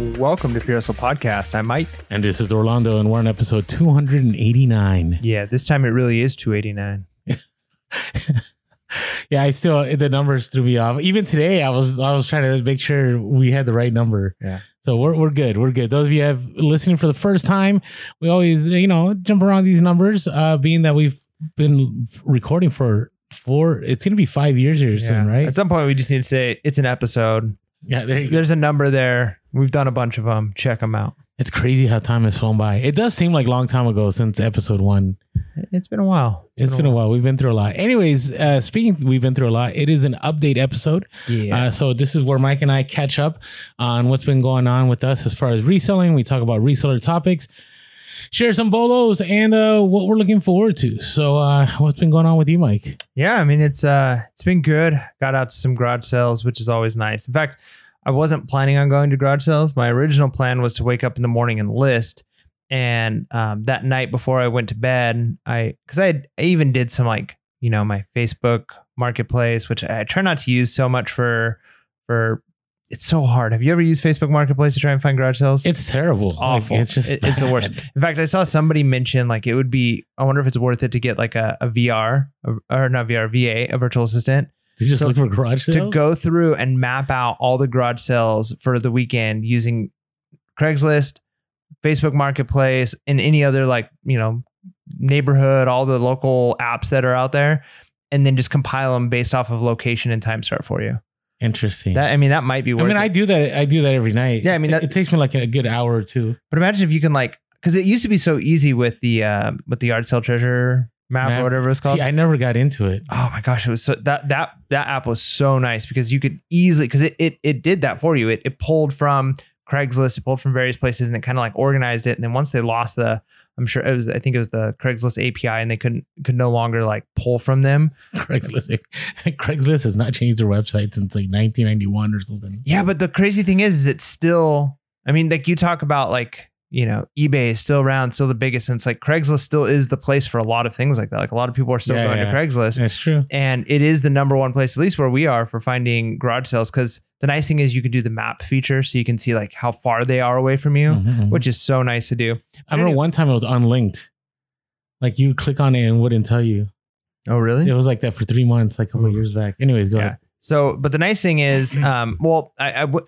Welcome 0.00 0.54
to 0.54 0.60
PRSL 0.60 0.94
Podcast. 0.94 1.54
I'm 1.54 1.66
Mike. 1.66 1.86
And 2.08 2.24
this 2.24 2.40
is 2.40 2.50
Orlando, 2.50 2.98
and 3.00 3.10
we're 3.10 3.18
on 3.18 3.26
episode 3.26 3.68
289. 3.68 5.18
Yeah, 5.22 5.44
this 5.44 5.66
time 5.66 5.84
it 5.84 5.90
really 5.90 6.22
is 6.22 6.34
289. 6.36 7.04
yeah, 9.30 9.42
I 9.42 9.50
still 9.50 9.94
the 9.98 10.08
numbers 10.08 10.46
threw 10.46 10.62
me 10.62 10.78
off. 10.78 11.02
Even 11.02 11.26
today, 11.26 11.62
I 11.62 11.68
was 11.68 11.98
I 11.98 12.14
was 12.14 12.26
trying 12.26 12.44
to 12.44 12.62
make 12.62 12.80
sure 12.80 13.20
we 13.20 13.50
had 13.50 13.66
the 13.66 13.74
right 13.74 13.92
number. 13.92 14.36
Yeah. 14.40 14.60
So 14.80 14.96
we're 14.96 15.14
we're 15.14 15.28
good. 15.32 15.58
We're 15.58 15.70
good. 15.70 15.90
Those 15.90 16.06
of 16.06 16.12
you 16.12 16.22
have 16.22 16.46
listening 16.48 16.96
for 16.96 17.06
the 17.06 17.12
first 17.12 17.44
time, 17.44 17.82
we 18.22 18.30
always 18.30 18.66
you 18.68 18.88
know 18.88 19.12
jump 19.12 19.42
around 19.42 19.64
these 19.64 19.82
numbers. 19.82 20.26
Uh, 20.26 20.56
being 20.56 20.80
that 20.82 20.94
we've 20.94 21.22
been 21.56 22.08
recording 22.24 22.70
for 22.70 23.12
four, 23.34 23.82
it's 23.82 24.02
gonna 24.02 24.16
be 24.16 24.24
five 24.24 24.56
years 24.56 24.80
here 24.80 24.98
soon, 24.98 25.26
right? 25.26 25.46
At 25.46 25.54
some 25.54 25.68
point, 25.68 25.86
we 25.86 25.94
just 25.94 26.10
need 26.10 26.22
to 26.22 26.28
say 26.28 26.58
it's 26.64 26.78
an 26.78 26.86
episode. 26.86 27.58
yeah, 27.84 28.06
there 28.06 28.18
you 28.18 28.28
go. 28.30 28.36
There's 28.36 28.50
a 28.50 28.56
number 28.56 28.88
there. 28.88 29.39
We've 29.52 29.70
done 29.70 29.88
a 29.88 29.92
bunch 29.92 30.18
of 30.18 30.24
them. 30.24 30.52
Check 30.56 30.78
them 30.78 30.94
out. 30.94 31.14
It's 31.38 31.50
crazy 31.50 31.86
how 31.86 31.98
time 32.00 32.24
has 32.24 32.38
flown 32.38 32.58
by. 32.58 32.76
It 32.76 32.94
does 32.94 33.14
seem 33.14 33.32
like 33.32 33.46
a 33.46 33.50
long 33.50 33.66
time 33.66 33.86
ago 33.86 34.10
since 34.10 34.38
episode 34.38 34.80
one. 34.80 35.16
It's 35.72 35.88
been 35.88 35.98
a 36.00 36.04
while. 36.04 36.50
It's 36.56 36.74
been 36.74 36.84
a 36.86 36.90
while. 36.90 37.08
We've 37.08 37.22
been 37.22 37.38
through 37.38 37.52
a 37.52 37.54
lot. 37.54 37.76
Anyways, 37.76 38.30
uh, 38.32 38.60
speaking, 38.60 38.96
we've 39.06 39.22
been 39.22 39.34
through 39.34 39.48
a 39.48 39.50
lot. 39.50 39.74
It 39.74 39.88
is 39.88 40.04
an 40.04 40.16
update 40.22 40.58
episode. 40.58 41.06
Yeah. 41.28 41.66
Uh, 41.66 41.70
so 41.70 41.94
this 41.94 42.14
is 42.14 42.22
where 42.22 42.38
Mike 42.38 42.60
and 42.60 42.70
I 42.70 42.82
catch 42.82 43.18
up 43.18 43.42
on 43.78 44.08
what's 44.10 44.24
been 44.24 44.42
going 44.42 44.66
on 44.66 44.88
with 44.88 45.02
us 45.02 45.24
as 45.24 45.34
far 45.34 45.50
as 45.50 45.62
reselling. 45.62 46.12
We 46.14 46.24
talk 46.24 46.42
about 46.42 46.60
reseller 46.60 47.00
topics, 47.00 47.48
share 48.30 48.52
some 48.52 48.68
bolos, 48.68 49.22
and 49.22 49.54
uh, 49.54 49.80
what 49.80 50.06
we're 50.06 50.16
looking 50.16 50.40
forward 50.40 50.76
to. 50.78 51.00
So, 51.00 51.38
uh, 51.38 51.66
what's 51.78 51.98
been 51.98 52.10
going 52.10 52.26
on 52.26 52.36
with 52.36 52.48
you, 52.50 52.58
Mike? 52.58 53.02
yeah, 53.14 53.40
I 53.40 53.44
mean 53.44 53.60
it's 53.62 53.82
uh 53.82 54.22
it's 54.32 54.42
been 54.42 54.60
good. 54.62 55.00
Got 55.20 55.34
out 55.34 55.48
to 55.48 55.54
some 55.54 55.74
garage 55.74 56.04
sales, 56.04 56.44
which 56.44 56.60
is 56.60 56.68
always 56.68 56.96
nice. 56.98 57.26
In 57.26 57.32
fact, 57.34 57.58
I 58.06 58.10
wasn't 58.12 58.48
planning 58.48 58.76
on 58.76 58.88
going 58.88 59.10
to 59.10 59.16
garage 59.16 59.44
sales. 59.44 59.76
My 59.76 59.88
original 59.90 60.30
plan 60.30 60.62
was 60.62 60.74
to 60.76 60.84
wake 60.84 61.04
up 61.04 61.16
in 61.16 61.22
the 61.22 61.28
morning 61.28 61.60
and 61.60 61.70
list. 61.70 62.24
And 62.70 63.26
um, 63.32 63.64
that 63.64 63.84
night 63.84 64.10
before 64.10 64.40
I 64.40 64.48
went 64.48 64.68
to 64.68 64.74
bed, 64.76 65.36
I 65.44 65.74
because 65.86 65.98
I, 65.98 66.06
had- 66.06 66.28
I 66.38 66.42
even 66.42 66.72
did 66.72 66.90
some 66.90 67.06
like 67.06 67.36
you 67.60 67.68
know 67.70 67.84
my 67.84 68.04
Facebook 68.16 68.64
Marketplace, 68.96 69.68
which 69.68 69.82
I 69.84 70.04
try 70.04 70.22
not 70.22 70.38
to 70.38 70.50
use 70.50 70.72
so 70.72 70.88
much 70.88 71.10
for 71.10 71.60
for. 72.06 72.42
It's 72.92 73.04
so 73.06 73.22
hard. 73.22 73.52
Have 73.52 73.62
you 73.62 73.70
ever 73.70 73.80
used 73.80 74.02
Facebook 74.02 74.30
Marketplace 74.30 74.74
to 74.74 74.80
try 74.80 74.90
and 74.90 75.00
find 75.00 75.16
garage 75.16 75.38
sales? 75.38 75.64
It's 75.64 75.88
terrible. 75.88 76.30
Like, 76.30 76.40
awful. 76.40 76.76
it's 76.76 76.92
just 76.94 77.12
It- 77.12 77.20
it's 77.22 77.38
the 77.38 77.48
worst. 77.48 77.70
In 77.94 78.02
fact, 78.02 78.18
I 78.18 78.24
saw 78.24 78.42
somebody 78.42 78.82
mention 78.82 79.28
like 79.28 79.46
it 79.46 79.54
would 79.54 79.70
be. 79.70 80.04
I 80.18 80.24
wonder 80.24 80.40
if 80.40 80.46
it's 80.48 80.58
worth 80.58 80.82
it 80.82 80.90
to 80.92 80.98
get 81.00 81.16
like 81.18 81.34
a, 81.36 81.56
a 81.60 81.68
VR 81.68 82.30
or 82.68 82.88
not 82.88 83.06
VR, 83.06 83.30
VA, 83.30 83.72
a 83.72 83.78
virtual 83.78 84.02
assistant, 84.04 84.48
you 84.86 84.90
just 84.90 85.00
So- 85.00 85.08
look 85.08 85.16
for 85.16 85.28
garage 85.28 85.64
sales? 85.64 85.76
to 85.76 85.90
go 85.90 86.14
through 86.14 86.54
and 86.54 86.78
map 86.78 87.10
out 87.10 87.36
all 87.40 87.58
the 87.58 87.68
garage 87.68 88.00
sales 88.00 88.54
for 88.60 88.78
the 88.78 88.90
weekend 88.90 89.44
using 89.44 89.90
Craigslist, 90.58 91.18
Facebook 91.82 92.12
Marketplace, 92.12 92.94
and 93.06 93.20
any 93.20 93.42
other 93.44 93.66
like 93.66 93.90
you 94.04 94.18
know 94.18 94.42
neighborhood, 94.98 95.68
all 95.68 95.86
the 95.86 95.98
local 95.98 96.56
apps 96.60 96.90
that 96.90 97.04
are 97.04 97.14
out 97.14 97.32
there, 97.32 97.64
and 98.10 98.26
then 98.26 98.36
just 98.36 98.50
compile 98.50 98.94
them 98.94 99.08
based 99.08 99.34
off 99.34 99.50
of 99.50 99.62
location 99.62 100.10
and 100.10 100.22
time 100.22 100.42
start 100.42 100.64
for 100.64 100.82
you. 100.82 100.98
Interesting. 101.40 101.94
That 101.94 102.10
I 102.12 102.16
mean, 102.18 102.30
that 102.30 102.44
might 102.44 102.64
be 102.64 102.72
I 102.72 102.76
mean, 102.76 102.90
it. 102.90 102.96
I 102.96 103.08
do 103.08 103.24
that. 103.26 103.56
I 103.56 103.64
do 103.64 103.80
that 103.82 103.94
every 103.94 104.12
night. 104.12 104.42
Yeah, 104.42 104.54
I 104.54 104.58
mean, 104.58 104.70
it, 104.70 104.72
that- 104.72 104.82
it 104.84 104.90
takes 104.90 105.10
me 105.12 105.18
like 105.18 105.34
a 105.34 105.46
good 105.46 105.66
hour 105.66 105.94
or 105.94 106.02
two. 106.02 106.36
But 106.50 106.58
imagine 106.58 106.86
if 106.86 106.92
you 106.92 107.00
can 107.00 107.14
like, 107.14 107.38
because 107.60 107.76
it 107.76 107.86
used 107.86 108.02
to 108.02 108.08
be 108.10 108.18
so 108.18 108.38
easy 108.38 108.74
with 108.74 109.00
the 109.00 109.24
uh, 109.24 109.52
with 109.66 109.80
the 109.80 109.86
yard 109.86 110.06
sale 110.06 110.20
treasure 110.20 110.90
map, 111.10 111.28
Map. 111.28 111.40
or 111.40 111.44
whatever 111.44 111.70
it's 111.70 111.80
called. 111.80 111.98
See, 111.98 112.02
I 112.02 112.10
never 112.10 112.36
got 112.36 112.56
into 112.56 112.86
it. 112.86 113.02
oh 113.10 113.30
my 113.32 113.40
gosh, 113.40 113.66
it 113.66 113.70
was 113.70 113.82
so 113.82 113.94
that 113.96 114.28
that 114.28 114.52
that 114.70 114.86
app 114.86 115.06
was 115.06 115.20
so 115.20 115.58
nice 115.58 115.86
because 115.86 116.12
you 116.12 116.20
could 116.20 116.40
easily 116.50 116.86
because 116.86 117.02
it 117.02 117.16
it 117.18 117.38
it 117.42 117.62
did 117.62 117.82
that 117.82 118.00
for 118.00 118.16
you. 118.16 118.28
It 118.28 118.42
it 118.44 118.58
pulled 118.58 118.94
from 118.94 119.34
Craigslist, 119.68 120.18
it 120.18 120.24
pulled 120.24 120.40
from 120.40 120.52
various 120.52 120.76
places, 120.76 121.08
and 121.08 121.16
it 121.16 121.22
kind 121.22 121.38
of 121.38 121.40
like 121.40 121.52
organized 121.54 122.06
it. 122.06 122.16
And 122.16 122.24
then 122.24 122.32
once 122.32 122.50
they 122.50 122.60
lost 122.60 122.96
the, 122.96 123.22
I'm 123.56 123.66
sure 123.66 123.84
it 123.84 123.94
was 123.94 124.08
I 124.08 124.18
think 124.18 124.34
it 124.34 124.38
was 124.38 124.48
the 124.48 124.74
Craigslist 124.80 125.18
API, 125.18 125.48
and 125.48 125.70
they 125.70 125.76
couldn't 125.76 126.06
could 126.24 126.34
no 126.34 126.50
longer 126.50 126.84
like 126.84 127.04
pull 127.16 127.38
from 127.38 127.62
them. 127.62 127.92
Craigslist. 128.14 128.76
Craigslist 129.24 129.84
has 129.84 129.96
not 129.96 130.12
changed 130.12 130.38
their 130.38 130.46
website 130.46 130.94
since 130.94 131.14
like 131.14 131.28
1991 131.30 132.14
or 132.14 132.20
something. 132.20 132.62
Yeah, 132.64 132.82
but 132.82 132.98
the 132.98 133.08
crazy 133.08 133.42
thing 133.42 133.60
is, 133.60 133.74
is 133.74 133.86
it's 133.86 134.04
still. 134.04 134.78
I 135.06 135.12
mean, 135.12 135.28
like 135.28 135.48
you 135.48 135.56
talk 135.56 135.82
about 135.82 136.10
like 136.10 136.49
you 136.70 136.86
know 136.86 137.04
eBay 137.18 137.50
is 137.50 137.60
still 137.60 137.80
around, 137.80 138.12
still 138.12 138.28
the 138.28 138.34
biggest, 138.34 138.68
and 138.68 138.76
it's 138.76 138.86
like 138.86 139.00
Craigslist 139.00 139.40
still 139.40 139.64
is 139.64 139.88
the 139.88 139.96
place 139.96 140.26
for 140.26 140.38
a 140.38 140.44
lot 140.44 140.66
of 140.66 140.74
things 140.74 140.98
like 140.98 141.10
that. 141.10 141.18
Like 141.18 141.32
a 141.32 141.34
lot 141.34 141.48
of 141.48 141.54
people 141.54 141.74
are 141.74 141.78
still 141.80 141.96
Yeah, 141.96 142.06
going 142.06 142.18
yeah. 142.18 142.30
to 142.30 142.36
Craigslist, 142.36 142.78
That's 142.78 142.96
true. 142.96 143.24
and 143.30 143.64
it 143.68 143.82
is 143.82 144.02
the 144.02 144.10
number 144.10 144.36
one 144.36 144.52
place, 144.52 144.76
at 144.76 144.80
least 144.80 144.98
where 144.98 145.10
we 145.10 145.26
are, 145.26 145.46
for 145.46 145.60
finding 145.60 146.18
garage 146.18 146.46
sales. 146.46 146.70
Because 146.70 147.00
the 147.20 147.26
nice 147.26 147.46
thing 147.48 147.58
is 147.58 147.74
you 147.74 147.82
can 147.82 147.90
do 147.90 148.00
the 148.02 148.10
map 148.10 148.42
feature, 148.42 148.82
so 148.82 148.96
you 148.98 149.04
can 149.04 149.18
see 149.18 149.34
like 149.34 149.52
how 149.52 149.72
far 149.72 150.04
they 150.04 150.20
are 150.20 150.36
away 150.36 150.56
from 150.56 150.76
you, 150.76 150.90
Mhm, 150.92 151.04
mhm. 151.18 151.28
which 151.30 151.46
is 151.46 151.60
so 151.60 151.82
nice 151.82 152.08
to 152.08 152.16
do. 152.16 152.36
I 152.68 152.76
remember 152.76 152.96
one 152.96 153.10
time 153.10 153.28
it 153.28 153.32
was 153.34 153.42
unlinked. 153.44 154.10
Like 155.00 155.18
you 155.18 155.34
click 155.34 155.60
on 155.60 155.74
it 155.74 155.84
and 155.86 155.96
it 155.96 156.00
wouldn't 156.00 156.26
tell 156.26 156.42
you. 156.42 156.68
Oh, 157.28 157.38
really? 157.38 157.68
It 157.68 157.74
was 157.74 157.86
like 157.86 158.00
that 158.00 158.14
for 158.14 158.24
three 158.24 158.44
months, 158.44 158.78
like 158.78 158.88
a 158.88 158.92
couple 158.92 159.06
of 159.06 159.12
years 159.12 159.34
back. 159.34 159.54
Anyways, 159.60 159.88
go 159.90 159.98
Yeah. 159.98 160.04
ahead. 160.06 160.18
So, 160.40 160.76
but 160.78 160.92
the 160.92 160.98
nice 160.98 161.20
thing 161.20 161.38
is, 161.40 161.76
um, 161.82 162.16
well, 162.20 162.52
I, 162.58 162.72
I 162.72 162.80
w- 162.86 163.06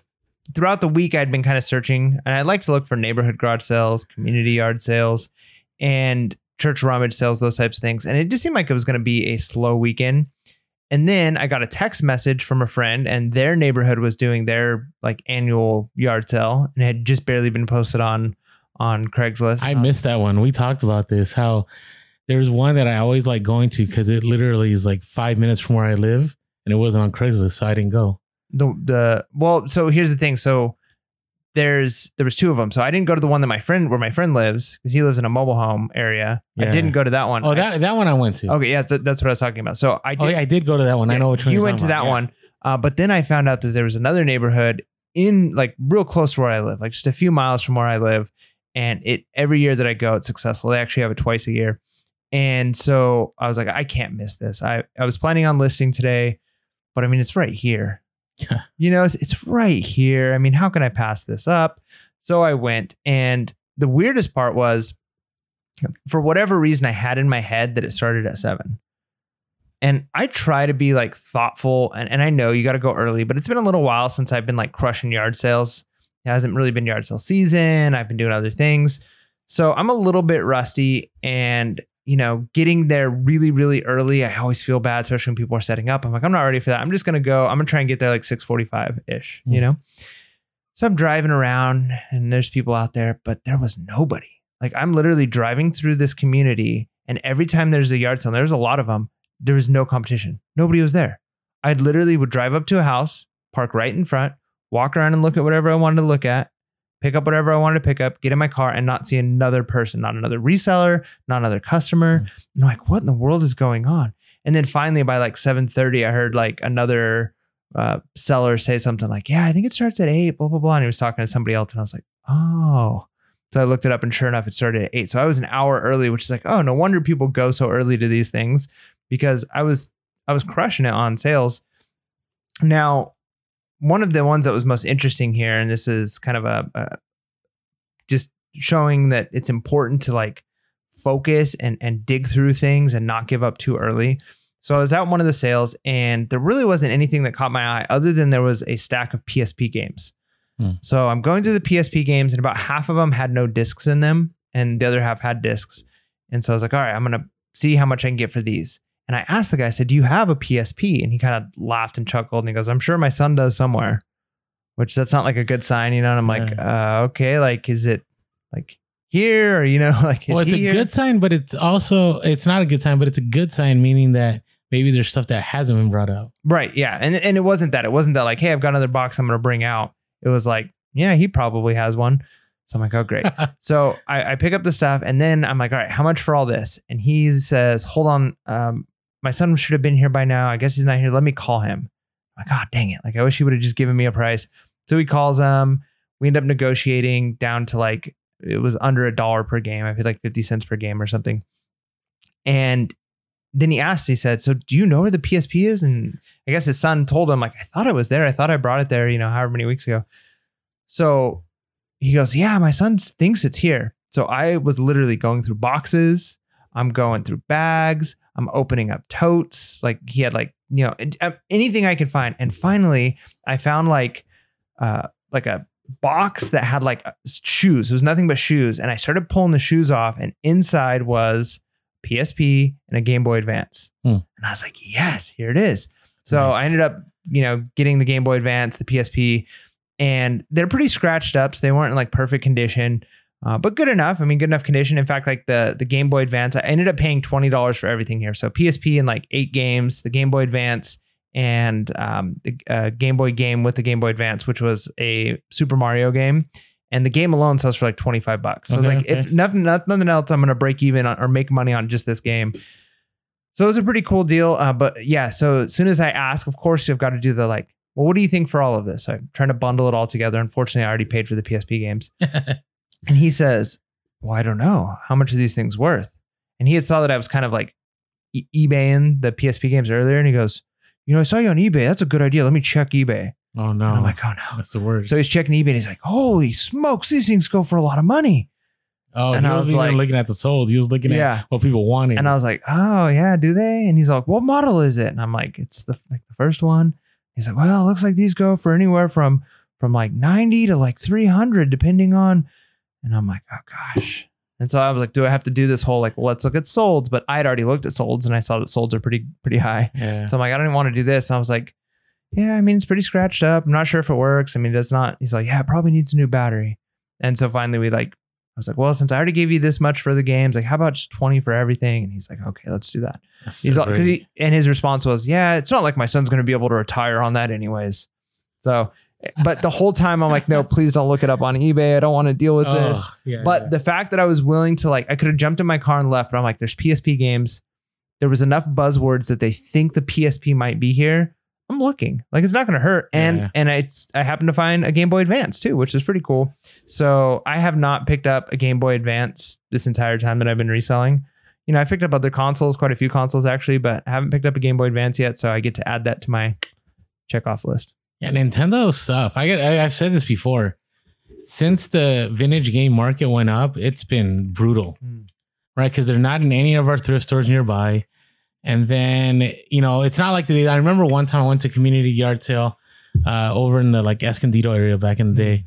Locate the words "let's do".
322.71-323.01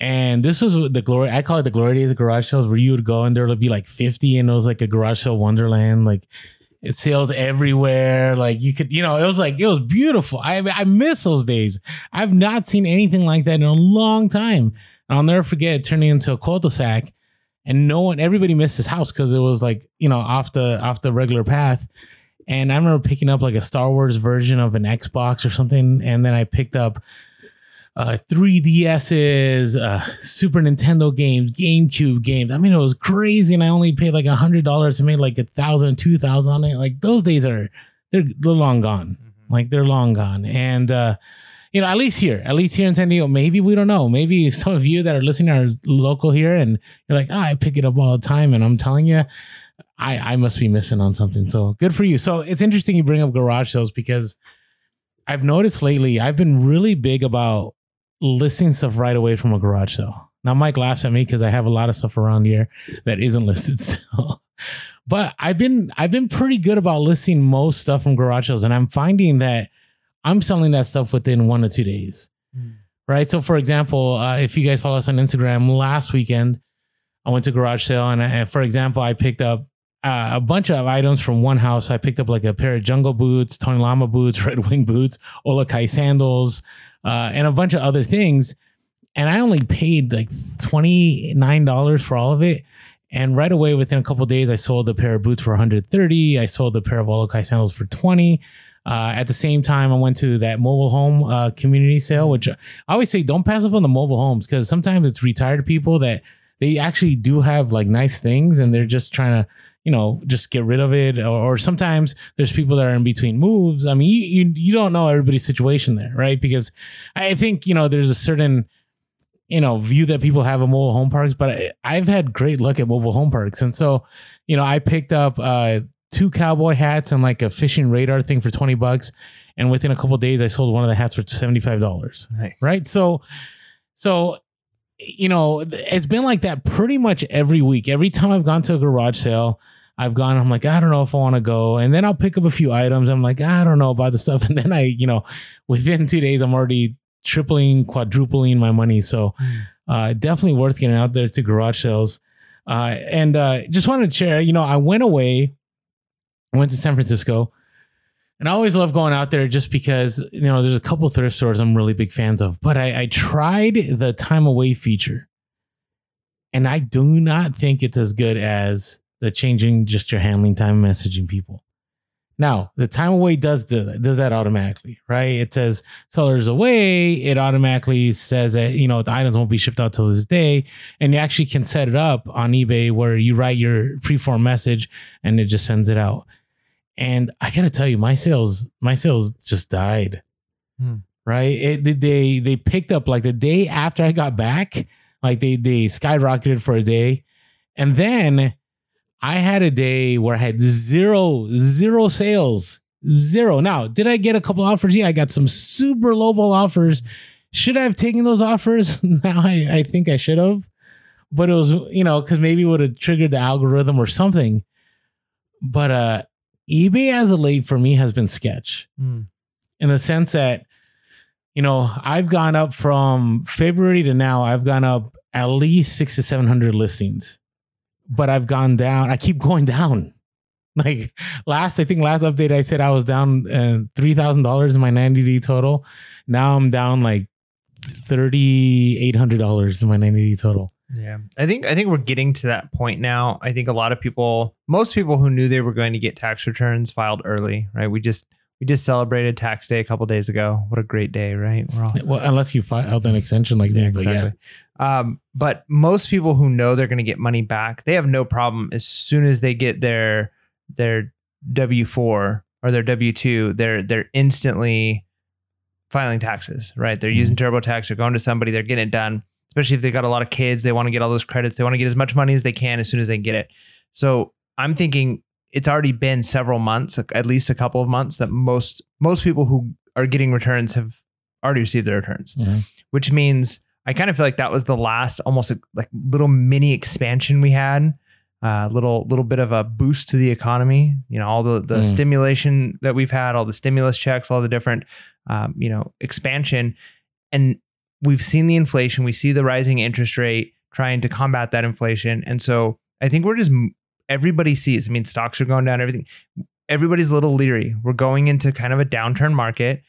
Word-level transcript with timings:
and 0.00 0.44
this 0.44 0.60
was 0.60 0.72
the 0.74 1.00
glory. 1.02 1.30
I 1.30 1.42
call 1.42 1.58
it 1.58 1.62
the 1.62 1.70
glory 1.70 1.94
days 1.94 2.10
of 2.10 2.16
garage 2.16 2.50
sales, 2.50 2.66
where 2.66 2.76
you 2.76 2.90
would 2.90 3.04
go 3.04 3.22
and 3.22 3.36
there 3.36 3.46
would 3.46 3.60
be 3.60 3.68
like 3.68 3.86
fifty, 3.86 4.36
and 4.36 4.50
it 4.50 4.52
was 4.52 4.66
like 4.66 4.80
a 4.82 4.88
garage 4.88 5.20
sale 5.22 5.38
wonderland, 5.38 6.04
like 6.04 6.26
it 6.84 6.94
sales 6.94 7.30
everywhere. 7.30 8.36
Like 8.36 8.60
you 8.60 8.74
could, 8.74 8.92
you 8.92 9.02
know, 9.02 9.16
it 9.16 9.26
was 9.26 9.38
like 9.38 9.58
it 9.58 9.66
was 9.66 9.80
beautiful. 9.80 10.38
I 10.38 10.62
I 10.72 10.84
miss 10.84 11.24
those 11.24 11.46
days. 11.46 11.80
I've 12.12 12.32
not 12.32 12.68
seen 12.68 12.84
anything 12.84 13.24
like 13.24 13.44
that 13.44 13.54
in 13.54 13.62
a 13.62 13.72
long 13.72 14.28
time. 14.28 14.74
And 15.08 15.16
I'll 15.16 15.22
never 15.22 15.42
forget 15.42 15.82
turning 15.84 16.10
into 16.10 16.32
a 16.32 16.38
cul-de-sac, 16.38 17.12
and 17.66 17.88
no 17.88 18.02
one, 18.02 18.20
everybody 18.20 18.54
missed 18.54 18.76
his 18.76 18.86
house 18.86 19.12
because 19.12 19.32
it 19.32 19.38
was 19.38 19.62
like 19.62 19.88
you 19.98 20.08
know 20.08 20.18
off 20.18 20.52
the 20.52 20.80
off 20.80 21.00
the 21.00 21.12
regular 21.12 21.42
path. 21.42 21.88
And 22.46 22.70
I 22.70 22.76
remember 22.76 23.06
picking 23.06 23.30
up 23.30 23.40
like 23.40 23.54
a 23.54 23.62
Star 23.62 23.90
Wars 23.90 24.16
version 24.16 24.60
of 24.60 24.74
an 24.74 24.82
Xbox 24.82 25.46
or 25.46 25.50
something, 25.50 26.02
and 26.02 26.24
then 26.24 26.34
I 26.34 26.44
picked 26.44 26.76
up 26.76 27.02
uh 27.96 28.18
3DS's, 28.28 29.76
uh 29.76 30.00
Super 30.20 30.60
Nintendo 30.60 31.14
games, 31.14 31.52
GameCube 31.52 32.22
games. 32.22 32.50
I 32.52 32.58
mean, 32.58 32.72
it 32.72 32.78
was 32.78 32.94
crazy, 32.94 33.54
and 33.54 33.62
I 33.62 33.68
only 33.68 33.92
paid 33.92 34.12
like 34.12 34.26
a 34.26 34.36
hundred 34.36 34.64
dollars 34.64 34.98
and 34.98 35.06
made 35.06 35.18
like 35.18 35.38
a 35.38 35.44
thousand, 35.44 35.96
two 35.96 36.18
thousand 36.18 36.52
on 36.52 36.64
it. 36.64 36.76
Like 36.76 37.00
those 37.00 37.22
days 37.22 37.44
are 37.44 37.70
they're 38.10 38.24
they're 38.38 38.52
long 38.52 38.80
gone. 38.80 39.18
Like 39.50 39.70
they're 39.70 39.84
long 39.84 40.14
gone. 40.14 40.44
And 40.44 40.90
uh, 40.90 41.16
you 41.72 41.80
know, 41.80 41.88
at 41.88 41.96
least 41.96 42.20
here, 42.20 42.40
at 42.44 42.54
least 42.54 42.76
here 42.76 42.86
in 42.86 42.94
San 42.94 43.08
Diego, 43.08 43.26
maybe 43.26 43.60
we 43.60 43.74
don't 43.74 43.88
know. 43.88 44.08
Maybe 44.08 44.50
some 44.62 44.74
of 44.74 44.86
you 44.86 45.02
that 45.02 45.16
are 45.16 45.22
listening 45.22 45.50
are 45.50 45.70
local 45.84 46.30
here 46.30 46.54
and 46.54 46.78
you're 47.08 47.18
like, 47.18 47.28
ah, 47.30 47.42
I 47.42 47.54
pick 47.54 47.76
it 47.76 47.84
up 47.84 47.98
all 47.98 48.16
the 48.16 48.26
time. 48.26 48.54
And 48.54 48.64
I'm 48.64 48.76
telling 48.76 49.06
you, 49.06 49.24
I, 49.98 50.18
I 50.18 50.36
must 50.36 50.60
be 50.60 50.68
missing 50.68 51.00
on 51.00 51.14
something. 51.14 51.48
So 51.48 51.74
good 51.74 51.94
for 51.94 52.04
you. 52.04 52.16
So 52.18 52.40
it's 52.40 52.62
interesting 52.62 52.96
you 52.96 53.02
bring 53.02 53.22
up 53.22 53.32
garage 53.32 53.72
sales 53.72 53.90
because 53.90 54.36
I've 55.26 55.42
noticed 55.42 55.82
lately, 55.82 56.20
I've 56.20 56.36
been 56.36 56.64
really 56.64 56.94
big 56.94 57.22
about 57.22 57.73
listing 58.24 58.72
stuff 58.72 58.98
right 58.98 59.14
away 59.14 59.36
from 59.36 59.52
a 59.52 59.58
garage 59.58 59.96
sale. 59.96 60.30
Now, 60.42 60.54
Mike 60.54 60.76
laughs 60.76 61.04
at 61.04 61.12
me 61.12 61.24
because 61.24 61.42
I 61.42 61.50
have 61.50 61.66
a 61.66 61.70
lot 61.70 61.88
of 61.88 61.94
stuff 61.94 62.16
around 62.16 62.46
here 62.46 62.68
that 63.04 63.20
isn't 63.20 63.46
listed 63.46 63.80
still. 63.80 64.42
but 65.06 65.34
I've 65.38 65.58
been 65.58 65.92
I've 65.96 66.10
been 66.10 66.28
pretty 66.28 66.58
good 66.58 66.78
about 66.78 67.00
listing 67.00 67.42
most 67.42 67.80
stuff 67.80 68.02
from 68.02 68.16
garage 68.16 68.48
sales, 68.48 68.64
and 68.64 68.72
I'm 68.72 68.86
finding 68.86 69.38
that 69.38 69.70
I'm 70.24 70.40
selling 70.40 70.72
that 70.72 70.86
stuff 70.86 71.12
within 71.12 71.46
one 71.46 71.62
to 71.62 71.68
two 71.68 71.84
days. 71.84 72.30
Mm. 72.56 72.76
Right. 73.06 73.28
So, 73.28 73.42
for 73.42 73.58
example, 73.58 74.14
uh, 74.14 74.38
if 74.38 74.56
you 74.56 74.64
guys 74.64 74.80
follow 74.80 74.96
us 74.96 75.08
on 75.08 75.16
Instagram, 75.16 75.76
last 75.76 76.14
weekend 76.14 76.60
I 77.26 77.30
went 77.30 77.44
to 77.44 77.52
garage 77.52 77.84
sale, 77.84 78.10
and 78.10 78.22
I, 78.22 78.44
for 78.46 78.62
example, 78.62 79.02
I 79.02 79.12
picked 79.12 79.42
up 79.42 79.66
uh, 80.02 80.32
a 80.34 80.40
bunch 80.40 80.70
of 80.70 80.86
items 80.86 81.20
from 81.20 81.42
one 81.42 81.56
house. 81.56 81.90
I 81.90 81.98
picked 81.98 82.20
up 82.20 82.28
like 82.28 82.44
a 82.44 82.54
pair 82.54 82.74
of 82.74 82.82
jungle 82.82 83.14
boots, 83.14 83.56
Tony 83.56 83.78
Lama 83.78 84.06
boots, 84.06 84.44
Red 84.46 84.68
Wing 84.68 84.84
boots, 84.84 85.18
OluKai 85.46 85.88
sandals, 85.88 86.62
uh, 87.04 87.30
and 87.32 87.46
a 87.46 87.52
bunch 87.52 87.74
of 87.74 87.80
other 87.80 88.02
things. 88.02 88.54
And 89.16 89.28
I 89.28 89.40
only 89.40 89.60
paid 89.60 90.12
like 90.12 90.30
$29 90.30 92.02
for 92.02 92.16
all 92.16 92.32
of 92.32 92.42
it. 92.42 92.64
And 93.12 93.36
right 93.36 93.52
away, 93.52 93.74
within 93.74 93.98
a 93.98 94.02
couple 94.02 94.26
days, 94.26 94.50
I 94.50 94.56
sold 94.56 94.88
a 94.88 94.94
pair 94.94 95.14
of 95.14 95.22
boots 95.22 95.42
for 95.42 95.50
130. 95.50 96.38
I 96.38 96.46
sold 96.46 96.74
a 96.74 96.82
pair 96.82 96.98
of 96.98 97.06
OluKai 97.06 97.46
sandals 97.46 97.72
for 97.72 97.86
20. 97.86 98.40
Uh, 98.86 99.12
at 99.14 99.28
the 99.28 99.32
same 99.32 99.62
time, 99.62 99.92
I 99.92 99.96
went 99.96 100.16
to 100.18 100.36
that 100.38 100.58
mobile 100.58 100.90
home 100.90 101.24
uh, 101.24 101.50
community 101.50 102.00
sale, 102.00 102.28
which 102.28 102.48
I 102.48 102.56
always 102.88 103.10
say 103.10 103.22
don't 103.22 103.44
pass 103.44 103.64
up 103.64 103.72
on 103.72 103.82
the 103.82 103.88
mobile 103.88 104.18
homes 104.18 104.46
because 104.46 104.68
sometimes 104.68 105.08
it's 105.08 105.22
retired 105.22 105.64
people 105.64 106.00
that 106.00 106.22
they 106.60 106.78
actually 106.78 107.16
do 107.16 107.40
have 107.40 107.72
like 107.72 107.86
nice 107.86 108.18
things 108.18 108.58
and 108.58 108.74
they're 108.74 108.84
just 108.84 109.12
trying 109.12 109.42
to 109.42 109.48
you 109.84 109.92
know, 109.92 110.22
just 110.26 110.50
get 110.50 110.64
rid 110.64 110.80
of 110.80 110.92
it. 110.92 111.18
Or, 111.18 111.52
or, 111.52 111.58
sometimes 111.58 112.14
there's 112.36 112.50
people 112.50 112.76
that 112.76 112.86
are 112.86 112.94
in 112.94 113.04
between 113.04 113.38
moves. 113.38 113.86
I 113.86 113.94
mean, 113.94 114.08
you, 114.08 114.44
you, 114.44 114.52
you 114.56 114.72
don't 114.72 114.92
know 114.92 115.08
everybody's 115.08 115.44
situation 115.44 115.94
there, 115.94 116.12
right? 116.16 116.40
Because 116.40 116.72
I 117.14 117.34
think, 117.34 117.66
you 117.66 117.74
know, 117.74 117.86
there's 117.86 118.10
a 118.10 118.14
certain, 118.14 118.64
you 119.48 119.60
know, 119.60 119.76
view 119.76 120.06
that 120.06 120.22
people 120.22 120.42
have 120.42 120.62
of 120.62 120.70
mobile 120.70 120.94
home 120.94 121.10
parks, 121.10 121.34
but 121.34 121.74
I, 121.84 121.96
have 121.96 122.08
had 122.08 122.32
great 122.32 122.60
luck 122.62 122.80
at 122.80 122.88
mobile 122.88 123.12
home 123.12 123.30
parks. 123.30 123.60
And 123.60 123.74
so, 123.74 124.04
you 124.46 124.56
know, 124.56 124.64
I 124.64 124.78
picked 124.78 125.12
up 125.12 125.38
uh, 125.38 125.80
two 126.10 126.30
cowboy 126.30 126.74
hats 126.74 127.12
and 127.12 127.22
like 127.22 127.42
a 127.42 127.50
fishing 127.50 127.90
radar 127.90 128.22
thing 128.22 128.40
for 128.40 128.50
20 128.50 128.74
bucks. 128.76 129.12
And 129.58 129.70
within 129.70 129.90
a 129.90 129.96
couple 129.96 130.16
days, 130.16 130.40
I 130.40 130.46
sold 130.46 130.72
one 130.72 130.82
of 130.82 130.88
the 130.88 130.94
hats 130.94 131.14
for 131.14 131.22
$75. 131.22 132.32
Nice. 132.32 132.62
Right. 132.62 132.86
So, 132.86 133.20
so 133.94 134.38
you 134.98 135.28
know, 135.28 135.60
it's 135.60 136.06
been 136.06 136.22
like 136.22 136.42
that 136.42 136.64
pretty 136.64 136.98
much 136.98 137.24
every 137.24 137.60
week. 137.60 137.88
Every 137.88 138.10
time 138.10 138.30
I've 138.30 138.44
gone 138.44 138.62
to 138.62 138.74
a 138.74 138.78
garage 138.78 139.18
sale, 139.18 139.60
I've 139.96 140.14
gone, 140.14 140.36
I'm 140.36 140.50
like, 140.50 140.64
I 140.64 140.80
don't 140.80 140.90
know 140.90 141.02
if 141.02 141.14
I 141.14 141.18
want 141.18 141.36
to 141.36 141.40
go. 141.40 141.76
And 141.76 141.94
then 141.94 142.04
I'll 142.04 142.14
pick 142.14 142.36
up 142.36 142.44
a 142.44 142.50
few 142.50 142.72
items. 142.72 143.08
I'm 143.08 143.22
like, 143.22 143.40
I 143.40 143.62
don't 143.62 143.78
know 143.78 143.90
about 143.90 144.12
the 144.12 144.18
stuff. 144.18 144.44
And 144.48 144.58
then 144.58 144.72
I, 144.72 144.82
you 144.84 145.06
know, 145.06 145.24
within 145.68 146.06
two 146.06 146.20
days, 146.20 146.42
I'm 146.42 146.54
already 146.54 146.96
tripling, 147.24 147.84
quadrupling 147.84 148.58
my 148.58 148.72
money. 148.72 149.00
So 149.00 149.34
hmm. 149.38 149.58
uh, 149.88 150.12
definitely 150.14 150.58
worth 150.58 150.78
getting 150.78 150.96
out 150.96 151.12
there 151.12 151.28
to 151.28 151.42
garage 151.42 151.80
sales. 151.80 152.20
Uh, 152.66 152.96
and 153.08 153.36
uh, 153.36 153.66
just 153.68 153.88
wanted 153.88 154.10
to 154.10 154.16
share, 154.16 154.40
you 154.40 154.52
know, 154.52 154.62
I 154.62 154.76
went 154.76 155.02
away, 155.02 155.54
I 156.52 156.58
went 156.58 156.70
to 156.70 156.76
San 156.76 156.94
Francisco. 156.94 157.52
And 158.40 158.48
I 158.48 158.52
always 158.52 158.74
love 158.74 158.92
going 158.92 159.12
out 159.12 159.30
there 159.30 159.46
just 159.46 159.70
because, 159.70 160.22
you 160.32 160.42
know, 160.42 160.60
there's 160.60 160.76
a 160.76 160.80
couple 160.80 161.08
thrift 161.08 161.36
stores 161.36 161.60
I'm 161.60 161.76
really 161.76 161.92
big 161.92 162.10
fans 162.10 162.42
of. 162.42 162.60
But 162.60 162.76
I, 162.76 163.02
I 163.02 163.06
tried 163.06 163.74
the 163.74 164.12
time 164.12 164.46
away 164.46 164.74
feature. 164.74 165.28
And 166.52 166.66
I 166.66 166.80
do 166.80 167.04
not 167.04 167.54
think 167.54 167.82
it's 167.82 167.96
as 167.96 168.12
good 168.12 168.36
as 168.36 169.00
the 169.24 169.30
changing 169.30 169.86
just 169.86 170.12
your 170.12 170.20
handling 170.20 170.54
time 170.54 170.82
messaging 170.82 171.26
people. 171.26 171.64
Now, 172.36 172.72
the 172.76 172.86
time 172.86 173.12
away 173.12 173.36
does 173.36 173.64
do 173.64 173.84
that, 173.84 174.02
does 174.02 174.18
that 174.18 174.32
automatically, 174.32 174.98
right? 175.08 175.36
It 175.36 175.54
says 175.54 175.82
sellers 176.08 176.46
away. 176.46 177.14
It 177.14 177.38
automatically 177.38 178.12
says 178.12 178.52
that, 178.52 178.72
you 178.72 178.86
know, 178.86 179.02
the 179.02 179.12
items 179.12 179.34
won't 179.34 179.48
be 179.48 179.56
shipped 179.56 179.80
out 179.80 179.94
till 179.94 180.08
this 180.08 180.26
day. 180.26 180.64
And 181.00 181.14
you 181.14 181.20
actually 181.20 181.46
can 181.46 181.64
set 181.64 181.88
it 181.88 181.94
up 181.94 182.28
on 182.28 182.52
eBay 182.52 182.90
where 182.90 183.16
you 183.16 183.34
write 183.34 183.56
your 183.56 183.98
preform 184.00 184.42
message 184.42 184.90
and 185.22 185.40
it 185.40 185.46
just 185.46 185.64
sends 185.64 185.88
it 185.88 185.96
out. 185.96 186.26
And 186.98 187.30
I 187.40 187.50
gotta 187.50 187.70
tell 187.70 187.88
you, 187.88 187.96
my 187.96 188.14
sales, 188.14 188.68
my 188.80 188.94
sales 188.94 189.32
just 189.44 189.70
died. 189.70 190.22
Hmm. 190.78 190.96
Right. 191.24 191.58
It, 191.58 192.00
they 192.00 192.40
they 192.40 192.56
picked 192.56 192.92
up 192.92 193.08
like 193.08 193.22
the 193.22 193.32
day 193.32 193.68
after 193.68 194.04
I 194.04 194.12
got 194.12 194.36
back, 194.36 194.86
like 195.22 195.40
they 195.40 195.56
they 195.56 195.86
skyrocketed 195.86 196.60
for 196.60 196.74
a 196.74 196.82
day. 196.82 197.24
And 197.76 197.96
then 197.96 198.54
I 199.24 199.36
had 199.36 199.62
a 199.62 199.70
day 199.70 200.18
where 200.18 200.34
I 200.34 200.38
had 200.38 200.60
zero, 200.60 201.48
zero 201.50 202.08
sales. 202.08 202.80
Zero. 203.08 203.60
Now, 203.60 203.86
did 203.86 204.06
I 204.06 204.18
get 204.18 204.36
a 204.36 204.40
couple 204.40 204.62
offers? 204.62 204.94
Yeah, 204.94 205.06
I 205.06 205.12
got 205.12 205.30
some 205.30 205.48
super 205.48 206.14
low 206.14 206.34
ball 206.34 206.52
offers. 206.52 207.02
Should 207.50 207.78
I 207.78 207.84
have 207.84 207.96
taken 207.96 208.24
those 208.24 208.42
offers? 208.42 209.02
now 209.24 209.40
I, 209.42 209.66
I 209.70 209.82
think 209.82 210.10
I 210.10 210.16
should 210.16 210.36
have. 210.36 210.68
But 211.32 211.48
it 211.48 211.54
was, 211.54 211.72
you 211.90 212.04
know, 212.04 212.20
because 212.20 212.38
maybe 212.38 212.62
it 212.62 212.66
would 212.66 212.80
have 212.80 212.98
triggered 212.98 213.30
the 213.30 213.38
algorithm 213.38 213.98
or 213.98 214.04
something. 214.04 214.62
But 215.62 215.90
uh 215.90 216.22
eBay 216.70 217.10
as 217.10 217.30
a 217.30 217.36
late 217.36 217.64
for 217.64 217.78
me 217.78 217.94
has 217.94 218.12
been 218.12 218.28
sketch. 218.28 218.90
Mm. 219.00 219.28
In 219.80 219.88
the 219.88 219.98
sense 219.98 220.32
that, 220.32 220.66
you 221.54 221.62
know, 221.62 221.90
I've 222.02 222.26
gone 222.26 222.56
up 222.56 222.74
from 222.74 223.44
February 223.46 224.02
to 224.02 224.12
now, 224.12 224.42
I've 224.42 224.64
gone 224.64 224.84
up 224.84 225.16
at 225.32 225.46
least 225.46 225.96
six 225.96 226.16
to 226.16 226.22
seven 226.22 226.46
hundred 226.46 226.74
listings 226.74 227.38
but 228.14 228.30
I've 228.30 228.46
gone 228.46 228.76
down. 228.76 229.10
I 229.10 229.16
keep 229.16 229.38
going 229.38 229.64
down. 229.64 230.12
Like 230.76 231.16
last, 231.46 231.78
I 231.78 231.84
think 231.84 232.02
last 232.02 232.24
update, 232.24 232.50
I 232.50 232.62
said 232.62 232.80
I 232.80 232.90
was 232.90 233.04
down 233.04 233.48
uh, 233.48 233.78
three 233.94 234.12
thousand 234.12 234.42
dollars 234.42 234.74
in 234.74 234.80
my 234.80 234.90
ninety 234.90 235.24
D 235.24 235.38
total. 235.38 235.86
Now 236.26 236.56
I'm 236.56 236.70
down 236.70 236.98
like 236.98 237.28
thirty 237.84 238.98
eight 239.00 239.14
hundred 239.14 239.38
dollars 239.38 239.80
in 239.82 239.88
my 239.88 239.96
ninety 239.96 240.30
D 240.30 240.34
total. 240.34 240.72
Yeah, 240.92 241.18
I 241.38 241.46
think 241.46 241.64
I 241.64 241.76
think 241.76 241.90
we're 241.90 241.98
getting 241.98 242.32
to 242.32 242.48
that 242.48 242.72
point 242.72 243.00
now. 243.00 243.38
I 243.40 243.52
think 243.52 243.68
a 243.68 243.72
lot 243.72 243.92
of 243.92 244.00
people, 244.00 244.56
most 244.66 244.94
people 244.94 245.16
who 245.16 245.30
knew 245.30 245.46
they 245.46 245.60
were 245.60 245.72
going 245.72 245.92
to 245.92 246.00
get 246.00 246.16
tax 246.16 246.44
returns 246.44 246.90
filed 246.90 247.22
early, 247.24 247.68
right? 247.72 247.86
We 247.86 248.00
just 248.00 248.26
we 248.64 248.66
just 248.66 248.86
celebrated 248.86 249.36
tax 249.36 249.68
day 249.68 249.78
a 249.78 249.84
couple 249.84 250.06
days 250.06 250.30
ago. 250.30 250.64
What 250.70 250.80
a 250.80 250.82
great 250.82 251.12
day, 251.12 251.34
right? 251.34 251.66
We're 251.74 251.84
all 251.84 251.94
well, 252.04 252.20
unless 252.22 252.54
you 252.54 252.62
filed 252.62 253.04
an 253.06 253.14
extension 253.14 253.58
like 253.58 253.72
yeah, 253.72 253.82
me, 253.82 253.86
exactly. 253.88 254.32
Yeah. 254.80 254.98
Um, 254.98 255.20
but 255.34 255.64
most 255.68 256.08
people 256.08 256.34
who 256.34 256.48
know 256.48 256.74
they're 256.74 256.86
going 256.86 256.96
to 256.96 257.04
get 257.04 257.18
money 257.18 257.42
back, 257.42 257.84
they 257.84 257.92
have 257.92 258.06
no 258.06 258.24
problem 258.24 258.70
as 258.72 258.86
soon 258.86 259.26
as 259.26 259.42
they 259.42 259.52
get 259.52 259.82
their 259.82 260.32
their 260.74 261.12
W 261.52 261.84
four 261.84 262.42
or 262.62 262.70
their 262.70 262.82
W 262.82 263.12
two, 263.12 263.52
they're 263.52 263.82
they're 263.82 264.08
instantly 264.14 265.04
filing 265.90 266.18
taxes. 266.18 266.72
Right? 266.74 266.98
They're 266.98 267.10
mm-hmm. 267.10 267.18
using 267.18 267.36
TurboTax. 267.36 267.88
They're 267.88 267.98
going 267.98 268.14
to 268.14 268.18
somebody. 268.18 268.50
They're 268.50 268.62
getting 268.62 268.88
it 268.88 268.90
done. 268.90 269.22
Especially 269.50 269.76
if 269.76 269.82
they 269.82 269.90
got 269.90 270.04
a 270.04 270.08
lot 270.08 270.22
of 270.22 270.30
kids, 270.30 270.62
they 270.62 270.72
want 270.72 270.86
to 270.86 270.90
get 270.90 271.02
all 271.02 271.10
those 271.10 271.24
credits. 271.24 271.58
They 271.58 271.64
want 271.64 271.74
to 271.74 271.78
get 271.78 271.86
as 271.86 271.94
much 271.94 272.16
money 272.16 272.32
as 272.32 272.44
they 272.44 272.52
can 272.52 272.80
as 272.80 272.88
soon 272.88 272.98
as 272.98 273.08
they 273.08 273.18
get 273.18 273.34
it. 273.34 273.48
So 273.92 274.32
I'm 274.56 274.74
thinking 274.74 275.22
it's 275.54 275.68
already 275.68 275.92
been 275.92 276.22
several 276.24 276.58
months, 276.58 276.98
at 276.98 277.26
least 277.26 277.48
a 277.48 277.54
couple 277.54 277.80
of 277.80 277.88
months, 277.88 278.16
that 278.16 278.28
most 278.28 278.82
most 279.00 279.22
people 279.22 279.46
who 279.46 279.72
are 279.96 280.06
getting 280.06 280.32
returns 280.32 280.74
have 280.74 280.96
already 281.44 281.60
received 281.60 281.86
their 281.86 281.96
returns, 281.96 282.34
mm-hmm. 282.34 282.58
which 282.90 283.12
means 283.12 283.60
I 283.86 283.92
kind 283.92 284.10
of 284.10 284.16
feel 284.16 284.26
like 284.26 284.38
that 284.38 284.50
was 284.50 284.64
the 284.64 284.76
last 284.76 285.20
almost 285.20 285.52
like 285.74 285.88
little 285.92 286.28
mini 286.28 286.72
expansion 286.72 287.40
we 287.40 287.52
had. 287.52 287.94
A 288.42 288.46
uh, 288.46 288.68
little 288.70 289.06
little 289.08 289.24
bit 289.24 289.38
of 289.38 289.52
a 289.52 289.64
boost 289.64 290.10
to 290.10 290.16
the 290.16 290.30
economy. 290.30 290.96
You 291.08 291.20
know, 291.20 291.28
all 291.28 291.42
the 291.42 291.60
the 291.60 291.78
mm. 291.78 291.84
stimulation 291.84 292.78
that 292.82 292.94
we've 292.94 293.10
had, 293.10 293.36
all 293.36 293.44
the 293.44 293.54
stimulus 293.54 293.96
checks, 293.96 294.30
all 294.30 294.42
the 294.42 294.48
different 294.48 294.84
um, 295.30 295.54
you 295.56 295.70
know 295.70 295.94
expansion, 296.00 296.74
and 297.32 297.58
we've 298.02 298.22
seen 298.22 298.48
the 298.48 298.56
inflation. 298.56 299.04
We 299.04 299.12
see 299.12 299.32
the 299.32 299.44
rising 299.44 299.78
interest 299.78 300.18
rate 300.18 300.52
trying 300.74 301.00
to 301.02 301.08
combat 301.08 301.52
that 301.52 301.64
inflation, 301.64 302.24
and 302.26 302.42
so 302.42 302.78
I 303.00 303.08
think 303.08 303.24
we're 303.24 303.36
just 303.36 303.52
everybody 304.14 304.54
sees. 304.54 304.88
I 304.88 304.92
mean, 304.92 305.04
stocks 305.04 305.40
are 305.40 305.44
going 305.44 305.64
down. 305.64 305.80
Everything. 305.80 306.06
Everybody's 306.68 307.10
a 307.10 307.14
little 307.14 307.34
leery. 307.34 307.74
We're 307.82 307.92
going 307.92 308.28
into 308.28 308.50
kind 308.50 308.72
of 308.72 308.80
a 308.80 308.84
downturn 308.84 309.34
market 309.34 309.82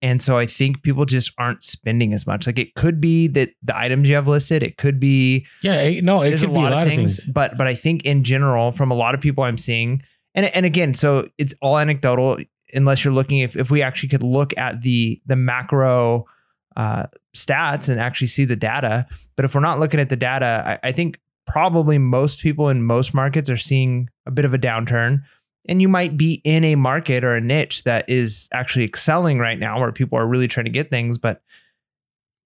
and 0.00 0.22
so 0.22 0.38
I 0.38 0.46
think 0.46 0.82
people 0.82 1.04
just 1.04 1.32
aren't 1.38 1.64
spending 1.64 2.12
as 2.12 2.26
much. 2.26 2.46
Like 2.46 2.58
it 2.58 2.74
could 2.74 3.00
be 3.00 3.26
that 3.28 3.50
the 3.62 3.76
items 3.76 4.08
you 4.08 4.14
have 4.14 4.28
listed, 4.28 4.62
it 4.62 4.76
could 4.76 5.00
be 5.00 5.46
yeah, 5.62 6.00
no, 6.00 6.22
it 6.22 6.38
could 6.38 6.50
a 6.50 6.52
be 6.52 6.58
a 6.58 6.60
lot 6.60 6.86
of 6.86 6.88
things, 6.88 7.24
things. 7.24 7.32
But 7.32 7.56
but 7.58 7.66
I 7.66 7.74
think 7.74 8.04
in 8.04 8.22
general, 8.22 8.72
from 8.72 8.90
a 8.90 8.94
lot 8.94 9.14
of 9.14 9.20
people 9.20 9.44
I'm 9.44 9.58
seeing, 9.58 10.02
and 10.34 10.46
and 10.46 10.64
again, 10.64 10.94
so 10.94 11.28
it's 11.36 11.54
all 11.60 11.78
anecdotal 11.78 12.38
unless 12.72 13.04
you're 13.04 13.14
looking 13.14 13.40
if 13.40 13.56
if 13.56 13.70
we 13.70 13.82
actually 13.82 14.10
could 14.10 14.22
look 14.22 14.56
at 14.56 14.82
the 14.82 15.20
the 15.26 15.36
macro 15.36 16.26
uh, 16.76 17.06
stats 17.36 17.88
and 17.88 18.00
actually 18.00 18.28
see 18.28 18.44
the 18.44 18.56
data. 18.56 19.06
But 19.34 19.46
if 19.46 19.54
we're 19.54 19.60
not 19.60 19.80
looking 19.80 19.98
at 19.98 20.10
the 20.10 20.16
data, 20.16 20.78
I, 20.84 20.88
I 20.88 20.92
think 20.92 21.18
probably 21.48 21.98
most 21.98 22.40
people 22.40 22.68
in 22.68 22.82
most 22.82 23.14
markets 23.14 23.50
are 23.50 23.56
seeing 23.56 24.08
a 24.26 24.30
bit 24.30 24.44
of 24.44 24.54
a 24.54 24.58
downturn. 24.58 25.22
And 25.68 25.82
you 25.82 25.88
might 25.88 26.16
be 26.16 26.40
in 26.44 26.64
a 26.64 26.76
market 26.76 27.24
or 27.24 27.34
a 27.34 27.40
niche 27.40 27.84
that 27.84 28.08
is 28.08 28.48
actually 28.52 28.84
excelling 28.84 29.38
right 29.38 29.58
now 29.58 29.80
where 29.80 29.92
people 29.92 30.18
are 30.18 30.26
really 30.26 30.48
trying 30.48 30.64
to 30.64 30.70
get 30.70 30.90
things. 30.90 31.18
But 31.18 31.42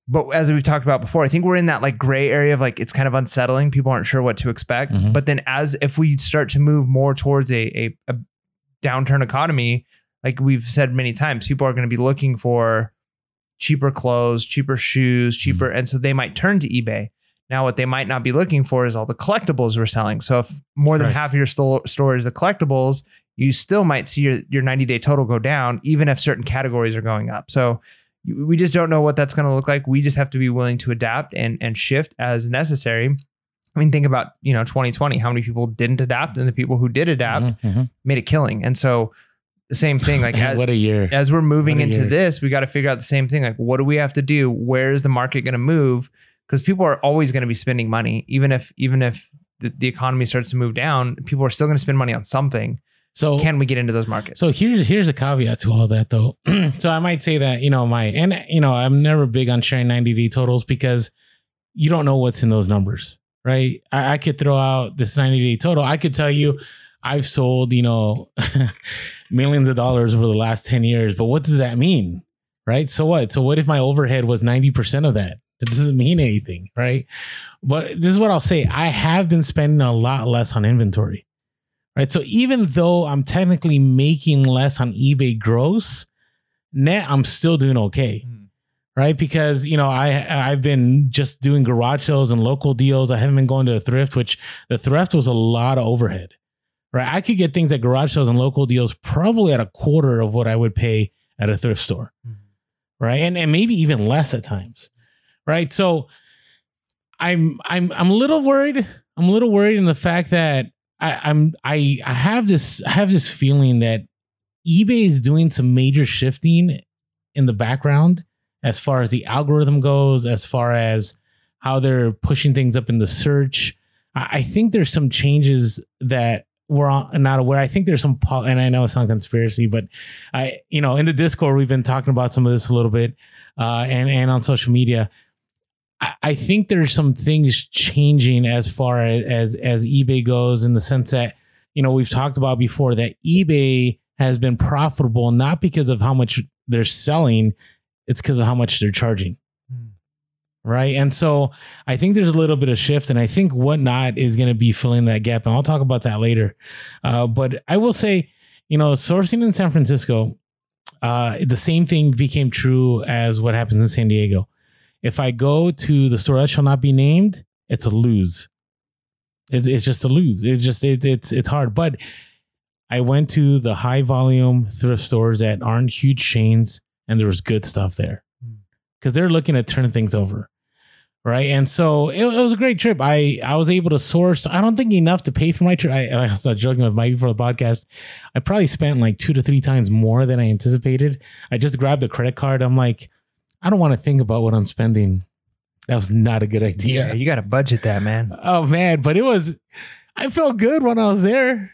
but 0.09 0.29
as 0.31 0.51
we've 0.51 0.65
talked 0.65 0.85
about 0.85 1.01
before 1.01 1.23
i 1.23 1.29
think 1.29 1.45
we're 1.45 1.55
in 1.55 1.67
that 1.67 1.81
like 1.81 1.97
gray 1.97 2.29
area 2.29 2.53
of 2.53 2.61
like 2.61 2.81
it's 2.81 2.93
kind 2.93 3.07
of 3.07 3.15
unsettling. 3.15 3.71
People 3.71 3.93
aren't 3.93 4.07
sure 4.07 4.23
what 4.23 4.37
to 4.39 4.51
expect. 4.51 4.93
Mm-hmm. 4.93 5.13
but 5.13 5.27
then 5.27 5.43
as 5.47 5.77
if 5.81 5.97
we 5.97 6.17
start 6.17 6.49
to 6.51 6.59
move 6.59 6.89
more 6.89 7.15
towards 7.15 7.53
a, 7.53 7.69
a, 7.77 7.97
a 8.09 8.17
downturn 8.83 9.23
economy 9.23 9.87
like 10.25 10.41
we've 10.41 10.65
said 10.65 10.93
many 10.93 11.13
times, 11.13 11.47
people 11.47 11.67
are 11.67 11.73
going 11.73 11.89
to 11.89 11.95
be 11.97 12.01
looking 12.01 12.37
for 12.37 12.93
cheaper 13.59 13.91
clothes, 13.91 14.45
cheaper 14.45 14.77
shoes, 14.77 15.37
cheaper, 15.37 15.71
and 15.71 15.89
so 15.89 15.99
they 15.99 16.13
might 16.13 16.37
turn 16.37 16.59
to 16.61 16.69
eBay. 16.69 17.11
Now, 17.53 17.63
what 17.65 17.77
they 17.77 17.85
might 17.85 18.09
not 18.09 18.23
be 18.25 18.33
looking 18.33 18.65
for 18.65 18.87
is 18.87 18.97
all 18.97 19.07
the 19.07 19.15
collectibles 19.15 19.77
we're 19.77 19.87
selling. 19.87 20.21
So, 20.23 20.41
if 20.41 20.51
more 20.75 20.97
than 20.99 21.05
Correct. 21.05 21.17
half 21.17 21.31
of 21.31 21.37
your 21.37 21.47
sto- 21.47 21.83
store 21.87 22.17
is 22.17 22.25
the 22.25 22.33
collectibles, 22.33 23.03
you 23.37 23.53
still 23.53 23.85
might 23.85 24.09
see 24.09 24.23
your, 24.23 24.39
your 24.49 24.63
90 24.63 24.87
day 24.87 24.99
total 24.99 25.25
go 25.27 25.39
down, 25.39 25.81
even 25.85 26.09
if 26.09 26.19
certain 26.19 26.45
categories 26.45 26.97
are 26.97 27.03
going 27.03 27.29
up. 27.31 27.51
So, 27.51 27.81
we 28.27 28.57
just 28.57 28.73
don't 28.73 28.89
know 28.89 29.03
what 29.03 29.17
that's 29.17 29.35
going 29.35 29.47
to 29.47 29.55
look 29.55 29.69
like. 29.69 29.87
We 29.87 30.01
just 30.01 30.17
have 30.17 30.31
to 30.31 30.39
be 30.39 30.49
willing 30.49 30.79
to 30.79 30.93
adapt 30.93 31.35
and 31.35 31.59
and 31.61 31.77
shift 31.77 32.15
as 32.19 32.49
necessary. 32.51 33.17
I 33.75 33.79
mean, 33.81 33.91
think 33.93 34.07
about 34.07 34.29
you 34.43 34.53
know 34.55 34.65
2020. 34.65 35.19
How 35.19 35.31
many 35.31 35.43
people 35.45 35.67
didn't 35.67 36.01
adapt, 36.01 36.37
and 36.39 36.49
the 36.49 36.53
people 36.53 36.79
who 36.79 36.89
did 36.89 37.09
adapt 37.09 37.45
Mhm, 37.45 37.61
mhm. 37.63 37.91
made 38.05 38.19
a 38.19 38.23
killing. 38.23 38.65
And 38.65 38.79
so, 38.79 39.13
the 39.69 39.75
same 39.75 39.99
thing. 39.99 40.21
Like 40.23 40.39
as, 40.39 40.57
what 40.63 40.71
a 40.71 40.75
year. 40.77 41.09
as 41.13 41.31
we're 41.33 41.43
moving 41.43 41.81
into 41.81 41.99
year. 42.01 42.07
this, 42.09 42.41
we 42.41 42.49
got 42.49 42.61
to 42.61 42.67
figure 42.67 42.89
out 42.91 42.99
the 42.99 43.05
same 43.05 43.29
thing. 43.29 43.43
Like, 43.43 43.57
what 43.57 43.77
do 43.79 43.85
we 43.85 43.97
have 43.97 44.13
to 44.15 44.23
do? 44.23 44.51
Where 44.51 44.93
is 44.93 45.03
the 45.03 45.09
market 45.11 45.43
going 45.43 45.53
to 45.53 45.59
move? 45.59 46.09
Because 46.53 46.67
people 46.67 46.85
are 46.85 46.99
always 46.99 47.33
going 47.33 47.41
to 47.41 47.47
be 47.47 47.55
spending 47.55 47.89
money, 47.89 48.27
even 48.29 48.53
if 48.53 48.75
even 48.77 49.01
if 49.01 49.31
the, 49.61 49.73
the 49.75 49.89
economy 49.89 50.27
starts 50.27 50.51
to 50.51 50.57
move 50.57 50.75
down, 50.75 51.17
people 51.25 51.47
are 51.47 51.51
still 51.51 51.67
going 51.67 51.77
to 51.77 51.81
spend 51.81 51.97
money 51.97 52.13
on 52.13 52.25
something. 52.25 52.79
So 53.15 53.39
Can 53.39 53.57
we 53.57 53.65
get 53.65 53.79
into 53.79 53.95
those 53.95 54.07
markets? 54.07 54.39
So 54.39 54.53
here's 54.53 54.87
here's 54.87 55.09
a 55.09 55.15
caveat 55.15 55.61
to 55.61 55.73
all 55.73 55.89
that 55.89 56.11
though. 56.11 56.37
so 56.77 56.91
I 56.91 56.99
might 56.99 57.23
say 57.23 57.39
that 57.39 57.63
you 57.63 57.71
know 57.71 57.87
my 57.87 58.05
and 58.05 58.45
you 58.51 58.61
know 58.61 58.75
I'm 58.75 59.01
never 59.01 59.25
big 59.25 59.49
on 59.49 59.63
sharing 59.63 59.89
90 59.89 60.13
day 60.13 60.29
totals 60.29 60.67
because 60.67 61.11
you 61.73 61.89
don't 61.89 62.05
know 62.05 62.19
what's 62.19 62.43
in 62.43 62.51
those 62.51 62.69
numbers, 62.69 63.17
right? 63.47 63.81
I, 63.91 64.13
I 64.13 64.19
could 64.19 64.37
throw 64.37 64.55
out 64.55 64.99
this 64.99 65.17
90 65.17 65.39
day 65.39 65.57
total. 65.57 65.83
I 65.83 65.97
could 65.97 66.13
tell 66.13 66.31
you 66.31 66.61
I've 67.03 67.25
sold 67.25 67.73
you 67.73 67.83
know 67.83 68.31
millions 69.31 69.71
of 69.71 69.77
dollars 69.77 70.13
over 70.13 70.27
the 70.27 70.37
last 70.37 70.67
10 70.67 70.85
years, 70.85 71.15
but 71.15 71.25
what 71.25 71.45
does 71.45 71.57
that 71.57 71.79
mean, 71.79 72.23
right? 72.67 72.91
So 72.91 73.07
what? 73.07 73.33
So 73.33 73.41
what 73.41 73.59
if 73.59 73.67
my 73.67 73.79
overhead 73.79 74.27
was 74.27 74.43
90 74.43 74.71
percent 74.71 75.07
of 75.07 75.15
that? 75.15 75.39
That 75.63 75.69
doesn't 75.71 75.97
mean 75.97 76.19
anything, 76.19 76.71
right? 76.77 77.07
But 77.63 78.01
this 78.01 78.11
is 78.11 78.19
what 78.19 78.33
I'll 78.33 78.41
say: 78.41 78.65
I 78.67 78.87
have 78.89 79.29
been 79.29 79.45
spending 79.45 79.81
a 79.81 79.93
lot 79.93 80.27
less 80.27 80.55
on 80.57 80.65
inventory 80.65 81.25
right? 81.95 82.11
So 82.11 82.23
even 82.25 82.65
though 82.71 83.05
I'm 83.05 83.23
technically 83.23 83.79
making 83.79 84.45
less 84.45 84.81
on 84.81 84.95
eBay 84.95 85.39
gross, 85.39 86.07
net 86.73 87.05
I'm 87.09 87.23
still 87.23 87.59
doing 87.59 87.77
okay, 87.77 88.25
Mhm. 88.27 88.47
right? 88.97 89.15
Because 89.17 89.67
you 89.67 89.77
know 89.77 89.89
I 89.91 90.27
I've 90.51 90.63
been 90.63 91.11
just 91.11 91.41
doing 91.43 91.63
garage 91.63 92.03
sales 92.03 92.31
and 92.33 92.43
local 92.43 92.73
deals. 92.75 93.11
I 93.11 93.19
haven't 93.19 93.37
been 93.37 93.47
going 93.47 93.67
to 93.67 93.77
a 93.77 93.81
thrift, 93.81 94.17
which 94.17 94.39
the 94.71 94.79
thrift 94.79 95.15
was 95.15 95.27
a 95.27 95.33
lot 95.35 95.77
of 95.79 95.87
overhead, 95.87 96.31
right? 96.95 97.07
I 97.15 97.21
could 97.21 97.37
get 97.37 97.53
things 97.55 97.71
at 97.73 97.83
garage 97.83 98.15
sales 98.15 98.29
and 98.29 98.39
local 98.39 98.65
deals 98.67 98.95
probably 98.95 99.53
at 99.53 99.61
a 99.61 99.67
quarter 99.67 100.21
of 100.23 100.35
what 100.35 100.49
I 100.49 100.57
would 100.57 100.75
pay 100.75 101.13
at 101.39 101.51
a 101.51 101.59
thrift 101.59 101.81
store, 101.83 102.15
Mhm. 102.27 102.37
right? 103.01 103.21
And 103.21 103.37
and 103.37 103.53
maybe 103.53 103.75
even 103.75 104.07
less 104.09 104.33
at 104.33 104.45
times, 104.45 104.89
right? 105.47 105.73
So 105.73 106.09
I'm 107.19 107.61
I'm 107.65 107.93
I'm 107.93 108.11
a 108.11 108.15
little 108.15 108.43
worried. 108.43 108.87
I'm 109.17 109.29
a 109.29 109.31
little 109.31 109.53
worried 109.53 109.77
in 109.77 109.85
the 109.85 109.95
fact 109.95 110.31
that 110.31 110.67
I, 111.01 111.21
I'm 111.25 111.53
I 111.65 111.99
I 112.05 112.13
have 112.13 112.49
this 112.49 112.83
I 112.85 112.91
have 112.91 113.13
this 113.13 113.31
feeling 113.31 113.81
that 113.81 114.03
eBay 114.67 115.05
is 115.05 115.21
doing 115.21 115.51
some 115.51 115.75
major 115.75 116.07
shifting 116.07 116.81
in 117.35 117.47
the 117.47 117.53
background 117.53 118.25
as 118.63 118.79
far 118.79 119.03
as 119.03 119.11
the 119.11 119.25
algorithm 119.27 119.81
goes, 119.81 120.25
as 120.25 120.47
far 120.47 120.73
as 120.73 121.19
how 121.59 121.81
they're 121.81 122.13
pushing 122.13 122.55
things 122.55 122.77
up 122.77 122.89
in 122.89 122.99
the 122.99 123.07
search. 123.07 123.77
I, 124.15 124.43
think 124.43 124.73
there's 124.73 124.93
some 124.93 125.09
changes 125.09 125.83
that 126.01 126.47
we're 126.69 126.91
not 127.15 127.39
aware. 127.39 127.59
I 127.59 127.67
think 127.67 127.87
there's 127.87 128.03
some, 128.03 128.19
and 128.31 128.61
I 128.61 128.69
know 128.69 128.85
it's 128.85 128.95
not 128.95 129.09
conspiracy, 129.09 129.67
but 129.67 129.85
I, 130.35 130.61
you 130.69 130.81
know, 130.81 130.97
in 130.97 131.07
the 131.07 131.13
Discord 131.13 131.57
we've 131.57 131.69
been 131.69 131.83
talking 131.83 132.11
about 132.11 132.35
some 132.35 132.47
of 132.47 132.53
this 132.53 132.69
a 132.69 132.75
little 132.75 132.91
bit, 132.91 133.17
uh, 133.59 133.87
and 133.89 134.11
and 134.11 134.31
on 134.31 134.43
social 134.43 134.73
media. 134.73 135.09
I- 136.23 136.35
think 136.35 136.69
there's 136.69 136.93
some 136.93 137.15
things 137.15 137.67
changing 137.67 138.47
as 138.47 138.69
far 138.69 139.05
as, 139.07 139.25
as 139.25 139.55
as 139.55 139.85
eBay 139.85 140.25
goes 140.25 140.65
in 140.65 140.75
the 140.75 140.81
sense 140.81 141.13
that 141.13 141.37
you 141.75 141.83
know 141.83 141.93
we've 141.93 142.11
talked 142.11 142.37
about 142.37 142.59
before 142.59 142.95
that 142.97 143.15
eBay 143.25 143.99
has 144.19 144.39
been 144.39 144.57
profitable 144.57 145.31
not 145.31 145.61
because 145.61 145.89
of 145.89 146.01
how 146.01 146.15
much 146.15 146.41
they're 146.69 146.85
selling, 146.85 147.53
it's 148.07 148.21
because 148.23 148.39
of 148.39 148.47
how 148.47 148.55
much 148.55 148.81
they're 148.81 148.91
charging. 148.93 149.37
Hmm. 149.71 149.89
Right. 150.65 150.97
And 150.97 151.13
so 151.13 151.51
I 151.87 151.97
think 151.97 152.15
there's 152.15 152.29
a 152.29 152.33
little 152.33 152.57
bit 152.57 152.69
of 152.69 152.79
shift, 152.79 153.11
and 153.11 153.19
I 153.19 153.27
think 153.27 153.53
Whatnot 153.53 154.19
is 154.19 154.37
going 154.37 154.49
to 154.49 154.55
be 154.55 154.73
filling 154.73 155.05
that 155.07 155.23
gap. 155.23 155.47
And 155.47 155.55
I'll 155.55 155.63
talk 155.63 155.81
about 155.81 156.03
that 156.03 156.21
later. 156.21 156.55
Uh, 157.03 157.27
but 157.27 157.63
I 157.69 157.77
will 157.77 157.93
say, 157.93 158.31
you 158.69 158.79
know, 158.79 158.93
sourcing 158.93 159.43
in 159.43 159.53
San 159.53 159.71
Francisco, 159.71 160.39
uh, 161.03 161.39
the 161.45 161.57
same 161.57 161.85
thing 161.85 162.13
became 162.13 162.51
true 162.51 163.03
as 163.05 163.41
what 163.41 163.55
happens 163.55 163.81
in 163.83 163.89
San 163.89 164.09
Diego. 164.09 164.49
If 165.03 165.19
I 165.19 165.31
go 165.33 165.71
to 165.71 166.09
the 166.09 166.19
store 166.19 166.41
that 166.41 166.49
shall 166.49 166.65
not 166.65 166.81
be 166.81 166.93
named, 166.93 167.45
it's 167.69 167.87
a 167.87 167.91
lose. 167.91 168.49
It's, 169.51 169.67
it's 169.67 169.85
just 169.85 170.05
a 170.05 170.09
lose. 170.09 170.43
It's 170.45 170.65
just 170.65 170.83
it, 170.85 171.05
it's 171.05 171.33
it's 171.33 171.49
hard. 171.49 171.75
But 171.75 171.97
I 172.89 173.01
went 173.01 173.31
to 173.31 173.59
the 173.59 173.75
high 173.77 174.03
volume 174.03 174.67
thrift 174.67 175.03
stores 175.03 175.41
that 175.41 175.63
aren't 175.63 175.91
huge 175.91 176.23
chains, 176.23 176.81
and 177.09 177.19
there 177.19 177.27
was 177.27 177.41
good 177.41 177.65
stuff 177.65 177.97
there 177.97 178.23
Hmm. 178.45 178.55
because 179.01 179.13
they're 179.15 179.29
looking 179.31 179.57
at 179.57 179.67
turning 179.67 179.91
things 179.91 180.15
over, 180.15 180.49
right? 181.25 181.47
And 181.49 181.69
so 181.69 182.09
it, 182.11 182.23
it 182.23 182.41
was 182.41 182.53
a 182.53 182.57
great 182.57 182.79
trip. 182.79 182.99
I 183.01 183.41
I 183.45 183.57
was 183.57 183.69
able 183.69 183.91
to 183.91 183.99
source. 183.99 184.47
I 184.47 184.61
don't 184.61 184.77
think 184.77 184.93
enough 184.93 185.23
to 185.25 185.33
pay 185.33 185.53
for 185.53 185.65
my 185.65 185.75
trip. 185.75 185.93
I, 185.93 186.07
I 186.09 186.23
was 186.29 186.45
not 186.45 186.57
joking 186.57 186.85
with 186.85 186.95
Mike 186.95 187.15
before 187.15 187.33
the 187.35 187.43
podcast. 187.43 187.87
I 188.35 188.41
probably 188.41 188.69
spent 188.69 189.01
like 189.01 189.19
two 189.19 189.33
to 189.33 189.43
three 189.43 189.61
times 189.61 189.91
more 189.91 190.25
than 190.27 190.39
I 190.39 190.49
anticipated. 190.49 191.21
I 191.51 191.59
just 191.59 191.79
grabbed 191.79 192.05
a 192.05 192.09
credit 192.09 192.37
card. 192.37 192.63
I'm 192.63 192.77
like, 192.77 193.11
I 193.63 193.71
don't 193.71 193.79
want 193.79 193.95
to 193.95 193.99
think 193.99 194.21
about 194.21 194.43
what 194.43 194.55
I'm 194.55 194.67
spending. 194.67 195.25
That 195.89 195.97
was 195.97 196.11
not 196.11 196.43
a 196.43 196.47
good 196.47 196.63
idea. 196.63 197.09
Yeah, 197.09 197.13
you 197.13 197.27
got 197.27 197.37
to 197.37 197.43
budget 197.43 197.83
that, 197.83 198.03
man. 198.03 198.37
Oh 198.43 198.67
man, 198.67 199.01
but 199.01 199.17
it 199.17 199.23
was. 199.23 199.57
I 200.17 200.29
felt 200.29 200.57
good 200.57 200.83
when 200.83 200.99
I 200.99 201.07
was 201.07 201.23
there. 201.23 201.73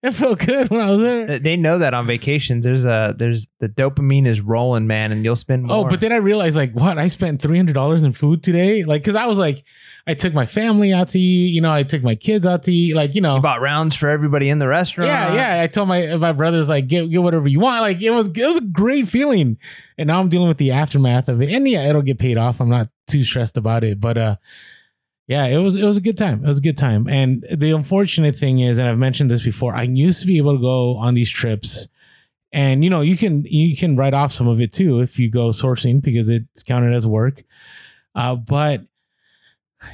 It 0.00 0.12
felt 0.12 0.38
good 0.38 0.70
when 0.70 0.80
I 0.80 0.90
was 0.92 1.00
there. 1.00 1.38
They- 1.40 1.56
know 1.56 1.78
that 1.78 1.92
on 1.92 2.06
vacations. 2.06 2.64
There's 2.64 2.84
a 2.84 3.16
there's 3.18 3.48
the 3.58 3.68
dopamine 3.68 4.26
is 4.26 4.40
rolling, 4.40 4.86
man, 4.86 5.10
and 5.10 5.24
you'll 5.24 5.34
spend 5.34 5.64
more. 5.64 5.78
Oh, 5.78 5.84
but 5.88 6.00
then 6.00 6.12
I 6.12 6.18
realized, 6.18 6.56
like, 6.56 6.70
what? 6.72 6.98
I 6.98 7.08
spent 7.08 7.42
three 7.42 7.56
hundred 7.56 7.72
dollars 7.74 8.04
in 8.04 8.12
food 8.12 8.44
today. 8.44 8.84
Like, 8.84 9.02
because 9.02 9.16
I 9.16 9.26
was 9.26 9.38
like, 9.38 9.64
I 10.06 10.14
took 10.14 10.32
my 10.32 10.46
family 10.46 10.92
out 10.92 11.08
to 11.08 11.18
eat. 11.18 11.48
You 11.52 11.60
know, 11.62 11.72
I 11.72 11.82
took 11.82 12.04
my 12.04 12.14
kids 12.14 12.46
out 12.46 12.62
to 12.64 12.72
eat. 12.72 12.94
Like, 12.94 13.16
you 13.16 13.20
know, 13.20 13.34
you 13.36 13.42
bought 13.42 13.60
rounds 13.60 13.96
for 13.96 14.08
everybody 14.08 14.48
in 14.50 14.60
the 14.60 14.68
restaurant. 14.68 15.08
yeah, 15.08 15.34
yeah. 15.56 15.62
I 15.62 15.66
told 15.66 15.88
my 15.88 16.14
my 16.16 16.30
brothers 16.30 16.68
like, 16.68 16.86
get 16.86 17.10
get 17.10 17.20
whatever 17.20 17.48
you 17.48 17.58
want. 17.58 17.80
Like, 17.80 18.00
it 18.00 18.10
was 18.10 18.28
it 18.28 18.46
was 18.46 18.58
a 18.58 18.62
great 18.62 19.08
feeling. 19.08 19.58
And 19.98 20.06
now 20.06 20.20
I'm 20.20 20.28
dealing 20.28 20.46
with 20.46 20.58
the 20.58 20.70
aftermath 20.70 21.28
of 21.28 21.42
it. 21.42 21.52
And 21.52 21.66
yeah, 21.66 21.88
it'll 21.88 22.02
get 22.02 22.20
paid 22.20 22.38
off. 22.38 22.60
I'm 22.60 22.70
not 22.70 22.88
too 23.08 23.24
stressed 23.24 23.56
about 23.56 23.82
it. 23.82 23.98
But 23.98 24.16
uh, 24.16 24.36
yeah, 25.28 25.44
it 25.44 25.58
was 25.58 25.76
it 25.76 25.84
was 25.84 25.98
a 25.98 26.00
good 26.00 26.16
time. 26.16 26.42
It 26.42 26.48
was 26.48 26.58
a 26.58 26.62
good 26.62 26.78
time. 26.78 27.06
And 27.06 27.46
the 27.54 27.72
unfortunate 27.72 28.34
thing 28.34 28.60
is, 28.60 28.78
and 28.78 28.88
I've 28.88 28.98
mentioned 28.98 29.30
this 29.30 29.42
before, 29.42 29.74
I 29.74 29.82
used 29.82 30.22
to 30.22 30.26
be 30.26 30.38
able 30.38 30.56
to 30.56 30.60
go 30.60 30.96
on 30.96 31.12
these 31.12 31.30
trips. 31.30 31.86
And 32.50 32.82
you 32.82 32.88
know, 32.88 33.02
you 33.02 33.14
can 33.14 33.44
you 33.44 33.76
can 33.76 33.94
write 33.94 34.14
off 34.14 34.32
some 34.32 34.48
of 34.48 34.58
it 34.62 34.72
too 34.72 35.00
if 35.00 35.18
you 35.18 35.30
go 35.30 35.50
sourcing 35.50 36.00
because 36.00 36.30
it's 36.30 36.62
counted 36.62 36.94
as 36.94 37.06
work. 37.06 37.42
Uh, 38.14 38.36
but 38.36 38.80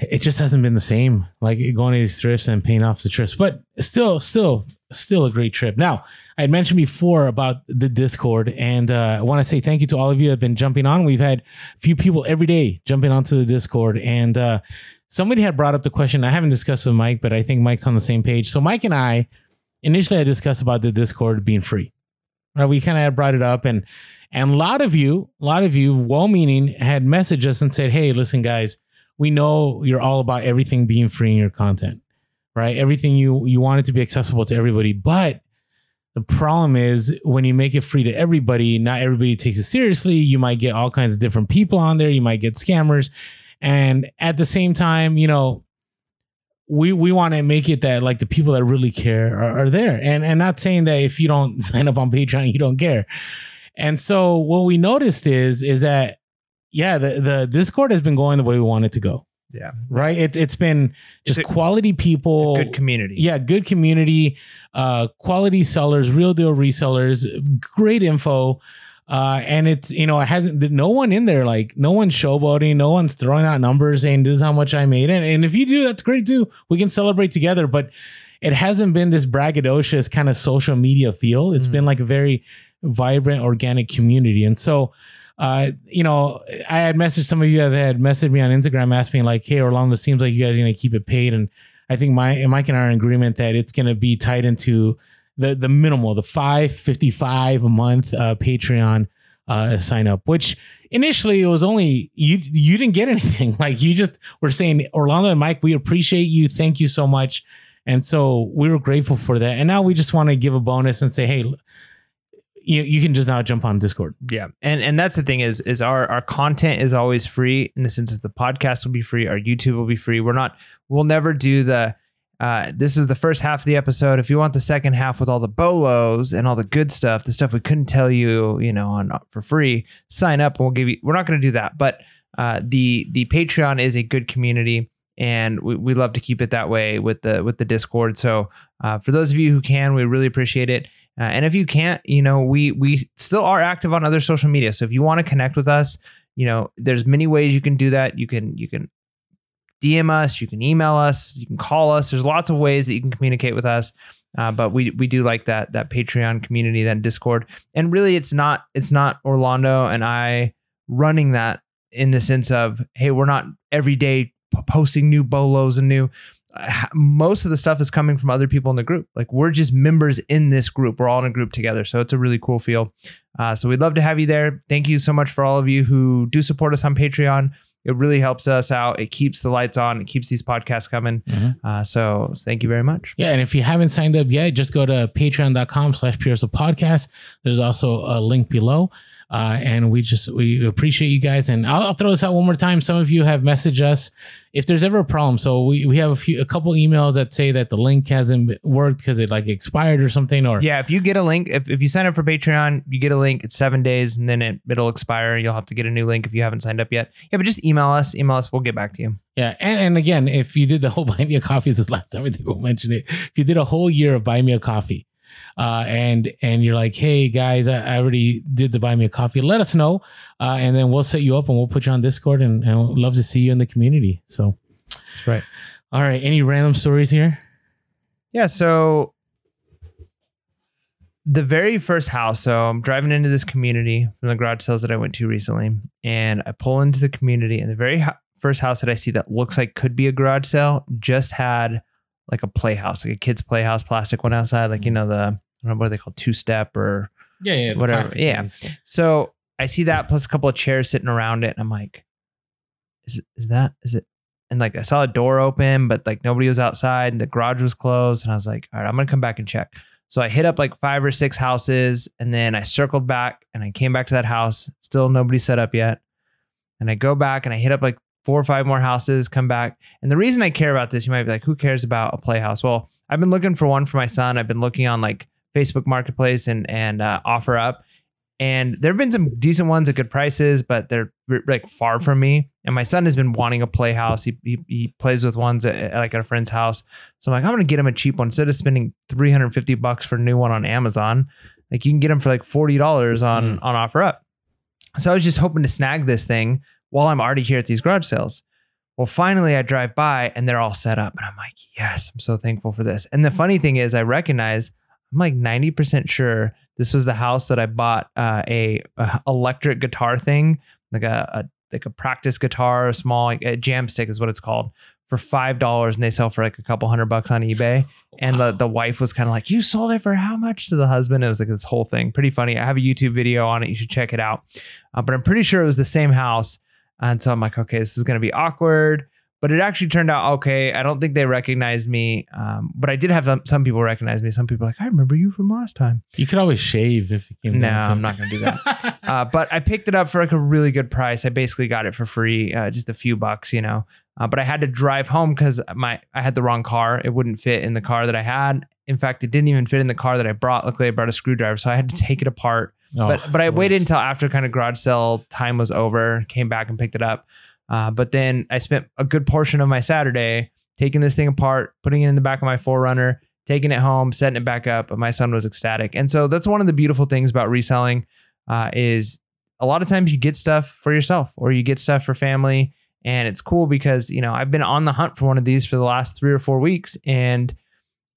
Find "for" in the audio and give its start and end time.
109.17-109.39, 129.31-129.41, 138.99-139.13, 175.31-175.45, 202.15-202.23, 273.55-273.67, 273.87-273.99, 290.05-290.17, 292.21-292.31, 302.71-302.85, 315.09-315.19, 316.31-316.45, 320.01-320.15, 340.09-340.19, 341.95-342.07, 370.83-370.93, 372.05-372.15, 375.19-375.27, 375.67-375.77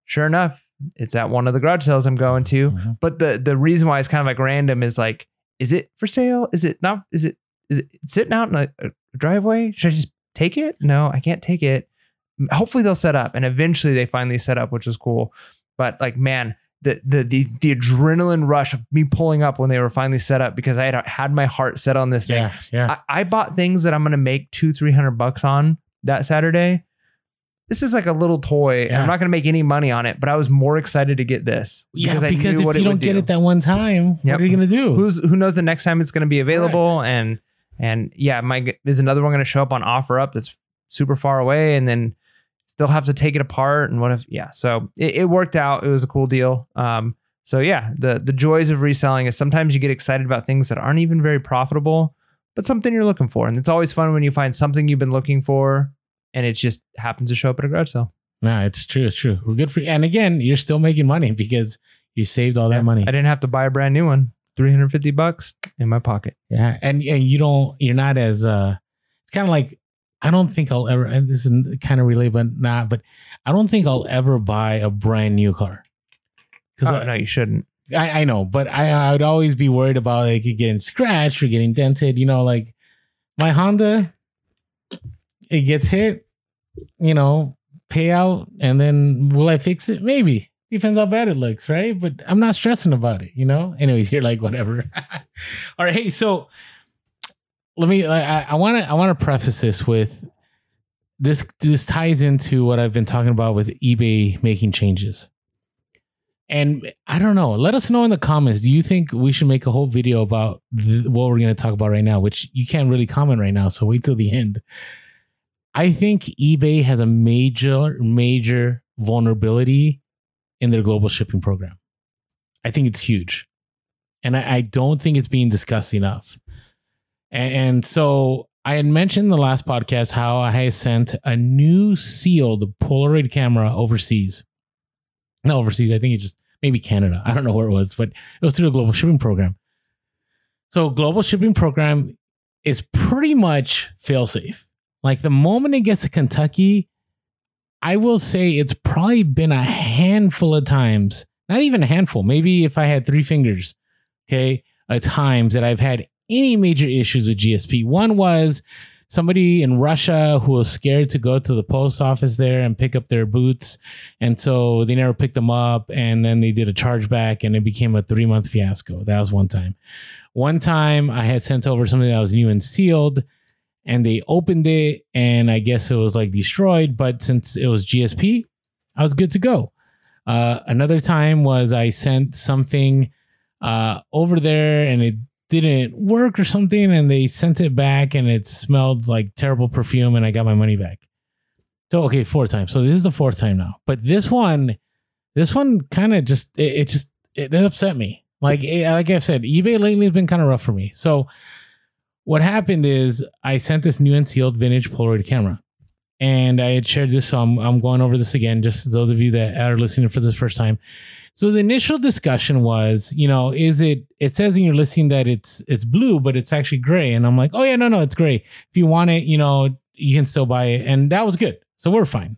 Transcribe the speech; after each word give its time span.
sure 0.05 0.27
enough, 0.27 0.66
it's 0.95 1.15
at 1.15 1.29
one 1.29 1.47
of 1.47 1.53
the 1.53 1.59
garage 1.59 1.85
sales 1.85 2.05
I'm 2.05 2.15
going 2.15 2.43
to. 2.45 2.71
Mm-hmm. 2.71 2.91
But 2.99 3.19
the 3.19 3.37
the 3.37 3.57
reason 3.57 3.87
why 3.87 3.99
it's 3.99 4.07
kind 4.07 4.21
of 4.21 4.25
like 4.25 4.39
random 4.39 4.83
is 4.83 4.97
like, 4.97 5.27
is 5.59 5.73
it 5.73 5.91
for 5.97 6.07
sale? 6.07 6.47
Is 6.53 6.63
it 6.63 6.77
not? 6.81 7.03
Is 7.11 7.25
it 7.25 7.37
is 7.69 7.79
it 7.79 7.89
sitting 8.05 8.33
out 8.33 8.49
in 8.49 8.55
a, 8.55 8.69
a 8.79 8.91
driveway? 9.17 9.71
Should 9.71 9.93
I 9.93 9.95
just 9.95 10.11
take 10.35 10.57
it? 10.57 10.77
No, 10.81 11.09
I 11.13 11.19
can't 11.19 11.41
take 11.41 11.63
it. 11.63 11.89
Hopefully 12.51 12.83
they'll 12.83 12.95
set 12.95 13.15
up, 13.15 13.33
and 13.33 13.43
eventually 13.43 13.93
they 13.93 14.05
finally 14.05 14.37
set 14.37 14.57
up, 14.57 14.71
which 14.71 14.85
was 14.85 14.97
cool. 14.97 15.33
But 15.77 15.99
like, 15.99 16.17
man, 16.17 16.55
the 16.81 17.01
the 17.03 17.23
the 17.23 17.47
the 17.61 17.75
adrenaline 17.75 18.47
rush 18.47 18.73
of 18.73 18.81
me 18.91 19.03
pulling 19.03 19.41
up 19.41 19.59
when 19.59 19.69
they 19.69 19.79
were 19.79 19.89
finally 19.89 20.19
set 20.19 20.41
up 20.41 20.55
because 20.55 20.77
I 20.77 20.85
had 20.85 21.07
had 21.07 21.33
my 21.33 21.45
heart 21.45 21.79
set 21.79 21.97
on 21.97 22.11
this 22.11 22.27
thing. 22.27 22.43
Yeah, 22.43 22.53
yeah. 22.71 22.97
I, 23.09 23.21
I 23.21 23.23
bought 23.23 23.55
things 23.55 23.83
that 23.83 23.93
I'm 23.93 24.03
gonna 24.03 24.17
make 24.17 24.51
two 24.51 24.73
three 24.73 24.91
hundred 24.91 25.11
bucks 25.11 25.43
on 25.43 25.77
that 26.03 26.25
Saturday. 26.25 26.83
This 27.69 27.83
is 27.83 27.93
like 27.93 28.05
a 28.05 28.13
little 28.13 28.39
toy, 28.39 28.83
and 28.83 28.91
Yeah. 28.91 29.01
I'm 29.01 29.07
not 29.07 29.19
gonna 29.19 29.29
make 29.29 29.45
any 29.45 29.61
money 29.63 29.91
on 29.91 30.05
it. 30.05 30.19
But 30.19 30.29
I 30.29 30.35
was 30.35 30.49
more 30.49 30.77
excited 30.77 31.17
to 31.17 31.25
get 31.25 31.43
this 31.45 31.85
yeah, 31.93 32.11
I 32.11 32.29
because 32.29 32.59
if 32.59 32.75
you 32.77 32.83
don't 32.83 33.01
get 33.01 33.13
do. 33.13 33.19
it 33.19 33.27
that 33.27 33.41
one 33.41 33.59
time, 33.59 34.19
Yep. 34.23 34.33
what 34.33 34.41
are 34.41 34.45
you 34.45 34.55
gonna 34.55 34.67
do? 34.67 34.95
who's 34.95 35.19
who 35.21 35.35
knows 35.35 35.55
the 35.55 35.61
next 35.61 35.83
time 35.83 35.99
it's 36.01 36.11
going 36.11 36.21
to 36.21 36.27
be 36.27 36.39
available 36.39 37.01
and 37.01 37.39
and 37.79 38.11
yeah 38.15 38.41
my 38.41 38.73
there's 38.85 38.99
another 38.99 39.21
one 39.21 39.31
going 39.31 39.39
to 39.39 39.45
show 39.45 39.61
up 39.61 39.71
on 39.73 39.81
OfferUp 39.83 40.31
that's 40.33 40.55
super 40.87 41.15
far 41.15 41.39
away 41.39 41.75
and 41.75 41.87
then 41.87 42.15
still 42.65 42.87
have 42.87 43.05
to 43.05 43.13
take 43.13 43.35
it 43.35 43.41
apart 43.41 43.91
and 43.91 43.99
what 44.01 44.11
if 44.11 44.25
yeah 44.29 44.49
so 44.51 44.89
it, 44.97 45.15
it 45.15 45.25
worked 45.29 45.55
out 45.55 45.83
it 45.83 45.89
was 45.89 46.03
a 46.03 46.07
cool 46.07 46.25
deal 46.27 46.67
um 46.75 47.15
so 47.43 47.59
yeah 47.59 47.91
the 47.97 48.19
the 48.23 48.33
joys 48.33 48.69
of 48.69 48.81
reselling 48.81 49.25
is 49.25 49.35
sometimes 49.37 49.73
you 49.73 49.79
get 49.79 49.91
excited 49.91 50.25
about 50.25 50.45
things 50.45 50.69
that 50.69 50.77
aren't 50.77 50.99
even 50.99 51.21
very 51.21 51.39
profitable 51.39 52.15
but 52.55 52.65
something 52.65 52.93
you're 52.93 53.05
looking 53.05 53.27
for 53.27 53.47
and 53.47 53.57
it's 53.57 53.69
always 53.69 53.91
fun 53.93 54.13
when 54.13 54.23
you 54.23 54.31
find 54.31 54.55
something 54.55 54.87
you've 54.87 54.97
been 54.99 55.11
looking 55.11 55.41
for 55.41 55.91
and 56.33 56.45
it 56.45 56.53
just 56.53 56.83
happens 56.97 57.29
to 57.29 57.35
show 57.35 57.49
up 57.49 57.59
at 57.59 57.65
a 57.65 57.67
garage 57.67 57.91
sale 57.91 58.13
no, 58.41 58.61
it's 58.61 58.85
true. 58.85 59.07
It's 59.07 59.15
true. 59.15 59.39
We're 59.45 59.55
good 59.55 59.71
for 59.71 59.79
you. 59.79 59.87
And 59.87 60.03
again, 60.05 60.41
you're 60.41 60.57
still 60.57 60.79
making 60.79 61.07
money 61.07 61.31
because 61.31 61.79
you 62.15 62.23
saved 62.23 62.57
all 62.57 62.69
that 62.69 62.83
money. 62.83 63.01
i 63.03 63.05
didn't 63.05 63.25
have 63.25 63.39
to 63.41 63.47
buy 63.47 63.65
a 63.65 63.71
brand 63.71 63.93
new 63.93 64.05
one 64.05 64.31
350 64.57 65.11
bucks 65.11 65.55
in 65.77 65.87
my 65.89 65.99
pocket 65.99 66.35
Yeah, 66.49 66.77
and 66.81 67.01
and 67.03 67.23
you 67.23 67.37
don't, 67.37 67.75
you're 67.79 67.95
not 67.95 68.17
as 68.17 68.43
uh, 68.43 68.75
it's 69.23 69.31
kind 69.31 69.47
of 69.47 69.49
like 69.49 69.79
I 70.21 70.31
don't 70.31 70.47
think 70.47 70.71
I'll 70.71 70.87
ever. 70.87 71.05
And 71.05 71.29
this 71.29 71.45
is 71.45 71.77
kind 71.79 72.01
of 72.01 72.07
related, 72.07 72.33
but 72.33 72.47
not. 72.57 72.89
But 72.89 73.01
I 73.45 73.51
don't 73.51 73.67
think 73.67 73.85
I'll 73.85 74.07
ever 74.09 74.39
buy 74.39 74.75
a 74.75 74.89
brand 74.89 75.35
new 75.35 75.53
car 75.53 75.83
because 76.75 76.93
oh, 76.93 77.03
no 77.03 77.13
you 77.13 77.27
shouldn't 77.27 77.67
I, 77.95 78.21
I 78.21 78.23
know, 78.23 78.45
but 78.45 78.67
I 78.67 78.89
I 78.89 79.11
would 79.11 79.21
always 79.21 79.55
be 79.55 79.69
worried 79.69 79.97
about 79.97 80.25
like 80.25 80.43
getting 80.43 80.79
scratched 80.79 81.41
or 81.43 81.47
getting 81.47 81.73
dented. 81.73 82.17
You 82.17 82.25
know, 82.25 82.43
like 82.43 82.73
my 83.37 83.51
Honda, 83.51 84.13
it 85.49 85.61
gets 85.61 85.87
hit, 85.87 86.27
you 86.99 87.13
know, 87.13 87.57
payout, 87.89 88.47
and 88.59 88.79
then 88.79 89.29
will 89.29 89.49
I 89.49 89.57
fix 89.57 89.89
it? 89.89 90.01
Maybe. 90.01 90.51
Depends 90.69 90.99
how 90.99 91.05
bad 91.05 91.29
it 91.29 91.37
looks, 91.37 91.69
right? 91.69 91.97
But 91.97 92.15
I'm 92.27 92.39
not 92.39 92.55
stressing 92.55 92.91
about 92.91 93.21
it, 93.21 93.31
you 93.35 93.45
know? 93.45 93.75
Anyways, 93.79 94.11
you're 94.11 94.21
like, 94.21 94.41
whatever. 94.41 94.83
All 95.79 95.85
right. 95.85 95.95
Hey, 95.95 96.09
so 96.09 96.49
let 97.77 97.87
me 97.87 98.05
I 98.05 98.55
want 98.55 98.79
to 98.79 98.89
I 98.89 98.93
want 98.95 99.17
to 99.17 99.23
preface 99.23 99.61
this 99.61 99.85
with 99.85 100.25
this 101.19 101.45
this 101.59 101.85
ties 101.85 102.21
into 102.21 102.65
what 102.65 102.79
I've 102.79 102.93
been 102.93 103.05
talking 103.05 103.31
about 103.31 103.55
with 103.55 103.67
eBay 103.79 104.41
making 104.43 104.71
changes. 104.71 105.29
And 106.49 106.91
I 107.05 107.19
don't 107.19 107.35
know. 107.35 107.51
Let 107.51 107.75
us 107.75 107.89
know 107.89 108.03
in 108.05 108.09
the 108.09 108.17
comments. 108.17 108.61
Do 108.61 108.71
you 108.71 108.81
think 108.81 109.11
we 109.11 109.33
should 109.33 109.47
make 109.47 109.65
a 109.65 109.71
whole 109.71 109.87
video 109.87 110.21
about 110.21 110.61
th- 110.77 111.05
what 111.05 111.27
we're 111.27 111.39
going 111.39 111.53
to 111.53 111.61
talk 111.61 111.73
about 111.73 111.91
right 111.91 112.03
now? 112.03 112.21
Which 112.21 112.49
you 112.53 112.65
can't 112.65 112.89
really 112.89 113.05
comment 113.05 113.41
right 113.41 113.53
now, 113.53 113.67
so 113.67 113.85
wait 113.85 114.03
till 114.03 114.15
the 114.15 114.31
end. 114.37 114.61
I 115.77 115.91
think 115.91 116.23
eBay 116.41 116.83
has 116.83 116.99
a 116.99 117.05
major, 117.05 117.97
major 117.99 118.81
vulnerability 118.97 120.01
in 120.59 120.71
their 120.71 120.81
global 120.81 121.07
shipping 121.07 121.39
program. 121.39 121.77
I 122.65 122.71
think 122.71 122.87
it's 122.87 123.01
huge, 123.01 123.47
and 124.23 124.35
I, 124.35 124.55
I 124.55 124.61
don't 124.61 125.01
think 125.01 125.17
it's 125.17 125.27
being 125.27 125.49
discussed 125.49 125.93
enough. 125.93 126.37
And, 127.31 127.53
and 127.53 127.85
so 127.85 128.49
I 128.65 128.73
had 128.73 128.87
mentioned 128.87 129.25
in 129.25 129.29
the 129.29 129.37
last 129.37 129.65
podcast 129.65 130.11
how 130.11 130.37
I 130.39 130.69
sent 130.69 131.15
a 131.23 131.37
new 131.37 131.95
sealed 131.95 132.73
Polaroid 132.79 133.31
camera 133.31 133.73
overseas 133.73 134.43
not 135.47 135.57
overseas. 135.57 135.91
I 135.91 135.99
think 135.99 136.13
it 136.13 136.19
just 136.19 136.41
maybe 136.61 136.79
Canada. 136.79 137.21
I 137.25 137.33
don't 137.33 137.43
know 137.43 137.53
where 137.53 137.67
it 137.67 137.71
was, 137.71 137.95
but 137.95 138.09
it 138.09 138.45
was 138.45 138.55
through 138.55 138.65
the 138.65 138.73
global 138.73 138.93
shipping 138.93 139.19
program. 139.19 139.55
So 140.69 140.89
global 140.89 141.21
shipping 141.21 141.53
program 141.53 142.17
is 142.63 142.81
pretty 142.81 143.33
much 143.33 143.89
fail 143.97 144.27
safe. 144.27 144.66
Like 145.03 145.21
the 145.21 145.29
moment 145.29 145.75
it 145.75 145.81
gets 145.81 146.01
to 146.01 146.09
Kentucky, 146.09 146.89
I 147.81 147.97
will 147.97 148.19
say 148.19 148.51
it's 148.51 148.73
probably 148.73 149.23
been 149.23 149.51
a 149.51 149.61
handful 149.61 150.55
of 150.55 150.65
times, 150.65 151.25
not 151.47 151.59
even 151.59 151.83
a 151.83 151.87
handful, 151.87 152.23
maybe 152.23 152.65
if 152.65 152.77
I 152.77 152.85
had 152.85 153.05
three 153.05 153.23
fingers, 153.23 153.75
okay, 154.27 154.63
at 154.89 155.03
times 155.03 155.53
that 155.53 155.63
I've 155.63 155.79
had 155.79 156.07
any 156.29 156.55
major 156.55 156.87
issues 156.87 157.27
with 157.27 157.37
GSP. 157.37 157.85
One 157.85 158.17
was 158.17 158.61
somebody 159.07 159.63
in 159.63 159.79
Russia 159.79 160.39
who 160.39 160.53
was 160.53 160.69
scared 160.69 161.09
to 161.09 161.17
go 161.17 161.39
to 161.39 161.53
the 161.53 161.63
post 161.63 162.01
office 162.01 162.37
there 162.37 162.61
and 162.61 162.77
pick 162.77 162.95
up 162.95 163.07
their 163.07 163.25
boots. 163.25 163.77
And 164.19 164.37
so 164.39 164.83
they 164.83 164.95
never 164.95 165.13
picked 165.13 165.35
them 165.35 165.49
up. 165.49 165.89
And 165.93 166.25
then 166.25 166.41
they 166.41 166.51
did 166.51 166.67
a 166.67 166.73
chargeback 166.73 167.43
and 167.43 167.55
it 167.55 167.63
became 167.63 167.95
a 167.95 168.01
three 168.01 168.25
month 168.25 168.49
fiasco. 168.49 169.03
That 169.03 169.19
was 169.19 169.31
one 169.31 169.47
time. 169.47 169.75
One 170.33 170.59
time 170.59 171.09
I 171.09 171.23
had 171.23 171.41
sent 171.41 171.65
over 171.65 171.85
something 171.87 172.09
that 172.09 172.19
was 172.19 172.33
new 172.33 172.49
and 172.49 172.61
sealed 172.61 173.23
and 173.87 174.05
they 174.05 174.21
opened 174.27 174.67
it 174.67 175.05
and 175.13 175.49
I 175.49 175.59
guess 175.59 175.89
it 175.89 175.95
was 175.95 176.15
like 176.15 176.31
destroyed. 176.31 176.97
But 176.97 177.21
since 177.21 177.55
it 177.55 177.67
was 177.67 177.85
GSP, 177.85 178.43
I 178.95 179.03
was 179.03 179.13
good 179.13 179.31
to 179.31 179.39
go. 179.39 179.71
Uh, 180.27 180.59
another 180.67 180.99
time 180.99 181.45
was 181.45 181.71
I 181.71 181.89
sent 181.89 182.35
something 182.35 183.11
uh, 183.61 184.01
over 184.11 184.39
there 184.39 184.91
and 184.91 185.01
it 185.01 185.15
didn't 185.49 185.97
work 185.97 186.37
or 186.37 186.43
something 186.43 186.91
and 186.91 187.09
they 187.09 187.27
sent 187.27 187.61
it 187.61 187.73
back 187.73 188.13
and 188.13 188.29
it 188.29 188.45
smelled 188.45 189.07
like 189.07 189.33
terrible 189.35 189.69
perfume 189.69 190.15
and 190.15 190.25
I 190.25 190.31
got 190.31 190.45
my 190.45 190.53
money 190.53 190.75
back. 190.75 190.99
So 191.89 192.03
okay, 192.03 192.25
four 192.25 192.47
times. 192.47 192.73
So 192.73 192.81
this 192.81 192.93
is 192.93 193.03
the 193.03 193.11
fourth 193.11 193.39
time 193.39 193.55
now. 193.55 193.77
But 193.85 194.03
this 194.03 194.29
one, 194.29 194.77
this 195.35 195.55
one 195.55 195.81
kind 195.81 196.13
of 196.13 196.25
just 196.25 196.57
it, 196.59 196.73
it 196.73 196.87
just 196.89 197.09
it, 197.33 197.53
it 197.53 197.63
upset 197.63 197.95
me. 197.95 198.25
Like 198.41 198.63
it, 198.65 198.91
like 198.91 199.09
I've 199.09 199.23
said, 199.23 199.43
eBay 199.43 199.79
lately 199.79 200.05
has 200.05 200.13
been 200.13 200.27
kind 200.27 200.41
of 200.41 200.49
rough 200.49 200.61
for 200.61 200.73
me. 200.73 200.91
So 200.93 201.27
what 202.27 202.41
happened 202.41 202.85
is 202.85 203.25
I 203.41 203.57
sent 203.57 203.83
this 203.83 204.01
new 204.01 204.13
and 204.13 204.27
sealed 204.27 204.57
vintage 204.57 204.91
Polaroid 204.91 205.25
camera. 205.25 205.61
And 206.19 206.59
I 206.59 206.71
had 206.71 206.85
shared 206.85 207.11
this, 207.11 207.27
so 207.27 207.39
I'm, 207.39 207.57
I'm 207.57 207.79
going 207.79 208.01
over 208.01 208.17
this 208.17 208.33
again, 208.33 208.61
just 208.61 208.91
those 208.91 209.11
of 209.11 209.21
you 209.21 209.31
that 209.31 209.55
are 209.55 209.77
listening 209.77 210.09
for 210.09 210.19
the 210.19 210.33
first 210.33 210.57
time. 210.57 210.77
So 211.35 211.51
the 211.51 211.59
initial 211.59 211.99
discussion 211.99 212.63
was, 212.63 213.13
you 213.15 213.29
know, 213.29 213.53
is 213.53 213.79
it? 213.79 214.03
It 214.19 214.35
says 214.35 214.57
in 214.57 214.63
your 214.63 214.73
listing 214.73 215.07
that 215.09 215.27
it's 215.27 215.61
it's 215.67 215.85
blue, 215.85 216.19
but 216.19 216.35
it's 216.35 216.51
actually 216.51 216.79
gray, 216.79 217.13
and 217.13 217.25
I'm 217.25 217.37
like, 217.37 217.51
oh 217.53 217.63
yeah, 217.63 217.75
no, 217.75 217.87
no, 217.87 218.01
it's 218.01 218.15
gray. 218.15 218.37
If 218.37 218.75
you 218.75 218.87
want 218.87 219.11
it, 219.11 219.23
you 219.23 219.37
know, 219.37 219.69
you 219.93 220.15
can 220.17 220.25
still 220.25 220.47
buy 220.47 220.65
it, 220.65 220.87
and 220.87 221.11
that 221.11 221.25
was 221.25 221.37
good. 221.37 221.59
So 221.75 221.91
we're 221.91 222.05
fine. 222.05 222.37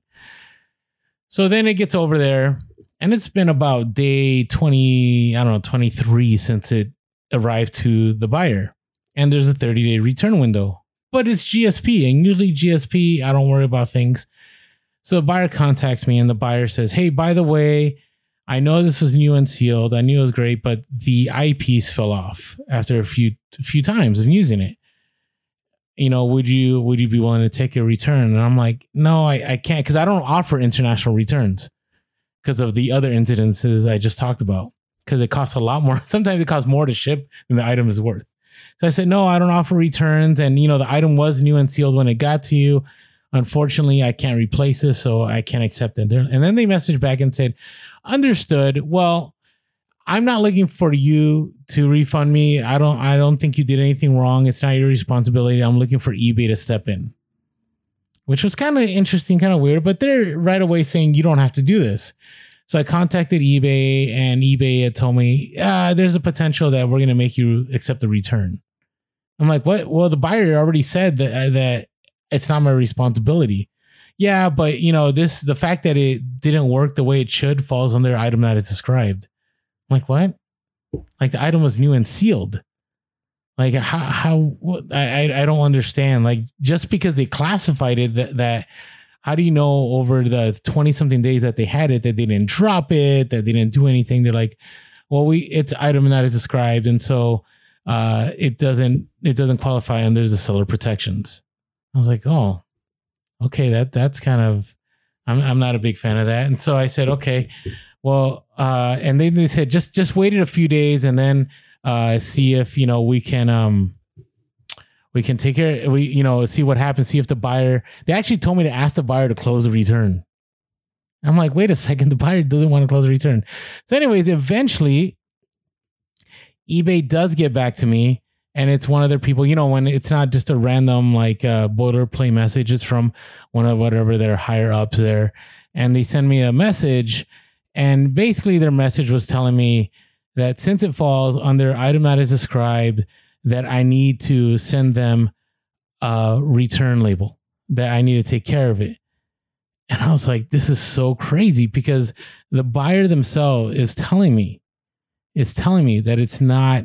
So 1.30 1.47
then 1.47 1.65
it 1.65 1.75
gets 1.75 1.95
over 1.95 2.17
there, 2.17 2.60
and 2.99 3.13
it's 3.13 3.30
been 3.30 3.47
about 3.47 3.93
day 3.93 4.43
twenty, 4.43 5.38
I 5.38 5.43
don't 5.45 5.54
know, 5.54 5.62
twenty 5.62 5.89
three 5.89 6.36
since 6.36 6.73
it 6.73 6.91
arrived 7.32 7.73
to 7.75 8.12
the 8.12 8.28
buyer, 8.28 8.75
and 9.15 9.32
there's 9.32 9.50
a 9.50 9.54
thirty 9.54 9.84
day 9.84 10.00
return 10.00 10.39
window, 10.39 10.84
but 11.12 11.28
it's 11.28 11.43
GSP, 11.43 12.10
and 12.10 12.26
usually 12.26 12.54
GSP, 12.54 13.24
I 13.24 13.32
don't 13.32 13.50
worry 13.50 13.65
about 13.65 13.89
things. 13.89 14.28
So 15.02 15.15
the 15.15 15.22
buyer 15.22 15.48
contacts 15.48 16.08
me, 16.08 16.19
and 16.19 16.30
the 16.30 16.36
buyer 16.36 16.67
says, 16.67 16.91
hey, 16.91 17.10
by 17.10 17.34
the 17.34 17.43
way. 17.43 18.02
I 18.50 18.60
know 18.60 18.82
this 18.82 19.00
was 19.00 19.13
new 19.13 19.36
and 19.36 19.48
sealed. 19.48 19.93
I 19.93 20.02
knew 20.02 20.17
it 20.17 20.24
was 20.24 20.32
great, 20.32 20.63
but 20.63 20.80
the 20.91 21.30
eyepiece 21.30 21.93
fell 21.93 22.12
off 22.12 22.58
after 22.67 23.00
a 23.00 23.06
few 23.06 23.36
few 23.62 23.84
times 23.84 24.19
of 24.19 24.26
using 24.26 24.60
it. 24.60 24.76
You 25.95 26.10
know, 26.10 26.26
would 26.26 26.50
you 26.50 26.82
would 26.82 27.00
you 27.00 27.08
be 27.08 27.19
willing 27.19 27.43
to 27.43 27.50
take 27.56 27.76
a 27.76 27.84
return? 27.84 28.34
And 28.34 28.39
I'm 28.39 28.58
like, 28.58 28.88
no, 28.91 29.28
I, 29.28 29.52
I 29.52 29.58
can't 29.58 29.86
because 29.86 29.95
I 29.95 30.04
don't 30.04 30.24
offer 30.24 30.60
international 30.60 31.13
returns 31.13 31.69
because 32.41 32.60
of 32.60 32.74
the 32.74 32.91
other 32.91 33.12
incidences 33.12 33.88
I 33.88 34.00
just 34.00 34.17
talked 34.17 34.41
about. 34.41 34.72
Because 35.06 35.22
it 35.22 35.30
costs 35.30 35.56
a 35.56 35.60
lot 35.60 35.84
more. 35.84 36.02
Sometimes 36.06 36.41
it 36.41 36.48
costs 36.48 36.67
more 36.67 36.88
to 36.88 36.93
ship 36.93 37.30
than 37.48 37.58
the 37.58 37.65
item 37.65 37.88
is 37.88 38.02
worth. 38.02 38.26
So 38.79 38.87
I 38.87 38.91
said, 38.91 39.07
no, 39.07 39.27
I 39.27 39.39
don't 39.39 39.49
offer 39.49 39.75
returns. 39.75 40.39
And 40.39 40.57
you 40.57 40.67
know, 40.67 40.77
the 40.77 40.91
item 40.91 41.15
was 41.15 41.41
new 41.41 41.57
and 41.57 41.69
sealed 41.69 41.95
when 41.95 42.07
it 42.07 42.15
got 42.15 42.43
to 42.43 42.55
you. 42.55 42.83
Unfortunately, 43.31 44.01
I 44.01 44.11
can't 44.11 44.37
replace 44.37 44.81
this, 44.81 44.99
so 44.99 45.21
I 45.21 45.41
can't 45.41 45.63
accept 45.63 45.99
it. 45.99 46.11
And 46.11 46.43
then 46.43 46.55
they 46.55 46.65
messaged 46.65 46.99
back 46.99 47.21
and 47.21 47.33
said, 47.35 47.53
understood. 48.03 48.81
Well, 48.81 49.35
I'm 50.07 50.25
not 50.25 50.41
looking 50.41 50.65
for 50.65 50.91
you 50.91 51.53
to 51.67 51.87
refund 51.87 52.33
me. 52.33 52.61
I 52.61 52.79
don't 52.79 52.97
I 52.97 53.15
don't 53.17 53.37
think 53.37 53.59
you 53.59 53.63
did 53.63 53.79
anything 53.79 54.17
wrong. 54.17 54.47
It's 54.47 54.63
not 54.63 54.71
your 54.71 54.87
responsibility. 54.87 55.61
I'm 55.61 55.77
looking 55.77 55.99
for 55.99 56.13
eBay 56.13 56.47
to 56.47 56.55
step 56.55 56.87
in. 56.87 57.13
Which 58.25 58.43
was 58.43 58.55
kind 58.55 58.77
of 58.77 58.83
interesting, 58.83 59.37
kind 59.37 59.53
of 59.53 59.59
weird, 59.59 59.83
but 59.83 59.99
they're 59.99 60.37
right 60.37 60.61
away 60.61 60.83
saying 60.83 61.13
you 61.13 61.23
don't 61.23 61.37
have 61.37 61.51
to 61.53 61.61
do 61.61 61.79
this. 61.79 62.13
So 62.65 62.79
I 62.79 62.83
contacted 62.83 63.41
eBay 63.41 64.11
and 64.13 64.41
eBay 64.41 64.83
had 64.83 64.95
told 64.95 65.15
me, 65.15 65.55
ah, 65.59 65.93
there's 65.95 66.15
a 66.15 66.19
potential 66.19 66.71
that 66.71 66.87
we're 66.89 66.99
going 66.99 67.09
to 67.09 67.15
make 67.15 67.37
you 67.37 67.67
accept 67.73 68.01
the 68.01 68.07
return. 68.07 68.61
I'm 69.39 69.47
like, 69.47 69.65
what? 69.65 69.88
Well, 69.88 70.10
the 70.10 70.17
buyer 70.17 70.58
already 70.58 70.84
said 70.84 71.17
that, 71.17 71.32
uh, 71.32 71.49
that 71.52 71.88
it's 72.32 72.49
not 72.49 72.62
my 72.62 72.71
responsibility. 72.71 73.69
Yeah, 74.17 74.49
but 74.49 74.80
you 74.80 74.91
know, 74.91 75.12
this, 75.12 75.41
the 75.41 75.56
fact 75.56 75.84
that 75.84 75.95
it 75.95 76.41
didn't 76.41 76.67
work 76.67 76.95
the 76.95 77.04
way 77.04 77.21
it 77.21 77.30
should 77.30 77.63
falls 77.63 77.93
under 77.93 78.15
item 78.17 78.41
that 78.41 78.58
is 78.58 78.67
described. 78.67 79.28
I'm 79.89 79.95
like, 79.95 80.10
what? 80.10 80.36
Like 81.21 81.32
the 81.32 81.41
item 81.41 81.63
was 81.63 81.80
new 81.80 81.93
and 81.93 82.06
sealed. 82.06 82.62
Like 83.58 83.73
how, 83.73 83.97
how, 83.97 84.52
I, 84.91 85.32
I 85.34 85.45
don't 85.45 85.62
understand. 85.62 86.23
Like 86.23 86.39
just 86.62 86.89
because 86.89 87.15
they 87.15 87.25
classified 87.25 87.99
it 87.99 88.15
that, 88.15 88.38
that 88.38 88.67
how 89.21 89.36
do 89.36 89.43
you 89.43 89.52
know 89.52 89.93
over 89.93 90.23
the 90.23 90.60
20 90.63 90.91
something 90.91 91.21
days 91.21 91.41
that 91.41 91.56
they 91.56 91.65
had 91.65 91.91
it 91.91 92.04
that 92.04 92.15
they 92.15 92.25
didn't 92.25 92.47
drop 92.47 92.91
it 92.91 93.30
that 93.30 93.45
they 93.45 93.52
didn't 93.52 93.73
do 93.73 93.88
anything 93.88 94.23
they're 94.23 94.34
like 94.34 94.58
well 95.10 95.25
we 95.25 95.39
it's 95.39 95.73
item 95.80 96.08
that 96.10 96.23
is 96.23 96.34
described 96.34 96.88
and 96.88 97.02
so 97.02 97.43
uh 97.85 98.31
it 98.37 98.57
doesn't 98.57 99.07
it 99.23 99.35
doesn't 99.35 99.59
qualify 99.59 100.05
under 100.05 100.27
the 100.27 100.37
seller 100.37 100.65
protections. 100.65 101.41
I 101.95 101.97
was 101.97 102.07
like 102.07 102.25
oh 102.25 102.63
okay 103.43 103.69
that 103.69 103.91
that's 103.91 104.19
kind 104.19 104.41
of 104.41 104.75
i'm, 105.25 105.41
I'm 105.41 105.59
not 105.59 105.75
a 105.75 105.79
big 105.79 105.97
fan 105.97 106.17
of 106.17 106.27
that. 106.27 106.45
And 106.45 106.61
so 106.61 106.75
i 106.75 106.87
said 106.87 107.09
okay 107.09 107.49
well 108.03 108.45
uh 108.57 108.97
and 109.01 109.19
then 109.19 109.33
they 109.33 109.47
said 109.47 109.69
just 109.69 109.93
just 109.93 110.15
waited 110.15 110.41
a 110.41 110.45
few 110.45 110.67
days 110.67 111.03
and 111.03 111.17
then 111.17 111.49
uh 111.83 112.19
see 112.19 112.53
if 112.53 112.77
you 112.77 112.85
know 112.85 113.01
we 113.01 113.21
can 113.21 113.49
um 113.49 113.95
we 115.13 115.23
can 115.23 115.37
take 115.37 115.55
care 115.55 115.89
we 115.89 116.03
you 116.03 116.23
know 116.23 116.45
see 116.45 116.63
what 116.63 116.77
happens 116.77 117.07
see 117.07 117.19
if 117.19 117.27
the 117.27 117.35
buyer 117.35 117.83
they 118.05 118.13
actually 118.13 118.37
told 118.37 118.57
me 118.57 118.63
to 118.63 118.69
ask 118.69 118.95
the 118.95 119.03
buyer 119.03 119.27
to 119.27 119.35
close 119.35 119.63
the 119.63 119.71
return. 119.71 120.23
I'm 121.23 121.37
like 121.37 121.55
wait 121.55 121.71
a 121.71 121.75
second 121.75 122.09
the 122.09 122.15
buyer 122.15 122.43
doesn't 122.43 122.69
want 122.69 122.83
to 122.83 122.87
close 122.87 123.03
the 123.03 123.09
return. 123.09 123.43
So 123.87 123.95
anyways 123.95 124.27
eventually 124.27 125.17
ebay 126.69 127.05
does 127.08 127.36
get 127.36 127.53
back 127.53 127.75
to 127.75 127.86
me 127.86 128.21
and 128.55 128.69
it's 128.69 128.88
one 128.88 129.03
of 129.03 129.10
their 129.10 129.19
people 129.19 129.45
you 129.45 129.55
know 129.55 129.67
when 129.67 129.88
it's 129.88 130.12
not 130.12 130.32
just 130.32 130.49
a 130.49 130.55
random 130.55 131.13
like 131.13 131.43
uh 131.43 131.67
boilerplate 131.67 132.34
message 132.34 132.71
it's 132.71 132.84
from 132.84 133.12
one 133.51 133.65
of 133.65 133.79
whatever 133.79 134.17
their 134.17 134.36
higher 134.36 134.71
ups 134.71 134.97
there 134.97 135.34
and 135.73 135.95
they 135.95 136.03
send 136.03 136.27
me 136.27 136.41
a 136.41 136.53
message 136.53 137.25
and 137.75 138.13
basically 138.13 138.58
their 138.58 138.71
message 138.71 139.12
was 139.12 139.27
telling 139.27 139.55
me 139.55 139.91
that 140.36 140.60
since 140.60 140.84
it 140.84 140.95
falls 140.95 141.38
under 141.38 141.75
item 141.75 142.03
that 142.03 142.19
is 142.19 142.29
described 142.29 143.05
that 143.43 143.65
I 143.65 143.84
need 143.84 144.19
to 144.21 144.58
send 144.58 144.95
them 144.95 145.32
a 146.01 146.39
return 146.41 147.01
label, 147.01 147.39
that 147.69 147.93
I 147.93 148.01
need 148.01 148.23
to 148.23 148.29
take 148.29 148.45
care 148.45 148.69
of 148.69 148.82
it. 148.82 148.97
And 149.89 150.01
I 150.01 150.12
was 150.12 150.27
like, 150.27 150.49
this 150.49 150.69
is 150.69 150.79
so 150.79 151.15
crazy 151.15 151.67
because 151.67 152.13
the 152.51 152.63
buyer 152.63 153.08
themselves 153.08 153.75
is 153.75 153.95
telling 153.95 154.36
me, 154.36 154.62
is 155.39 155.54
telling 155.54 155.86
me 155.86 156.02
that 156.02 156.19
it's 156.19 156.41
not 156.41 156.84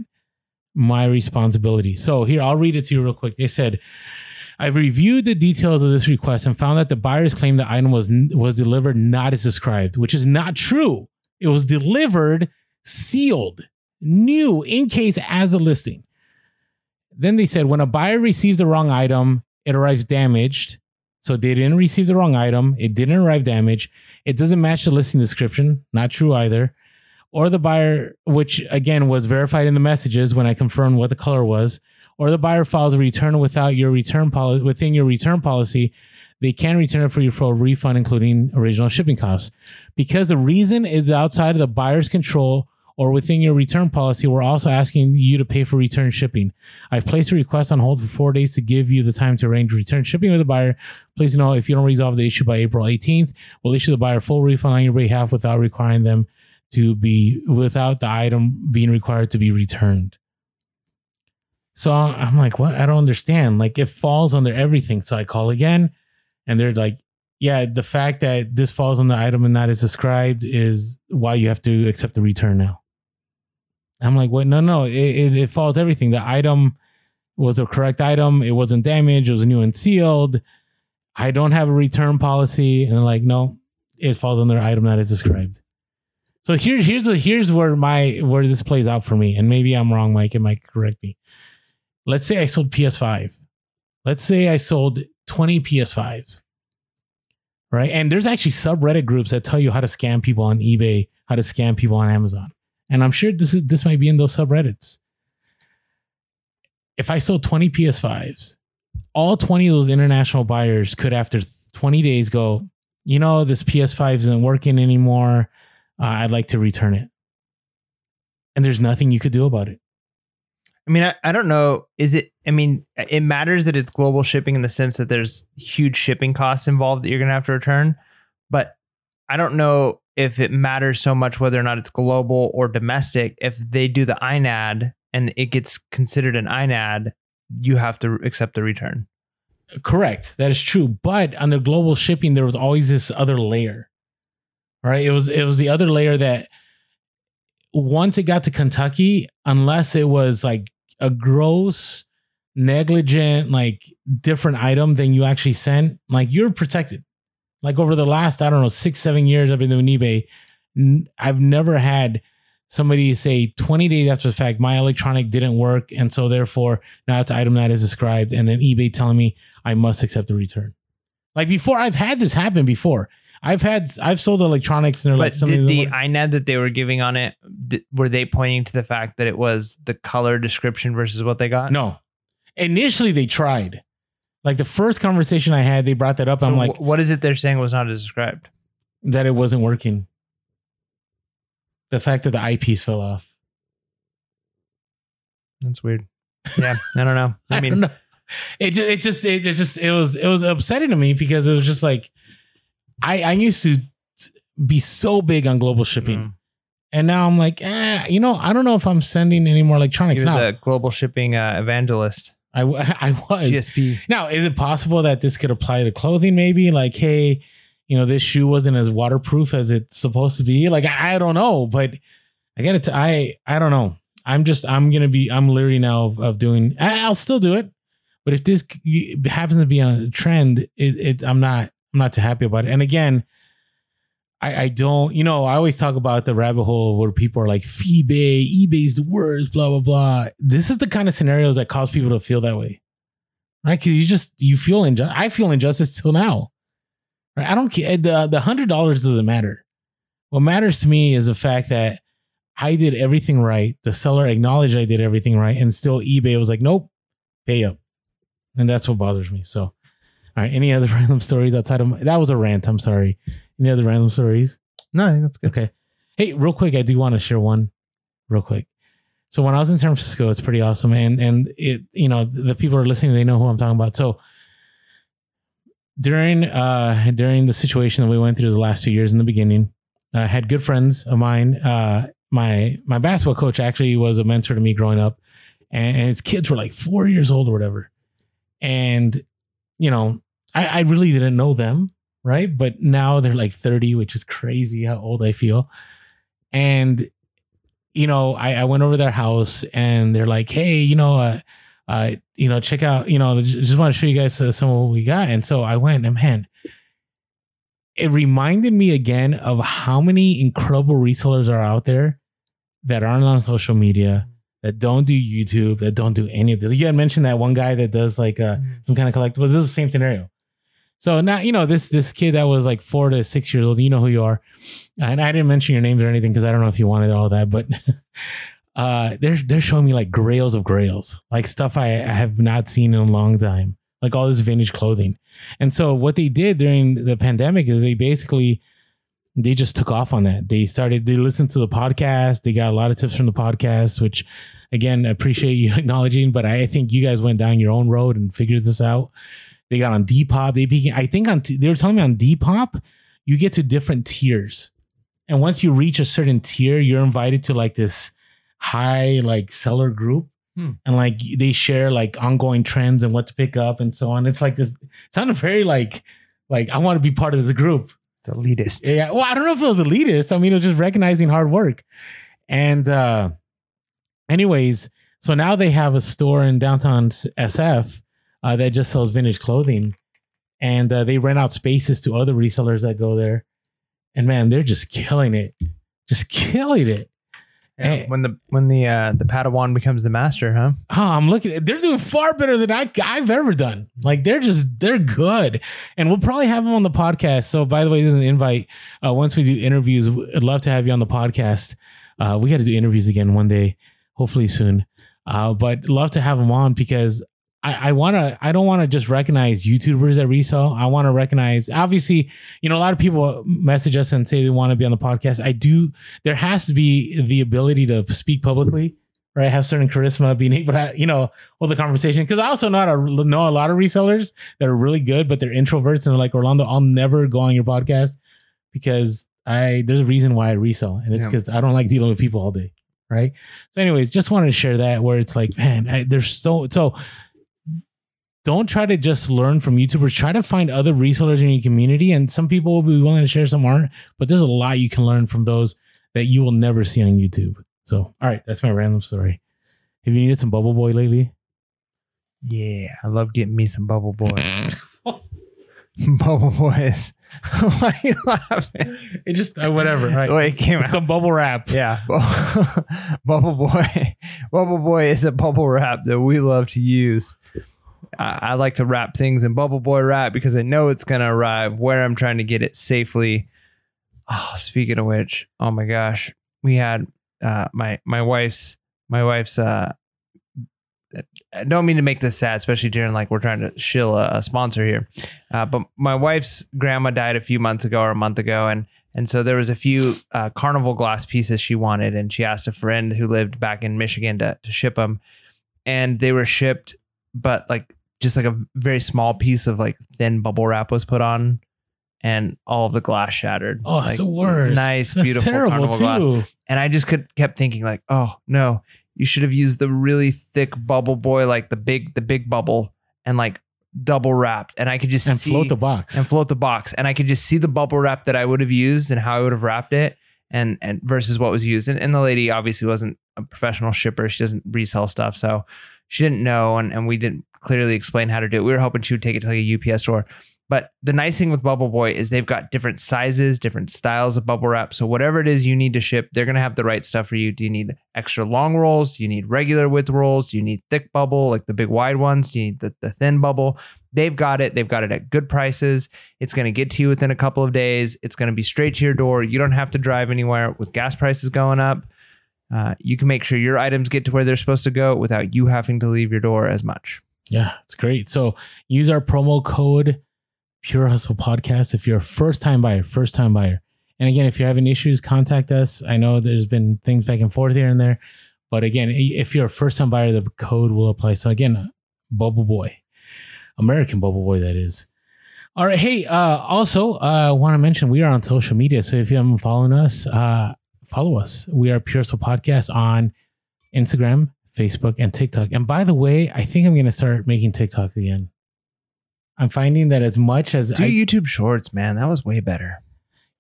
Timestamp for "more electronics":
209.62-210.22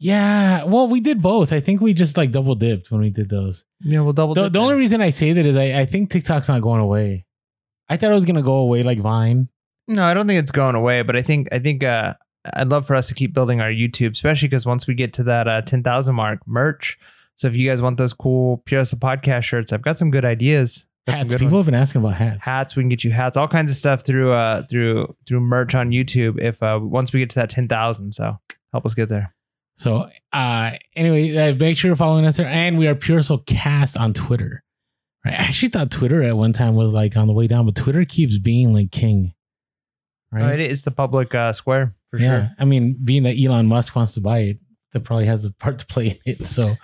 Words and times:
yeah, 0.00 0.64
well, 0.64 0.88
we 0.88 1.00
did 1.00 1.22
both. 1.22 1.52
I 1.52 1.60
think 1.60 1.80
we 1.80 1.94
just 1.94 2.16
like 2.16 2.32
double 2.32 2.56
dipped 2.56 2.90
when 2.90 3.00
we 3.00 3.10
did 3.10 3.28
those. 3.28 3.64
Yeah, 3.80 4.00
we'll 4.00 4.12
double. 4.12 4.34
The, 4.34 4.48
the 4.48 4.58
only 4.58 4.74
reason 4.74 5.00
I 5.00 5.10
say 5.10 5.32
that 5.32 5.46
is 5.46 5.56
I, 5.56 5.80
I 5.80 5.84
think 5.86 6.10
TikTok's 6.10 6.48
not 6.48 6.62
going 6.62 6.80
away. 6.80 7.26
I 7.88 7.96
thought 7.96 8.10
it 8.10 8.14
was 8.14 8.24
going 8.24 8.36
to 8.36 8.42
go 8.42 8.56
away 8.56 8.82
like 8.82 8.98
Vine. 8.98 9.48
No, 9.86 10.02
I 10.04 10.14
don't 10.14 10.26
think 10.26 10.40
it's 10.40 10.50
going 10.50 10.74
away, 10.74 11.02
but 11.02 11.14
I 11.14 11.22
think 11.22 11.48
I 11.52 11.58
think 11.58 11.84
uh, 11.84 12.14
I'd 12.54 12.70
love 12.70 12.86
for 12.86 12.96
us 12.96 13.06
to 13.08 13.14
keep 13.14 13.32
building 13.34 13.60
our 13.60 13.70
YouTube, 13.70 14.12
especially 14.12 14.48
because 14.48 14.66
once 14.66 14.86
we 14.86 14.94
get 14.94 15.12
to 15.14 15.22
that 15.24 15.46
uh, 15.46 15.62
ten 15.62 15.82
thousand 15.82 16.14
mark, 16.16 16.40
merch. 16.46 16.98
So 17.36 17.46
if 17.48 17.56
you 17.56 17.68
guys 17.68 17.82
want 17.82 17.98
those 17.98 18.12
cool 18.12 18.58
Pure 18.64 18.80
Hustle 18.80 18.98
podcast 18.98 19.42
shirts, 19.44 19.72
I've 19.72 19.82
got 19.82 19.98
some 19.98 20.10
good 20.10 20.24
ideas. 20.24 20.86
Got 21.06 21.16
Hats. 21.18 21.34
People 21.34 21.48
ones. 21.48 21.58
have 21.60 21.66
been 21.66 21.74
asking 21.74 22.00
about 22.00 22.14
hats. 22.14 22.38
hats. 22.44 22.76
We 22.76 22.82
can 22.82 22.88
get 22.88 23.04
you 23.04 23.10
hats, 23.10 23.36
all 23.36 23.46
kinds 23.48 23.70
of 23.70 23.76
stuff 23.76 24.04
through 24.06 24.32
uh 24.32 24.62
through 24.70 25.14
through 25.26 25.40
merch 25.40 25.74
on 25.74 25.90
YouTube. 25.90 26.40
If 26.40 26.62
uh 26.62 26.78
once 26.82 27.12
we 27.12 27.20
get 27.20 27.30
to 27.30 27.36
that 27.40 27.50
ten 27.50 27.68
thousand, 27.68 28.12
so 28.12 28.38
help 28.72 28.86
us 28.86 28.94
get 28.94 29.08
there. 29.10 29.34
So, 29.76 30.08
uh, 30.32 30.70
anyway, 30.94 31.36
uh, 31.36 31.54
make 31.56 31.76
sure 31.76 31.88
you're 31.88 31.96
following 31.96 32.24
us 32.24 32.36
there. 32.36 32.46
And 32.46 32.78
we 32.78 32.86
are 32.86 32.94
Pure 32.94 33.18
Hustle 33.18 33.38
Cast 33.38 33.96
on 33.96 34.14
Twitter. 34.14 34.62
Right? 35.24 35.34
I 35.34 35.36
actually 35.38 35.70
thought 35.70 35.90
Twitter 35.90 36.22
at 36.22 36.36
one 36.36 36.52
time 36.52 36.76
was 36.76 36.92
like 36.92 37.16
on 37.16 37.26
the 37.26 37.32
way 37.32 37.48
down, 37.48 37.66
but 37.66 37.74
Twitter 37.74 38.04
keeps 38.04 38.38
being 38.38 38.72
like 38.72 38.92
king. 38.92 39.34
Uh, 40.32 40.38
Right? 40.38 40.60
it 40.60 40.70
is 40.70 40.82
the 40.84 40.90
public 40.92 41.34
uh, 41.34 41.52
square 41.52 41.94
for 42.06 42.18
yeah. 42.18 42.28
sure. 42.28 42.50
I 42.58 42.64
mean, 42.66 42.96
being 43.04 43.24
that 43.24 43.36
Elon 43.36 43.66
Musk 43.66 43.96
wants 43.96 44.14
to 44.14 44.20
buy 44.20 44.38
it, 44.40 44.58
that 44.92 45.00
probably 45.00 45.26
has 45.26 45.44
a 45.44 45.52
part 45.52 45.80
to 45.80 45.86
play 45.86 46.06
in 46.08 46.18
it. 46.24 46.46
So 46.46 46.76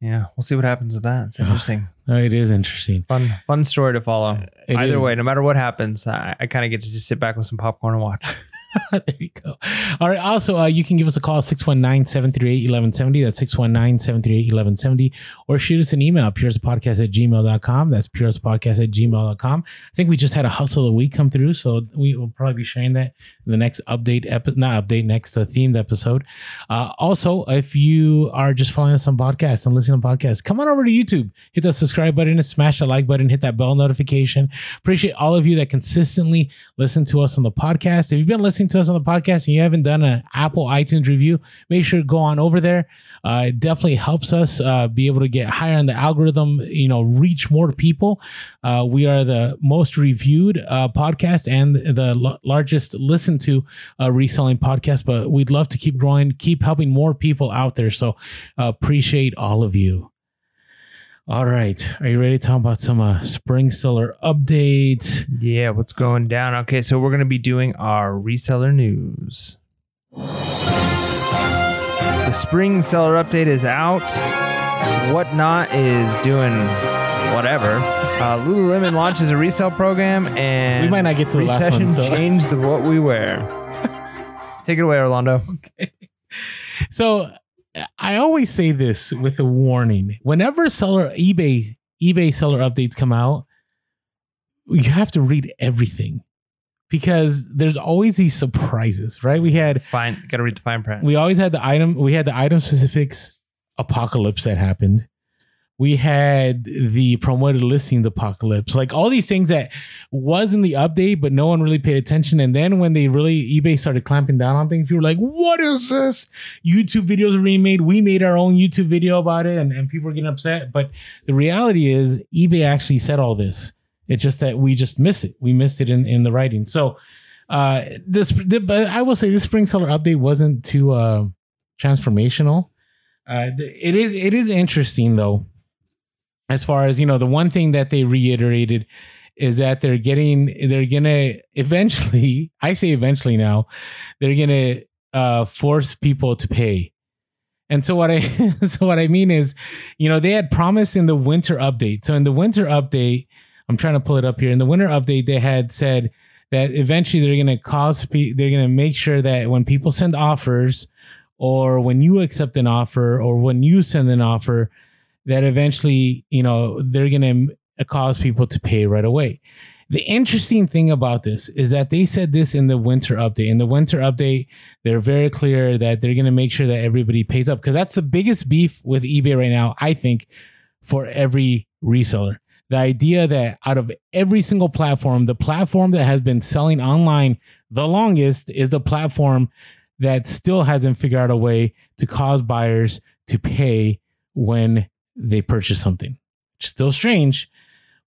Yeah, 0.00 0.26
we'll 0.36 0.42
see 0.44 0.56
what 0.56 0.64
happens 0.64 0.92
with 0.92 1.04
that. 1.04 1.28
It's 1.28 1.40
Uh, 1.40 1.44
interesting. 1.44 1.88
Uh, 2.08 2.14
it 2.14 2.32
is 2.32 2.50
interesting. 2.50 3.02
Fun 3.04 3.28
fun 3.46 3.64
story 3.64 3.92
to 3.94 4.00
follow. 4.00 4.38
It 4.68 4.76
Either 4.76 4.96
is. 4.96 5.02
way, 5.02 5.14
no 5.14 5.22
matter 5.22 5.42
what 5.42 5.56
happens, 5.56 6.06
I, 6.06 6.36
I 6.38 6.46
kind 6.46 6.64
of 6.64 6.70
get 6.70 6.82
to 6.82 6.90
just 6.90 7.06
sit 7.06 7.18
back 7.18 7.36
with 7.36 7.46
some 7.46 7.58
popcorn 7.58 7.94
and 7.94 8.02
watch. 8.02 8.24
there 8.92 9.16
you 9.18 9.30
go. 9.42 9.56
All 10.00 10.08
right. 10.08 10.18
Also, 10.18 10.56
uh, 10.56 10.66
you 10.66 10.84
can 10.84 10.96
give 10.96 11.06
us 11.06 11.16
a 11.16 11.20
call 11.20 11.42
619 11.42 12.04
738 12.04 12.62
1170. 12.70 13.24
That's 13.24 13.38
619 13.38 13.98
738 13.98 14.52
1170. 14.52 15.12
Or 15.48 15.58
shoot 15.58 15.80
us 15.80 15.92
an 15.92 16.02
email, 16.02 16.30
puresapodcast 16.30 17.02
at 17.02 17.10
gmail.com. 17.10 17.90
That's 17.90 18.08
puresapodcast 18.08 18.82
at 18.82 18.90
gmail.com. 18.90 19.64
I 19.66 19.94
think 19.94 20.08
we 20.08 20.16
just 20.16 20.34
had 20.34 20.44
a 20.44 20.48
hustle 20.48 20.86
of 20.86 20.92
the 20.92 20.96
week 20.96 21.12
come 21.12 21.30
through. 21.30 21.54
So 21.54 21.82
we 21.96 22.16
will 22.16 22.28
probably 22.28 22.54
be 22.54 22.64
sharing 22.64 22.92
that 22.94 23.14
in 23.44 23.52
the 23.52 23.58
next 23.58 23.80
update, 23.88 24.26
epi- 24.28 24.54
not 24.56 24.86
update, 24.86 25.04
next 25.04 25.36
uh, 25.36 25.44
themed 25.44 25.76
episode. 25.76 26.24
Uh, 26.68 26.92
also, 26.98 27.44
if 27.44 27.74
you 27.74 28.30
are 28.32 28.52
just 28.52 28.72
following 28.72 28.94
us 28.94 29.06
on 29.08 29.16
podcasts 29.16 29.66
and 29.66 29.74
listening 29.74 30.00
to 30.00 30.06
podcasts, 30.06 30.42
come 30.42 30.60
on 30.60 30.68
over 30.68 30.84
to 30.84 30.90
YouTube, 30.90 31.30
hit 31.52 31.62
that 31.62 31.74
subscribe 31.74 32.14
button 32.14 32.34
and 32.34 32.46
smash 32.46 32.78
the 32.78 32.86
like 32.86 33.06
button, 33.06 33.28
hit 33.28 33.40
that 33.40 33.56
bell 33.56 33.74
notification. 33.74 34.48
Appreciate 34.78 35.12
all 35.14 35.34
of 35.34 35.46
you 35.46 35.56
that 35.56 35.70
consistently 35.70 36.50
listen 36.76 37.04
to 37.06 37.20
us 37.20 37.36
on 37.36 37.42
the 37.42 37.52
podcast. 37.52 38.12
If 38.12 38.18
you've 38.18 38.26
been 38.26 38.40
listening 38.40 38.65
to 38.68 38.80
us 38.80 38.88
on 38.88 38.94
the 38.94 39.00
podcast 39.00 39.46
and 39.46 39.54
you 39.54 39.60
haven't 39.60 39.82
done 39.82 40.02
an 40.02 40.22
Apple 40.34 40.66
iTunes 40.66 41.06
review, 41.06 41.40
make 41.68 41.84
sure 41.84 42.00
to 42.00 42.06
go 42.06 42.18
on 42.18 42.38
over 42.38 42.60
there. 42.60 42.86
Uh, 43.24 43.46
it 43.48 43.60
definitely 43.60 43.96
helps 43.96 44.32
us 44.32 44.60
uh, 44.60 44.88
be 44.88 45.06
able 45.06 45.20
to 45.20 45.28
get 45.28 45.48
higher 45.48 45.78
in 45.78 45.86
the 45.86 45.92
algorithm, 45.92 46.60
you 46.60 46.88
know, 46.88 47.02
reach 47.02 47.50
more 47.50 47.72
people. 47.72 48.20
Uh, 48.62 48.86
we 48.88 49.06
are 49.06 49.24
the 49.24 49.58
most 49.60 49.96
reviewed 49.96 50.64
uh, 50.68 50.88
podcast 50.88 51.50
and 51.50 51.76
the 51.76 52.14
l- 52.24 52.38
largest 52.44 52.94
listened 52.94 53.40
to 53.40 53.64
uh, 54.00 54.10
reselling 54.10 54.58
podcast, 54.58 55.04
but 55.04 55.30
we'd 55.30 55.50
love 55.50 55.68
to 55.68 55.78
keep 55.78 55.96
growing, 55.96 56.32
keep 56.32 56.62
helping 56.62 56.90
more 56.90 57.14
people 57.14 57.50
out 57.50 57.74
there. 57.74 57.90
So 57.90 58.10
uh, 58.58 58.68
appreciate 58.68 59.34
all 59.36 59.62
of 59.62 59.74
you. 59.74 60.10
All 61.28 61.44
right. 61.46 61.84
Are 62.00 62.08
you 62.08 62.20
ready 62.20 62.38
to 62.38 62.46
talk 62.46 62.60
about 62.60 62.80
some 62.80 63.00
uh, 63.00 63.20
spring 63.22 63.70
seller 63.70 64.16
update? 64.22 65.26
yeah, 65.40 65.70
what's 65.70 65.92
going 65.92 66.28
down? 66.28 66.54
Okay, 66.54 66.82
so 66.82 66.98
we're 67.00 67.10
gonna 67.10 67.24
be 67.24 67.38
doing 67.38 67.74
our 67.76 68.12
reseller 68.12 68.72
news. 68.72 69.56
The 70.12 70.26
spring 72.32 72.80
seller 72.82 73.22
update 73.22 73.46
is 73.48 73.64
out. 73.64 74.02
Whatnot 75.12 75.72
is 75.74 76.14
doing 76.22 76.52
whatever. 77.34 77.74
Uh, 78.22 78.38
Lululemon 78.46 78.92
launches 78.92 79.30
a 79.30 79.36
resale 79.36 79.70
program, 79.72 80.26
and 80.38 80.84
We 80.84 80.90
might 80.90 81.02
not 81.02 81.16
get 81.16 81.28
to 81.30 81.38
the 81.38 81.44
last 81.44 81.72
one, 81.72 81.86
recession 81.86 82.04
so- 82.04 82.08
changed 82.16 82.50
the 82.50 82.56
what 82.58 82.82
we 82.82 83.00
wear. 83.00 83.38
Take 84.64 84.78
it 84.78 84.82
away, 84.82 84.98
Orlando. 84.98 85.42
Okay. 85.80 85.90
So 86.90 87.30
I 87.98 88.16
always 88.16 88.50
say 88.50 88.70
this 88.72 89.12
with 89.12 89.38
a 89.38 89.44
warning. 89.44 90.18
Whenever 90.22 90.68
seller 90.70 91.10
eBay 91.10 91.76
eBay 92.02 92.32
seller 92.32 92.58
updates 92.58 92.96
come 92.96 93.12
out, 93.12 93.46
you 94.66 94.90
have 94.90 95.10
to 95.12 95.20
read 95.20 95.52
everything 95.58 96.22
because 96.88 97.48
there's 97.54 97.76
always 97.76 98.16
these 98.16 98.34
surprises, 98.34 99.22
right? 99.24 99.40
We 99.40 99.52
had 99.52 99.82
Fine, 99.82 100.22
gotta 100.28 100.42
read 100.42 100.56
the 100.56 100.60
fine 100.62 100.82
print. 100.82 101.02
we 101.02 101.16
always 101.16 101.38
had 101.38 101.52
the 101.52 101.64
item 101.64 101.94
we 101.94 102.12
had 102.12 102.26
the 102.26 102.36
item 102.36 102.60
specifics 102.60 103.32
apocalypse 103.78 104.44
that 104.44 104.56
happened 104.58 105.06
we 105.78 105.96
had 105.96 106.64
the 106.64 107.16
promoted 107.18 107.62
listings 107.62 108.06
apocalypse. 108.06 108.74
Like 108.74 108.94
all 108.94 109.10
these 109.10 109.28
things 109.28 109.50
that 109.50 109.72
was 110.10 110.54
in 110.54 110.62
the 110.62 110.72
update 110.72 111.20
but 111.20 111.32
no 111.32 111.46
one 111.46 111.62
really 111.62 111.78
paid 111.78 111.96
attention. 111.96 112.40
And 112.40 112.56
then 112.56 112.78
when 112.78 112.94
they 112.94 113.08
really 113.08 113.42
ebay 113.60 113.78
started 113.78 114.04
clamping 114.04 114.38
down 114.38 114.56
on 114.56 114.68
things 114.68 114.86
people 114.86 114.96
were 114.96 115.02
like 115.02 115.18
what 115.18 115.60
is 115.60 115.90
this? 115.90 116.30
Youtube 116.66 117.02
videos 117.02 117.38
are 117.38 117.42
being 117.42 117.62
made. 117.62 117.82
We 117.82 118.00
made 118.00 118.22
our 118.22 118.38
own 118.38 118.54
youtube 118.54 118.86
video 118.86 119.18
about 119.18 119.46
it. 119.46 119.58
And, 119.58 119.72
and 119.72 119.88
people 119.88 120.06
were 120.06 120.12
getting 120.12 120.28
upset. 120.28 120.72
But 120.72 120.90
the 121.26 121.34
reality 121.34 121.92
is 121.92 122.22
ebay 122.34 122.64
actually 122.64 122.98
said 122.98 123.18
all 123.18 123.34
this. 123.34 123.72
It's 124.08 124.22
just 124.22 124.40
that 124.40 124.58
we 124.58 124.74
just 124.74 124.98
missed 124.98 125.24
it. 125.24 125.34
We 125.40 125.52
missed 125.52 125.80
it 125.80 125.90
in, 125.90 126.06
in 126.06 126.22
the 126.22 126.32
writing. 126.32 126.64
So 126.64 126.96
uh 127.48 127.84
this 128.04 128.32
but 128.32 128.88
i 128.88 129.02
will 129.02 129.14
say 129.14 129.30
this 129.30 129.44
spring 129.44 129.66
seller 129.66 129.86
update 129.86 130.16
wasn't 130.16 130.64
too 130.64 130.90
uh 130.92 131.26
transformational. 131.78 132.70
Uh 133.26 133.50
it 133.58 133.94
is 133.94 134.14
it 134.14 134.32
is 134.32 134.50
interesting 134.50 135.16
though 135.16 135.46
as 136.48 136.64
far 136.64 136.86
as 136.86 137.00
you 137.00 137.06
know 137.06 137.18
the 137.18 137.26
one 137.26 137.50
thing 137.50 137.72
that 137.72 137.90
they 137.90 138.04
reiterated 138.04 138.86
is 139.36 139.58
that 139.58 139.80
they're 139.80 139.98
getting 139.98 140.46
they're 140.68 140.86
gonna 140.86 141.34
eventually 141.54 142.52
i 142.62 142.72
say 142.72 142.90
eventually 142.90 143.36
now 143.36 143.66
they're 144.20 144.36
gonna 144.36 144.80
uh 145.12 145.44
force 145.44 145.94
people 145.94 146.36
to 146.36 146.48
pay 146.48 146.92
And 147.68 147.84
so 147.84 147.96
what 147.96 148.10
I 148.10 148.20
so 148.66 148.86
what 148.86 148.98
I 148.98 149.08
mean 149.08 149.30
is, 149.30 149.54
you 149.98 150.08
know, 150.08 150.20
they 150.20 150.30
had 150.30 150.50
promised 150.50 150.96
in 150.96 151.06
the 151.06 151.16
winter 151.16 151.56
update. 151.56 152.04
So 152.04 152.14
in 152.14 152.24
the 152.24 152.32
winter 152.32 152.64
update, 152.66 153.26
I'm 153.68 153.76
trying 153.76 153.94
to 153.94 154.00
pull 154.00 154.16
it 154.16 154.24
up 154.24 154.40
here. 154.40 154.50
In 154.50 154.58
the 154.58 154.66
winter 154.66 154.86
update, 154.86 155.26
they 155.26 155.40
had 155.40 155.72
said 155.72 156.10
that 156.52 156.70
eventually 156.70 157.22
they're 157.22 157.44
to 157.44 157.60
cause 157.62 158.06
they're 158.10 158.50
to 158.50 158.68
make 158.68 158.94
sure 158.94 159.20
that 159.20 159.50
when 159.50 159.64
people 159.64 159.90
send 159.90 160.14
offers 160.14 160.86
or 161.38 161.80
when 161.80 162.00
you 162.00 162.20
accept 162.20 162.56
an 162.56 162.66
offer 162.66 163.20
or 163.20 163.36
when 163.38 163.62
you 163.62 163.82
send 163.82 164.08
an 164.10 164.20
offer 164.20 164.70
that 165.26 165.44
eventually, 165.44 166.24
you 166.30 166.42
know, 166.42 166.80
they're 166.82 167.10
going 167.10 167.56
to 167.78 167.84
cause 167.84 168.20
people 168.20 168.46
to 168.46 168.60
pay 168.60 168.86
right 168.86 169.04
away. 169.04 169.40
The 169.88 170.02
interesting 170.02 170.66
thing 170.66 170.90
about 170.90 171.22
this 171.22 171.48
is 171.50 171.70
that 171.70 171.90
they 171.90 172.06
said 172.06 172.32
this 172.32 172.56
in 172.56 172.66
the 172.66 172.76
winter 172.76 173.16
update. 173.16 173.48
In 173.48 173.58
the 173.58 173.66
winter 173.66 173.98
update, 173.98 174.48
they're 174.82 174.98
very 174.98 175.30
clear 175.30 175.78
that 175.78 176.00
they're 176.00 176.14
going 176.14 176.24
to 176.24 176.32
make 176.32 176.50
sure 176.50 176.66
that 176.66 176.82
everybody 176.82 177.22
pays 177.22 177.48
up 177.48 177.60
because 177.60 177.74
that's 177.74 177.94
the 177.94 178.02
biggest 178.02 178.48
beef 178.48 178.80
with 178.84 179.04
eBay 179.04 179.36
right 179.36 179.50
now, 179.50 179.76
I 179.78 179.94
think, 179.94 180.26
for 180.82 181.06
every 181.06 181.68
reseller. 181.84 182.38
The 182.68 182.78
idea 182.78 183.28
that 183.28 183.60
out 183.64 183.78
of 183.78 183.92
every 184.12 184.42
single 184.42 184.68
platform, 184.68 185.26
the 185.26 185.36
platform 185.36 185.92
that 185.92 186.04
has 186.04 186.20
been 186.20 186.40
selling 186.40 186.80
online 186.80 187.38
the 187.70 187.86
longest 187.86 188.50
is 188.50 188.68
the 188.68 188.80
platform 188.80 189.50
that 189.98 190.26
still 190.26 190.62
hasn't 190.62 190.96
figured 190.96 191.20
out 191.20 191.30
a 191.30 191.36
way 191.36 191.74
to 191.98 192.06
cause 192.06 192.42
buyers 192.42 193.00
to 193.28 193.38
pay 193.38 194.00
when 194.34 194.88
they 195.16 195.42
purchase 195.42 195.80
something. 195.80 196.18
Still 196.60 196.92
strange. 196.92 197.50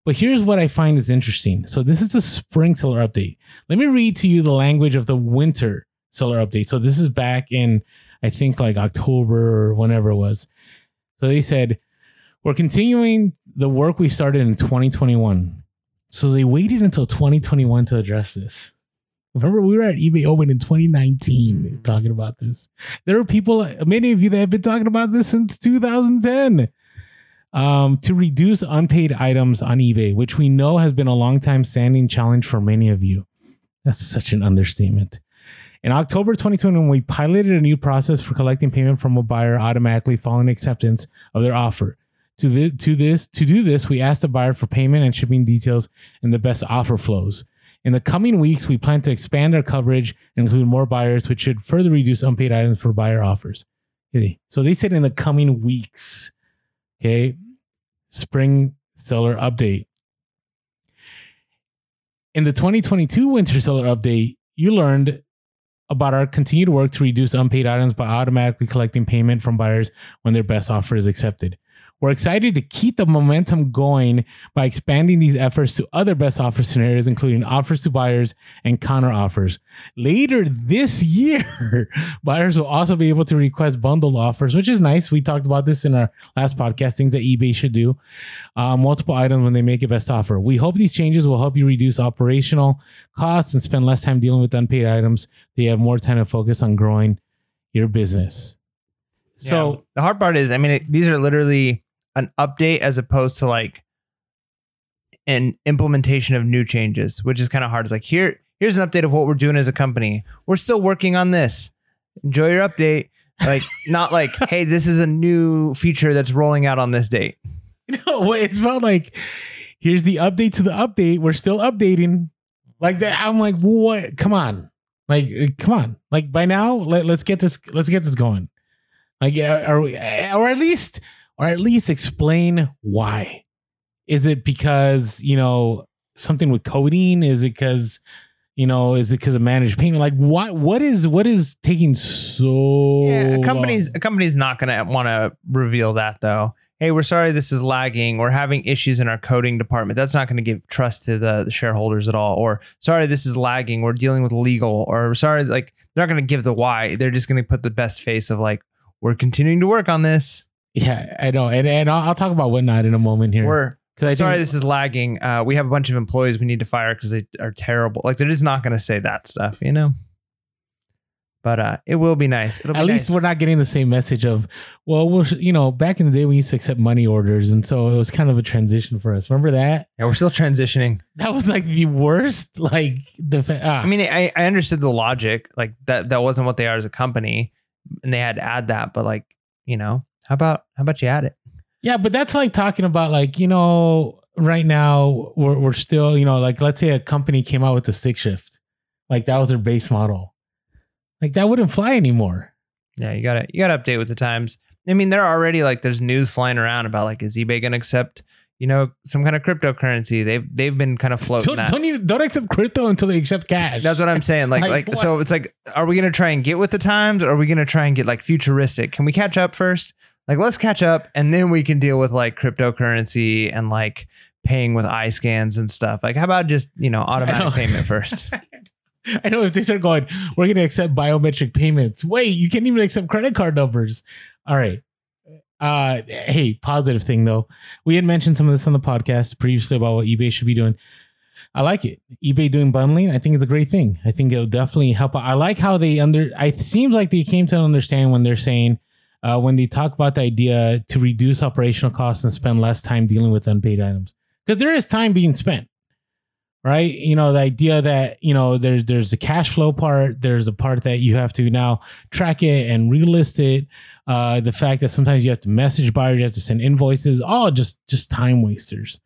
But 0.04 0.16
here's 0.16 0.42
what 0.42 0.58
I 0.58 0.68
find 0.68 0.96
is 0.96 1.10
interesting. 1.10 1.66
So 1.66 1.82
this 1.82 2.00
is 2.00 2.10
the 2.10 2.20
spring 2.20 2.74
seller 2.74 3.06
update. 3.06 3.36
Let 3.68 3.78
me 3.78 3.86
read 3.86 4.16
to 4.16 4.28
you 4.28 4.42
the 4.42 4.52
language 4.52 4.96
of 4.96 5.06
the 5.06 5.16
winter 5.16 5.86
seller 6.10 6.44
update. 6.44 6.66
So 6.66 6.78
this 6.78 6.98
is 6.98 7.08
back 7.08 7.52
in 7.52 7.82
I 8.22 8.30
think 8.30 8.58
like 8.58 8.76
October 8.76 9.68
or 9.68 9.74
whenever 9.74 10.10
it 10.10 10.16
was. 10.16 10.48
So 11.18 11.28
they 11.28 11.40
said, 11.40 11.78
we're 12.44 12.54
continuing 12.54 13.32
the 13.54 13.68
work 13.68 13.98
we 13.98 14.08
started 14.08 14.42
in 14.42 14.54
2021. 14.54 15.62
So 16.08 16.30
they 16.30 16.44
waited 16.44 16.82
until 16.82 17.06
2021 17.06 17.86
to 17.86 17.96
address 17.96 18.34
this. 18.34 18.72
Remember, 19.34 19.60
we 19.60 19.76
were 19.76 19.84
at 19.84 19.96
eBay 19.96 20.24
Open 20.24 20.50
in 20.50 20.58
2019 20.58 21.56
mm. 21.56 21.84
talking 21.84 22.10
about 22.10 22.38
this. 22.38 22.68
There 23.04 23.18
are 23.18 23.24
people, 23.24 23.68
many 23.84 24.12
of 24.12 24.22
you 24.22 24.30
that 24.30 24.38
have 24.38 24.50
been 24.50 24.62
talking 24.62 24.86
about 24.86 25.12
this 25.12 25.28
since 25.28 25.58
2010 25.58 26.68
um, 27.52 27.98
to 27.98 28.14
reduce 28.14 28.62
unpaid 28.62 29.12
items 29.12 29.62
on 29.62 29.78
eBay, 29.78 30.14
which 30.14 30.36
we 30.36 30.48
know 30.48 30.78
has 30.78 30.92
been 30.92 31.06
a 31.06 31.14
long 31.14 31.40
time 31.40 31.64
standing 31.64 32.08
challenge 32.08 32.46
for 32.46 32.60
many 32.60 32.88
of 32.88 33.02
you. 33.02 33.26
That's 33.84 34.04
such 34.04 34.32
an 34.32 34.42
understatement. 34.42 35.20
In 35.82 35.92
October 35.92 36.32
2021, 36.32 36.88
we 36.88 37.00
piloted 37.00 37.52
a 37.52 37.60
new 37.60 37.76
process 37.76 38.20
for 38.20 38.34
collecting 38.34 38.70
payment 38.70 39.00
from 39.00 39.16
a 39.16 39.22
buyer 39.22 39.58
automatically 39.58 40.16
following 40.16 40.48
acceptance 40.48 41.06
of 41.34 41.42
their 41.42 41.54
offer. 41.54 41.96
To, 42.38 42.48
the, 42.48 42.70
to 42.70 42.94
this, 42.94 43.26
to 43.28 43.44
do 43.44 43.62
this, 43.62 43.88
we 43.88 44.00
asked 44.00 44.22
the 44.22 44.28
buyer 44.28 44.52
for 44.52 44.66
payment 44.66 45.04
and 45.04 45.14
shipping 45.14 45.44
details 45.44 45.88
and 46.22 46.32
the 46.32 46.38
best 46.38 46.64
offer 46.68 46.96
flows. 46.96 47.44
In 47.84 47.92
the 47.92 48.00
coming 48.00 48.40
weeks, 48.40 48.68
we 48.68 48.76
plan 48.76 49.00
to 49.02 49.10
expand 49.10 49.54
our 49.54 49.62
coverage 49.62 50.14
and 50.36 50.46
include 50.46 50.66
more 50.66 50.84
buyers, 50.84 51.28
which 51.28 51.40
should 51.40 51.62
further 51.62 51.90
reduce 51.90 52.22
unpaid 52.22 52.52
items 52.52 52.80
for 52.80 52.92
buyer 52.92 53.22
offers. 53.22 53.64
So 54.48 54.62
they 54.62 54.74
said 54.74 54.92
in 54.92 55.02
the 55.02 55.10
coming 55.10 55.62
weeks. 55.62 56.32
Okay. 57.00 57.36
Spring 58.10 58.74
seller 58.94 59.36
update. 59.36 59.86
In 62.34 62.44
the 62.44 62.52
2022 62.52 63.28
winter 63.28 63.60
seller 63.60 63.84
update, 63.84 64.36
you 64.56 64.72
learned 64.72 65.22
about 65.90 66.14
our 66.14 66.26
continued 66.26 66.68
work 66.68 66.92
to 66.92 67.02
reduce 67.02 67.34
unpaid 67.34 67.66
items 67.66 67.94
by 67.94 68.06
automatically 68.06 68.66
collecting 68.66 69.06
payment 69.06 69.42
from 69.42 69.56
buyers 69.56 69.90
when 70.22 70.34
their 70.34 70.44
best 70.44 70.70
offer 70.70 70.96
is 70.96 71.06
accepted. 71.06 71.56
We're 72.00 72.10
excited 72.10 72.54
to 72.54 72.60
keep 72.62 72.96
the 72.96 73.06
momentum 73.06 73.72
going 73.72 74.24
by 74.54 74.66
expanding 74.66 75.18
these 75.18 75.34
efforts 75.34 75.74
to 75.76 75.88
other 75.92 76.14
best 76.14 76.38
offer 76.38 76.62
scenarios, 76.62 77.08
including 77.08 77.42
offers 77.42 77.82
to 77.82 77.90
buyers 77.90 78.36
and 78.62 78.80
counter 78.80 79.10
offers. 79.10 79.58
Later 79.96 80.44
this 80.48 81.02
year, 81.02 81.88
buyers 82.22 82.56
will 82.56 82.66
also 82.66 82.94
be 82.94 83.08
able 83.08 83.24
to 83.24 83.34
request 83.36 83.80
bundle 83.80 84.16
offers, 84.16 84.54
which 84.54 84.68
is 84.68 84.78
nice. 84.80 85.10
We 85.10 85.20
talked 85.20 85.44
about 85.44 85.66
this 85.66 85.84
in 85.84 85.94
our 85.96 86.12
last 86.36 86.56
podcast, 86.56 86.96
things 86.96 87.14
that 87.14 87.22
eBay 87.22 87.52
should 87.52 87.72
do. 87.72 87.96
Uh, 88.54 88.76
multiple 88.76 89.14
items 89.16 89.42
when 89.42 89.52
they 89.52 89.62
make 89.62 89.82
a 89.82 89.88
best 89.88 90.08
offer. 90.08 90.38
We 90.38 90.56
hope 90.56 90.76
these 90.76 90.92
changes 90.92 91.26
will 91.26 91.38
help 91.40 91.56
you 91.56 91.66
reduce 91.66 91.98
operational 91.98 92.80
costs 93.16 93.54
and 93.54 93.62
spend 93.62 93.84
less 93.84 94.02
time 94.02 94.20
dealing 94.20 94.40
with 94.40 94.54
unpaid 94.54 94.86
items. 94.86 95.26
They 95.56 95.64
have 95.64 95.80
more 95.80 95.98
time 95.98 96.18
to 96.18 96.24
focus 96.24 96.62
on 96.62 96.76
growing 96.76 97.18
your 97.72 97.88
business. 97.88 98.56
So 99.36 99.72
Yeah. 99.72 99.78
the 99.96 100.02
hard 100.02 100.20
part 100.20 100.36
is, 100.36 100.52
I 100.52 100.58
mean, 100.58 100.70
it, 100.72 100.86
these 100.90 101.08
are 101.08 101.18
literally 101.18 101.82
an 102.16 102.30
update 102.38 102.78
as 102.78 102.98
opposed 102.98 103.38
to 103.38 103.46
like 103.46 103.82
an 105.26 105.58
implementation 105.66 106.34
of 106.34 106.44
new 106.44 106.64
changes, 106.64 107.22
which 107.22 107.40
is 107.40 107.48
kind 107.48 107.64
of 107.64 107.70
hard. 107.70 107.86
It's 107.86 107.92
like 107.92 108.04
here, 108.04 108.40
here's 108.60 108.76
an 108.76 108.88
update 108.88 109.04
of 109.04 109.12
what 109.12 109.26
we're 109.26 109.34
doing 109.34 109.56
as 109.56 109.68
a 109.68 109.72
company. 109.72 110.24
We're 110.46 110.56
still 110.56 110.80
working 110.80 111.16
on 111.16 111.30
this. 111.30 111.70
Enjoy 112.24 112.50
your 112.50 112.66
update. 112.66 113.10
Like 113.44 113.62
not 113.86 114.12
like, 114.12 114.34
hey, 114.48 114.64
this 114.64 114.86
is 114.86 115.00
a 115.00 115.06
new 115.06 115.74
feature 115.74 116.14
that's 116.14 116.32
rolling 116.32 116.66
out 116.66 116.78
on 116.78 116.90
this 116.90 117.08
date. 117.08 117.36
No, 118.06 118.34
it 118.34 118.50
felt 118.50 118.82
like 118.82 119.16
here's 119.80 120.02
the 120.02 120.16
update 120.16 120.52
to 120.56 120.62
the 120.62 120.72
update. 120.72 121.20
We're 121.20 121.32
still 121.32 121.56
updating. 121.56 122.28
Like 122.80 122.98
that. 122.98 123.18
I'm 123.18 123.38
like, 123.38 123.54
what? 123.56 124.18
Come 124.18 124.34
on. 124.34 124.70
Like, 125.08 125.24
uh, 125.24 125.46
come 125.56 125.72
on. 125.72 125.96
Like 126.10 126.30
by 126.30 126.44
now, 126.44 126.74
let, 126.74 127.06
let's 127.06 127.22
get 127.22 127.40
this, 127.40 127.58
let's 127.72 127.88
get 127.88 128.02
this 128.02 128.14
going. 128.14 128.50
Like, 129.22 129.38
are 129.38 129.80
we, 129.80 129.96
or 129.96 130.48
at 130.48 130.58
least, 130.58 131.00
or 131.38 131.46
at 131.46 131.60
least 131.60 131.88
explain 131.90 132.70
why. 132.80 133.44
Is 134.06 134.26
it 134.26 134.44
because, 134.44 135.20
you 135.22 135.36
know, 135.36 135.84
something 136.16 136.50
with 136.50 136.64
coding? 136.64 137.22
Is 137.22 137.42
it 137.42 137.50
because, 137.50 138.00
you 138.56 138.66
know, 138.66 138.94
is 138.94 139.12
it 139.12 139.20
because 139.20 139.34
of 139.34 139.42
managed 139.42 139.78
payment? 139.78 140.00
Like 140.00 140.14
what, 140.14 140.54
what 140.54 140.82
is, 140.82 141.06
what 141.06 141.26
is 141.26 141.56
taking 141.62 141.94
so 141.94 143.06
Yeah, 143.06 143.36
a 143.36 143.44
company's 143.44 143.88
long? 143.88 143.96
a 143.96 144.00
company's 144.00 144.36
not 144.36 144.58
going 144.58 144.86
to 144.86 144.90
want 144.92 145.06
to 145.06 145.36
reveal 145.50 145.92
that 145.94 146.20
though. 146.20 146.54
Hey, 146.80 146.92
we're 146.92 147.02
sorry 147.02 147.32
this 147.32 147.50
is 147.50 147.60
lagging. 147.60 148.18
We're 148.18 148.30
having 148.30 148.64
issues 148.64 149.00
in 149.00 149.08
our 149.08 149.18
coding 149.18 149.58
department. 149.58 149.96
That's 149.96 150.14
not 150.14 150.28
going 150.28 150.36
to 150.36 150.42
give 150.42 150.66
trust 150.68 151.04
to 151.06 151.18
the, 151.18 151.44
the 151.44 151.50
shareholders 151.50 152.08
at 152.08 152.14
all. 152.14 152.36
Or 152.36 152.60
sorry 152.80 153.06
this 153.06 153.26
is 153.26 153.36
lagging. 153.36 153.82
We're 153.82 153.92
dealing 153.92 154.22
with 154.22 154.32
legal. 154.32 154.84
Or 154.88 155.14
sorry, 155.14 155.44
like 155.44 155.74
they're 155.94 156.02
not 156.06 156.12
going 156.12 156.22
to 156.24 156.26
give 156.28 156.44
the 156.44 156.54
why. 156.54 156.94
They're 156.96 157.10
just 157.10 157.28
going 157.28 157.42
to 157.42 157.46
put 157.46 157.62
the 157.62 157.70
best 157.70 158.02
face 158.02 158.30
of 158.30 158.38
like 158.38 158.62
we're 159.00 159.16
continuing 159.16 159.60
to 159.60 159.66
work 159.66 159.88
on 159.88 160.02
this. 160.02 160.44
Yeah, 160.74 161.16
I 161.18 161.30
know. 161.30 161.48
And, 161.48 161.66
and 161.66 161.90
I'll, 161.90 162.08
I'll 162.08 162.14
talk 162.14 162.32
about 162.32 162.50
whatnot 162.50 162.84
in 162.84 162.94
a 162.94 162.98
moment 162.98 163.34
here. 163.34 163.46
We're 163.46 163.78
I 164.00 164.14
sorry 164.14 164.34
think, 164.34 164.42
this 164.42 164.54
is 164.54 164.62
lagging. 164.62 165.20
Uh, 165.22 165.42
we 165.44 165.56
have 165.56 165.66
a 165.66 165.70
bunch 165.70 165.90
of 165.90 165.96
employees 165.96 166.38
we 166.38 166.46
need 166.46 166.60
to 166.60 166.66
fire 166.66 166.94
because 166.94 167.10
they 167.10 167.26
are 167.40 167.50
terrible. 167.50 168.02
Like 168.04 168.16
they're 168.16 168.28
just 168.28 168.42
not 168.42 168.62
going 168.62 168.74
to 168.74 168.78
say 168.78 169.00
that 169.00 169.26
stuff, 169.26 169.58
you 169.60 169.72
know. 169.72 169.94
But 171.42 171.60
uh, 171.60 171.76
it 171.86 171.94
will 171.94 172.16
be 172.16 172.26
nice. 172.26 172.58
It'll 172.58 172.74
be 172.74 172.80
at 172.80 172.84
least 172.84 173.08
nice. 173.08 173.14
we're 173.14 173.20
not 173.20 173.38
getting 173.38 173.58
the 173.58 173.64
same 173.64 173.88
message 173.88 174.26
of, 174.26 174.48
well, 174.86 175.08
we're, 175.08 175.24
you 175.24 175.52
know, 175.52 175.70
back 175.70 176.00
in 176.00 176.06
the 176.06 176.12
day 176.12 176.26
we 176.26 176.36
used 176.36 176.50
to 176.50 176.56
accept 176.56 176.80
money 176.80 177.06
orders. 177.06 177.52
And 177.52 177.64
so 177.64 177.88
it 177.88 177.96
was 177.96 178.10
kind 178.10 178.28
of 178.28 178.36
a 178.38 178.42
transition 178.42 178.98
for 178.98 179.14
us. 179.14 179.30
Remember 179.30 179.52
that? 179.52 179.88
Yeah, 179.98 180.06
we're 180.06 180.14
still 180.14 180.30
transitioning. 180.30 181.00
That 181.16 181.32
was 181.32 181.48
like 181.48 181.64
the 181.64 181.86
worst, 181.86 182.58
like, 182.58 182.98
the, 183.18 183.60
ah, 183.62 183.82
I 183.82 183.86
mean, 183.86 184.00
I, 184.00 184.32
I 184.34 184.46
understood 184.46 184.80
the 184.80 184.90
logic. 184.90 185.48
Like 185.56 185.74
that 185.86 186.08
that 186.10 186.22
wasn't 186.22 186.46
what 186.46 186.56
they 186.56 186.66
are 186.66 186.76
as 186.76 186.84
a 186.84 186.90
company, 186.90 187.52
and 188.02 188.12
they 188.12 188.18
had 188.18 188.36
to 188.36 188.42
add 188.42 188.68
that. 188.68 188.92
But 188.92 189.04
like, 189.04 189.24
you 189.64 189.76
know, 189.76 190.04
how 190.26 190.34
about 190.34 190.64
how 190.76 190.82
about 190.82 191.00
you 191.02 191.08
add 191.08 191.24
it? 191.24 191.34
yeah, 191.82 191.96
but 191.96 192.12
that's 192.12 192.34
like 192.34 192.52
talking 192.52 192.84
about, 192.84 193.10
like, 193.10 193.38
you 193.38 193.46
know, 193.46 194.20
right 194.36 194.66
now 194.66 195.32
we're, 195.36 195.58
we're 195.58 195.72
still, 195.72 196.18
you 196.18 196.24
know, 196.24 196.38
like, 196.38 196.60
let's 196.60 196.80
say 196.80 196.90
a 196.90 196.98
company 196.98 197.42
came 197.42 197.62
out 197.62 197.74
with 197.74 197.84
the 197.84 197.92
stick 197.92 198.16
shift, 198.16 198.58
like 199.08 199.26
that 199.26 199.38
was 199.38 199.48
their 199.48 199.58
base 199.58 199.90
model. 199.90 200.34
Like 201.20 201.32
that 201.34 201.48
wouldn't 201.48 201.70
fly 201.70 201.96
anymore. 201.96 202.52
Yeah, 202.96 203.12
you 203.12 203.22
gotta 203.22 203.46
you 203.52 203.60
gotta 203.60 203.78
update 203.78 203.98
with 203.98 204.08
the 204.08 204.14
times. 204.14 204.58
I 204.88 204.94
mean, 204.94 205.08
there 205.08 205.22
are 205.22 205.36
already 205.36 205.62
like 205.62 205.82
there's 205.82 206.00
news 206.00 206.30
flying 206.30 206.58
around 206.58 206.86
about 206.86 207.04
like 207.04 207.22
is 207.22 207.36
eBay 207.36 207.60
gonna 207.60 207.76
accept 207.76 208.22
you 208.58 208.66
know 208.66 208.90
some 209.06 209.24
kind 209.24 209.36
of 209.36 209.42
cryptocurrency? 209.42 210.24
They've 210.24 210.46
they've 210.54 210.76
been 210.76 210.96
kind 210.96 211.14
of 211.14 211.20
floating 211.20 211.46
Don't, 211.46 211.56
that. 211.56 211.70
don't 211.70 211.84
even, 211.84 212.06
don't 212.06 212.20
accept 212.20 212.48
crypto 212.48 212.86
until 212.86 213.08
they 213.08 213.18
accept 213.18 213.48
cash. 213.48 213.82
That's 213.82 214.00
what 214.00 214.08
I'm 214.08 214.22
saying. 214.22 214.50
Like, 214.50 214.62
Like, 214.68 214.88
like, 214.88 214.96
so 214.96 215.18
it's 215.18 215.30
like, 215.30 215.54
are 215.74 215.86
we 215.86 215.96
gonna 215.96 216.10
try 216.10 216.30
and 216.30 216.44
get 216.44 216.58
with 216.58 216.70
the 216.70 216.78
times, 216.78 217.22
or 217.22 217.30
are 217.30 217.36
we 217.36 217.46
gonna 217.46 217.64
try 217.64 217.86
and 217.86 217.96
get 217.96 218.06
like 218.06 218.22
futuristic? 218.22 218.92
Can 218.92 219.04
we 219.04 219.12
catch 219.12 219.36
up 219.36 219.54
first? 219.54 219.94
Like, 220.26 220.38
let's 220.38 220.58
catch 220.58 220.82
up, 220.82 221.08
and 221.14 221.32
then 221.32 221.50
we 221.50 221.62
can 221.62 221.78
deal 221.78 221.98
with 221.98 222.12
like 222.12 222.38
cryptocurrency 222.38 223.50
and 223.54 223.70
like 223.70 224.06
paying 224.44 224.74
with 224.74 224.84
eye 224.84 225.08
scans 225.08 225.56
and 225.56 225.70
stuff. 225.70 226.00
Like, 226.02 226.16
how 226.16 226.24
about 226.24 226.46
just 226.46 226.68
you 226.76 226.90
know 226.90 227.00
know. 227.00 227.06
automatic 227.06 227.54
payment 227.54 227.86
first? 227.86 228.32
I 229.24 229.28
know 229.30 229.42
if 229.42 229.52
they 229.52 229.62
start 229.62 229.80
going, 229.80 230.06
we're 230.36 230.46
going 230.46 230.56
to 230.56 230.62
accept 230.62 230.94
biometric 230.94 231.54
payments. 231.54 232.04
Wait, 232.04 232.26
you 232.28 232.50
can't 232.50 232.66
even 232.66 232.82
accept 232.82 233.08
credit 233.08 233.34
card 233.34 233.56
numbers. 233.56 234.02
All 234.46 234.56
right. 234.56 234.82
Uh, 235.60 236.02
hey, 236.06 236.54
positive 236.54 237.02
thing 237.02 237.24
though. 237.24 237.48
We 237.84 237.96
had 237.96 238.04
mentioned 238.04 238.36
some 238.36 238.46
of 238.46 238.52
this 238.52 238.66
on 238.66 238.72
the 238.72 238.80
podcast 238.80 239.38
previously 239.38 239.76
about 239.76 239.94
what 239.94 240.06
eBay 240.06 240.32
should 240.32 240.46
be 240.46 240.54
doing. 240.54 240.76
I 241.54 241.62
like 241.62 241.84
it. 241.84 242.00
eBay 242.24 242.50
doing 242.50 242.72
bundling, 242.72 243.10
I 243.10 243.18
think 243.18 243.34
it's 243.34 243.44
a 243.44 243.48
great 243.48 243.68
thing. 243.68 243.98
I 244.04 244.10
think 244.10 244.32
it'll 244.32 244.46
definitely 244.46 244.92
help. 244.92 245.14
I 245.14 245.34
like 245.34 245.58
how 245.58 245.78
they 245.78 246.00
under. 246.00 246.30
It 246.38 246.58
seems 246.58 246.94
like 246.94 247.10
they 247.10 247.24
came 247.24 247.46
to 247.48 247.56
understand 247.56 248.12
when 248.12 248.22
they're 248.22 248.36
saying 248.36 248.78
uh, 249.22 249.38
when 249.38 249.56
they 249.56 249.66
talk 249.66 249.94
about 249.94 250.14
the 250.14 250.22
idea 250.22 250.84
to 250.88 250.98
reduce 250.98 251.42
operational 251.42 251.94
costs 251.94 252.24
and 252.24 252.32
spend 252.32 252.60
less 252.60 252.82
time 252.82 253.06
dealing 253.06 253.30
with 253.30 253.46
unpaid 253.48 253.80
items 253.80 254.14
because 254.46 254.60
there 254.60 254.72
is 254.72 254.86
time 254.86 255.12
being 255.12 255.34
spent 255.34 255.67
right 256.64 256.92
you 256.94 257.14
know 257.14 257.32
the 257.32 257.38
idea 257.38 257.80
that 257.80 258.18
you 258.22 258.34
know 258.34 258.58
there's 258.58 258.84
there's 258.84 259.10
the 259.10 259.16
cash 259.16 259.48
flow 259.54 259.72
part 259.72 260.20
there's 260.20 260.48
a 260.48 260.52
part 260.52 260.82
that 260.82 260.98
you 260.98 261.14
have 261.16 261.32
to 261.32 261.48
now 261.50 261.80
track 262.10 262.42
it 262.42 262.68
and 262.70 262.90
relist 262.92 263.38
it 263.38 263.66
uh 264.08 264.40
the 264.40 264.52
fact 264.52 264.80
that 264.80 264.88
sometimes 264.88 265.24
you 265.24 265.30
have 265.30 265.40
to 265.40 265.48
message 265.48 265.92
buyers 265.94 266.18
you 266.18 266.24
have 266.24 266.32
to 266.32 266.40
send 266.40 266.60
invoices 266.60 267.20
all 267.20 267.50
just 267.50 267.78
just 267.88 268.10
time 268.10 268.42
wasters 268.42 269.00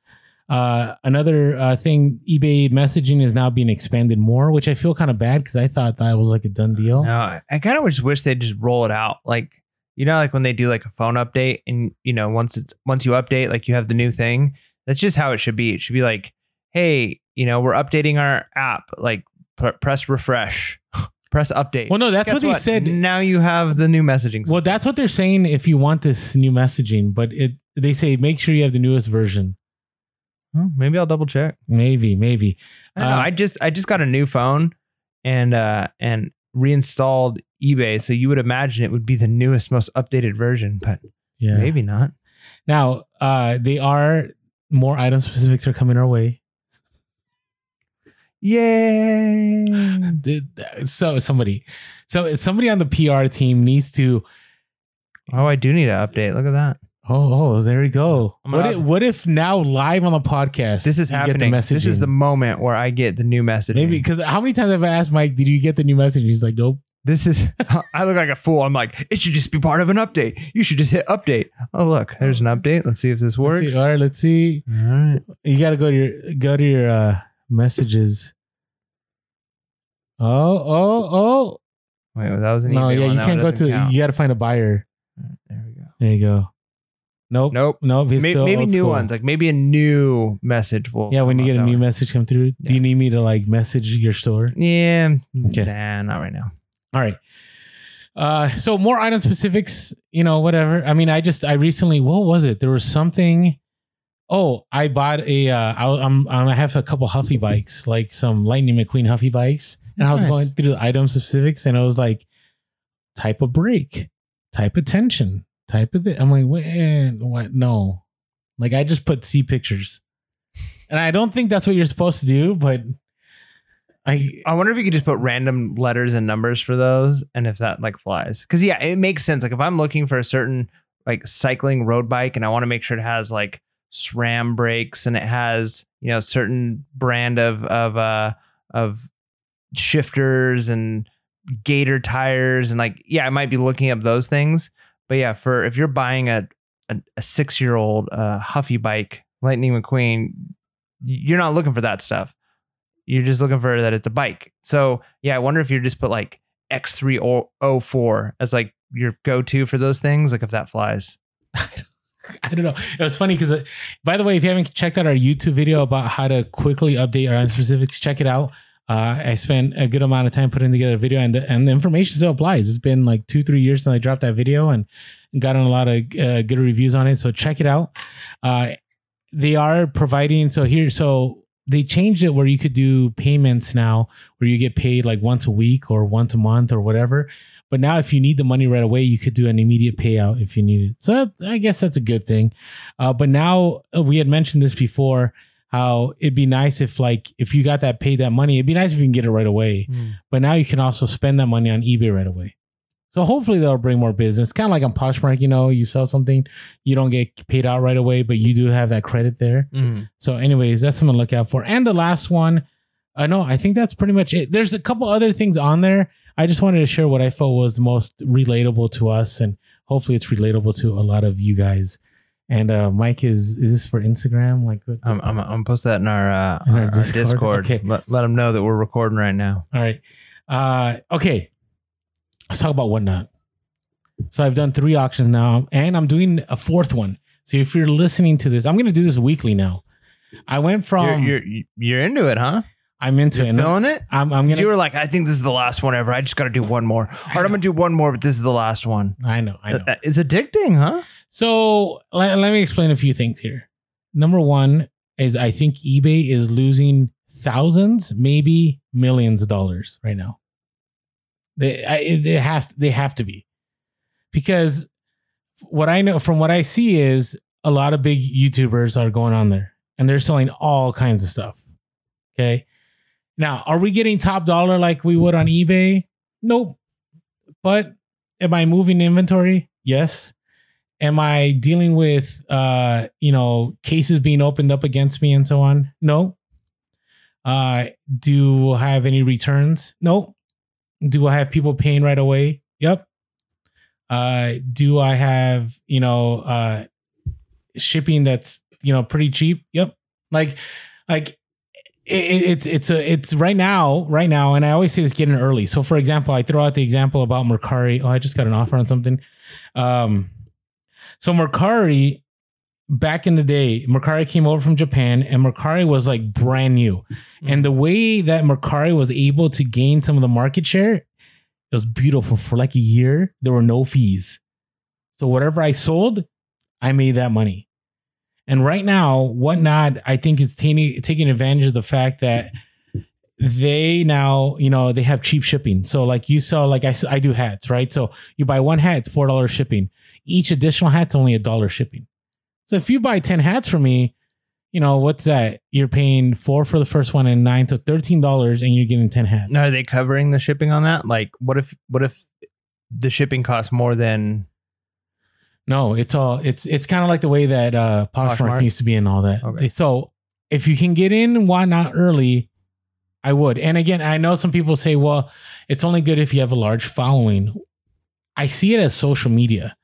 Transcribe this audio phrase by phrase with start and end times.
[0.48, 5.10] uh another uh thing ebay messaging is now being expanded more which i feel kind
[5.10, 7.84] of bad because i thought that was like a done deal No, I- kind of
[7.86, 9.18] just wish they'd just roll it out.
[9.24, 9.62] Like,
[9.94, 12.72] you know, like when they do like a phone update and, you know, once it's,
[12.86, 14.54] once you update, like you have the new thing.
[14.86, 15.74] That's just how it should be.
[15.74, 16.32] It should be like,
[16.72, 18.84] hey, you know, we're updating our app.
[18.98, 19.24] Like,
[19.56, 20.80] pr- press refresh,
[21.30, 21.88] press update.
[21.88, 24.46] well no that's Guess what they said Now you have the new messaging.
[24.46, 24.64] well system.
[24.64, 28.38] that's what they're saying if you want this new messaging but it they say make
[28.38, 29.56] sure you have the newest version
[30.52, 31.56] Well, maybe I'll double check.
[31.66, 32.58] maybe maybe
[32.96, 33.16] I, don't know.
[33.16, 34.74] Uh, I just I just got a new phone
[35.24, 39.88] and uh and reinstalled eBay, so you would imagine it would be the newest, most
[39.96, 41.00] updated version, but
[41.38, 42.10] yeah maybe not.
[42.66, 44.26] Now, uh, they are
[44.70, 46.41] more item specifics are coming our way.
[48.42, 49.64] Yay!
[50.84, 51.64] So somebody,
[52.06, 54.22] so somebody on the PR team needs to.
[55.32, 56.34] Oh, I do need an update.
[56.34, 56.78] Look at that.
[57.08, 58.38] Oh, oh, there we go.
[58.44, 60.84] What if, what if now live on the podcast?
[60.84, 61.50] This is you get happening.
[61.50, 63.76] The This is the moment where I get the new message.
[63.76, 66.22] maybe because how many times have I asked Mike, "Did you get the new message?"
[66.22, 67.48] He's like, "Nope." this is.
[67.94, 68.62] I look like a fool.
[68.62, 70.40] I'm like, it should just be part of an update.
[70.54, 71.48] You should just hit update.
[71.74, 72.84] Oh, look, there's an update.
[72.86, 73.72] Let's see if this Let's works.
[73.72, 73.78] see.
[73.78, 74.62] All right, let's see.
[74.68, 75.22] All right.
[75.44, 77.20] You got to go to your go to your uh,
[77.52, 78.34] messages.
[80.18, 81.60] Oh, oh, oh!
[82.14, 83.68] Wait, that was an No, eBay yeah, you can't go to.
[83.68, 83.92] count.
[83.92, 84.86] You got to find a buyer.
[85.16, 85.82] There we go.
[85.98, 86.48] There you go.
[87.30, 87.54] Nope.
[87.54, 87.78] Nope.
[87.80, 88.10] Nope.
[88.10, 89.10] He's Maybe, still maybe new ones.
[89.10, 91.08] Like maybe a new message will.
[91.12, 91.86] Yeah, when you get a new way.
[91.86, 94.50] message come through, do you need me to like message your store?
[94.54, 95.16] Yeah.
[95.46, 95.64] Okay.
[95.64, 96.52] Nah, not right now.
[96.92, 97.16] All right.
[98.14, 100.84] Uh, so more item specifics, you know, whatever.
[100.84, 102.60] I mean, I just I recently, what was it?
[102.60, 103.58] There was something.
[104.34, 105.50] Oh, I bought a.
[105.50, 109.76] Uh, I, I'm I have a couple Huffy bikes, like some Lightning McQueen Huffy bikes,
[109.98, 110.30] and I was Nice.
[110.30, 112.26] going through the item specifics, and I was like,
[113.14, 114.08] type of brake,
[114.54, 116.04] type of tension, type of.
[116.04, 116.18] Th-.
[116.18, 117.52] I'm like, wait, what?
[117.52, 118.04] No,
[118.58, 120.00] like I just put C pictures,
[120.88, 122.80] and I don't think that's what you're supposed to do, but
[124.06, 127.46] I I wonder if you could just put random letters and numbers for those, and
[127.46, 128.40] if that like flies.
[128.42, 129.42] Because yeah, it makes sense.
[129.42, 130.70] Like if I'm looking for a certain
[131.06, 133.60] like cycling road bike, and I want to make sure it has like
[133.92, 138.32] SRAM brakes and it has you know certain brand of of uh
[138.72, 139.08] of
[139.74, 141.08] shifters and
[141.64, 144.70] gator tires and like yeah, I might be looking up those things.
[145.08, 146.48] But yeah, for if you're buying a
[146.88, 150.32] a, a six year old uh, Huffy bike, Lightning McQueen,
[151.04, 152.34] you're not looking for that stuff.
[153.06, 154.52] You're just looking for that it's a bike.
[154.62, 156.40] So yeah, I wonder if you just put like
[156.72, 161.18] X304 as like your go to for those things, like if that flies.
[162.42, 162.74] I don't know.
[162.98, 163.62] It was funny because,
[164.04, 166.94] by the way, if you haven't checked out our YouTube video about how to quickly
[166.94, 168.52] update our specifics, check it out.
[168.88, 171.66] Uh, I spent a good amount of time putting together a video, and the, and
[171.66, 172.68] the information still applies.
[172.68, 174.86] It's been like two, three years since I dropped that video, and
[175.38, 177.16] gotten a lot of uh, good reviews on it.
[177.16, 177.96] So check it out.
[178.42, 178.72] Uh,
[179.32, 184.08] they are providing so here, so they changed it where you could do payments now,
[184.38, 187.30] where you get paid like once a week or once a month or whatever.
[187.72, 190.42] But now, if you need the money right away, you could do an immediate payout
[190.42, 190.96] if you need it.
[190.98, 192.52] So I guess that's a good thing.
[192.98, 195.32] Uh, but now uh, we had mentioned this before
[195.68, 198.74] how it'd be nice if like if you got that paid that money, it'd be
[198.74, 199.86] nice if you can get it right away.
[200.30, 202.56] But now you can also spend that money on eBay right away.
[203.08, 204.52] So hopefully they'll bring more business.
[204.52, 206.46] Kind of like on Poshmark, you know, you sell something,
[206.84, 209.70] you don't get paid out right away, but you do have that credit there.
[209.72, 210.10] Mm.
[210.18, 211.64] So, anyways, that's something to look out for.
[211.64, 212.66] And the last one,
[213.16, 214.52] I know, I think that's pretty much it.
[214.52, 216.10] There's a couple other things on there.
[216.38, 220.16] I just wanted to share what I felt was most relatable to us, and hopefully
[220.16, 221.98] it's relatable to a lot of you guys.
[222.48, 224.64] And uh Mike is is this for Instagram?
[224.64, 227.12] Like, what- I'm, I'm, I'm gonna post that in our, uh, In our, our Discord?
[227.14, 227.64] Discord.
[227.66, 227.80] Okay.
[227.84, 229.66] Let, let them know that we're recording right now.
[229.72, 230.00] all right,
[230.48, 231.50] uh, okay.
[232.50, 233.30] Let's talk about whatnot.
[234.30, 237.18] So I've done three auctions now, and I'm doing a fourth one.
[237.44, 239.84] So if you're listening to this, I'm going to do this weekly now.
[240.46, 242.62] I went from you're, you're you're into it, huh?
[243.02, 243.56] I'm into You're it.
[243.56, 244.02] feeling it.
[244.10, 244.60] I'm, I'm gonna.
[244.60, 246.12] You were like, I think this is the last one ever.
[246.12, 247.04] I just got to do one more.
[247.34, 249.16] Or I'm gonna do one more, but this is the last one.
[249.24, 249.58] I know.
[249.62, 249.84] I know.
[249.86, 251.02] Uh, It's addicting, huh?
[251.28, 253.68] So let, let me explain a few things here.
[254.14, 254.88] Number one
[255.18, 260.38] is I think eBay is losing thousands, maybe millions of dollars right now.
[261.56, 263.46] They I, it it has they have to be
[264.32, 264.88] because
[265.70, 269.34] what I know from what I see is a lot of big YouTubers are going
[269.34, 271.60] on there and they're selling all kinds of stuff.
[272.38, 272.64] Okay.
[273.38, 276.04] Now, are we getting top dollar like we would on eBay?
[276.42, 276.78] Nope.
[277.62, 277.94] But
[278.40, 279.70] am I moving inventory?
[279.84, 280.34] Yes.
[281.00, 285.60] Am I dealing with uh, you know, cases being opened up against me and so
[285.60, 285.92] on?
[286.00, 286.36] No.
[287.44, 289.94] Uh, do I have any returns?
[290.00, 290.36] No.
[291.00, 292.62] Do I have people paying right away?
[292.78, 293.06] Yep.
[294.08, 296.84] Uh, do I have, you know, uh
[297.76, 299.64] shipping that's, you know, pretty cheap?
[299.72, 299.96] Yep.
[300.30, 300.56] Like
[301.08, 301.38] like
[302.04, 305.34] it, it's it's a it's right now right now and i always say it's getting
[305.34, 305.66] early.
[305.66, 308.02] So for example i throw out the example about mercari.
[308.02, 309.20] Oh i just got an offer on something.
[309.74, 310.30] Um
[311.20, 312.22] so mercari
[312.88, 317.04] back in the day mercari came over from japan and mercari was like brand new.
[317.46, 321.06] And the way that mercari was able to gain some of the market share it
[321.76, 322.36] was beautiful.
[322.36, 324.40] For like a year there were no fees.
[325.18, 326.24] So whatever i sold
[326.80, 327.68] i made that money
[328.46, 332.52] and right now, whatnot, I think is taking taking advantage of the fact that
[333.38, 335.84] they now, you know, they have cheap shipping.
[335.84, 337.92] So like you saw, like I, I do hats, right?
[337.92, 339.90] So you buy one hat, it's four dollars shipping.
[340.24, 342.06] Each additional hat's only a dollar shipping.
[342.66, 344.14] So if you buy ten hats from me,
[344.70, 345.60] you know what's that?
[345.70, 349.10] You're paying four for the first one and nine to thirteen dollars, and you're getting
[349.10, 349.52] ten hats.
[349.52, 351.06] Now, are they covering the shipping on that?
[351.06, 352.24] Like, what if what if
[352.90, 354.46] the shipping costs more than?
[355.66, 358.64] No, it's all it's it's kind of like the way that uh Poshmark, Poshmark?
[358.64, 359.44] used to be and all that.
[359.44, 359.68] Okay.
[359.68, 360.12] So
[360.50, 362.50] if you can get in, why not early?
[363.24, 363.58] I would.
[363.58, 365.30] And again, I know some people say, well,
[365.68, 367.54] it's only good if you have a large following.
[368.36, 369.76] I see it as social media.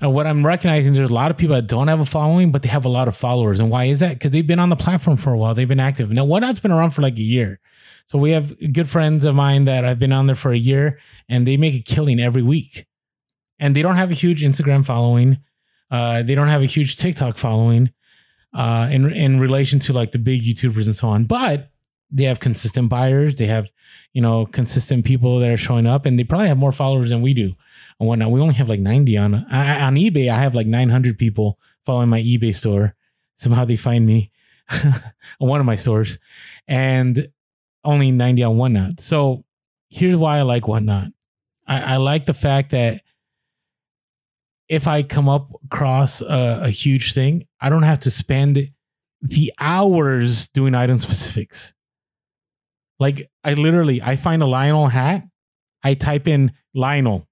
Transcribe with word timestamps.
And 0.00 0.14
what 0.14 0.28
I'm 0.28 0.46
recognizing, 0.46 0.92
there's 0.92 1.10
a 1.10 1.14
lot 1.14 1.32
of 1.32 1.36
people 1.36 1.56
that 1.56 1.66
don't 1.66 1.88
have 1.88 1.98
a 1.98 2.06
following, 2.06 2.52
but 2.52 2.62
they 2.62 2.68
have 2.68 2.84
a 2.84 2.88
lot 2.88 3.08
of 3.08 3.16
followers. 3.16 3.58
And 3.58 3.68
why 3.68 3.86
is 3.86 3.98
that? 3.98 4.14
Because 4.14 4.30
they've 4.30 4.46
been 4.46 4.60
on 4.60 4.68
the 4.68 4.76
platform 4.76 5.16
for 5.16 5.32
a 5.32 5.38
while. 5.38 5.54
They've 5.54 5.66
been 5.66 5.80
active. 5.80 6.10
Now, 6.10 6.24
Whatnot's 6.24 6.60
been 6.60 6.70
around 6.70 6.92
for 6.92 7.02
like 7.02 7.16
a 7.16 7.22
year. 7.22 7.58
So 8.06 8.16
we 8.16 8.30
have 8.30 8.54
good 8.72 8.88
friends 8.88 9.24
of 9.24 9.34
mine 9.34 9.64
that 9.64 9.84
I've 9.84 9.98
been 9.98 10.12
on 10.12 10.26
there 10.26 10.36
for 10.36 10.52
a 10.52 10.58
year 10.58 11.00
and 11.28 11.46
they 11.46 11.56
make 11.56 11.74
a 11.74 11.80
killing 11.80 12.20
every 12.20 12.42
week. 12.42 12.86
And 13.58 13.74
they 13.74 13.82
don't 13.82 13.96
have 13.96 14.10
a 14.10 14.14
huge 14.14 14.42
Instagram 14.42 14.84
following. 14.84 15.38
Uh, 15.90 16.22
they 16.22 16.34
don't 16.34 16.48
have 16.48 16.62
a 16.62 16.66
huge 16.66 16.96
TikTok 16.96 17.38
following 17.38 17.90
uh, 18.54 18.88
in 18.90 19.10
in 19.12 19.40
relation 19.40 19.78
to 19.80 19.92
like 19.92 20.12
the 20.12 20.18
big 20.18 20.42
YouTubers 20.42 20.86
and 20.86 20.96
so 20.96 21.08
on. 21.08 21.24
But 21.24 21.70
they 22.10 22.24
have 22.24 22.40
consistent 22.40 22.88
buyers. 22.88 23.34
They 23.34 23.46
have, 23.46 23.70
you 24.12 24.22
know, 24.22 24.46
consistent 24.46 25.04
people 25.04 25.38
that 25.40 25.50
are 25.50 25.56
showing 25.56 25.86
up, 25.86 26.06
and 26.06 26.18
they 26.18 26.24
probably 26.24 26.48
have 26.48 26.58
more 26.58 26.72
followers 26.72 27.10
than 27.10 27.20
we 27.20 27.34
do. 27.34 27.54
And 28.00 28.08
whatnot. 28.08 28.30
We 28.30 28.40
only 28.40 28.54
have 28.54 28.68
like 28.68 28.80
ninety 28.80 29.16
on 29.16 29.46
I, 29.50 29.82
on 29.82 29.96
eBay. 29.96 30.28
I 30.28 30.38
have 30.38 30.54
like 30.54 30.66
nine 30.66 30.88
hundred 30.88 31.18
people 31.18 31.58
following 31.84 32.08
my 32.08 32.20
eBay 32.20 32.54
store. 32.54 32.94
Somehow 33.36 33.64
they 33.64 33.76
find 33.76 34.06
me 34.06 34.30
on 34.70 35.02
one 35.38 35.60
of 35.60 35.66
my 35.66 35.76
stores, 35.76 36.18
and 36.66 37.28
only 37.84 38.10
ninety 38.10 38.42
on 38.42 38.56
whatnot. 38.56 39.00
So 39.00 39.44
here's 39.90 40.16
why 40.16 40.38
I 40.38 40.42
like 40.42 40.68
whatnot. 40.68 41.08
I, 41.66 41.94
I 41.94 41.96
like 41.96 42.26
the 42.26 42.34
fact 42.34 42.70
that 42.70 43.02
if 44.68 44.86
I 44.86 45.02
come 45.02 45.28
up 45.28 45.50
across 45.64 46.20
a, 46.20 46.60
a 46.64 46.70
huge 46.70 47.14
thing, 47.14 47.46
I 47.60 47.70
don't 47.70 47.82
have 47.82 48.00
to 48.00 48.10
spend 48.10 48.70
the 49.22 49.52
hours 49.58 50.48
doing 50.48 50.74
item 50.74 50.98
specifics. 50.98 51.72
Like 53.00 53.30
I 53.44 53.54
literally, 53.54 54.02
I 54.02 54.16
find 54.16 54.42
a 54.42 54.46
Lionel 54.46 54.88
hat, 54.88 55.24
I 55.82 55.94
type 55.94 56.28
in 56.28 56.52
Lionel. 56.74 57.28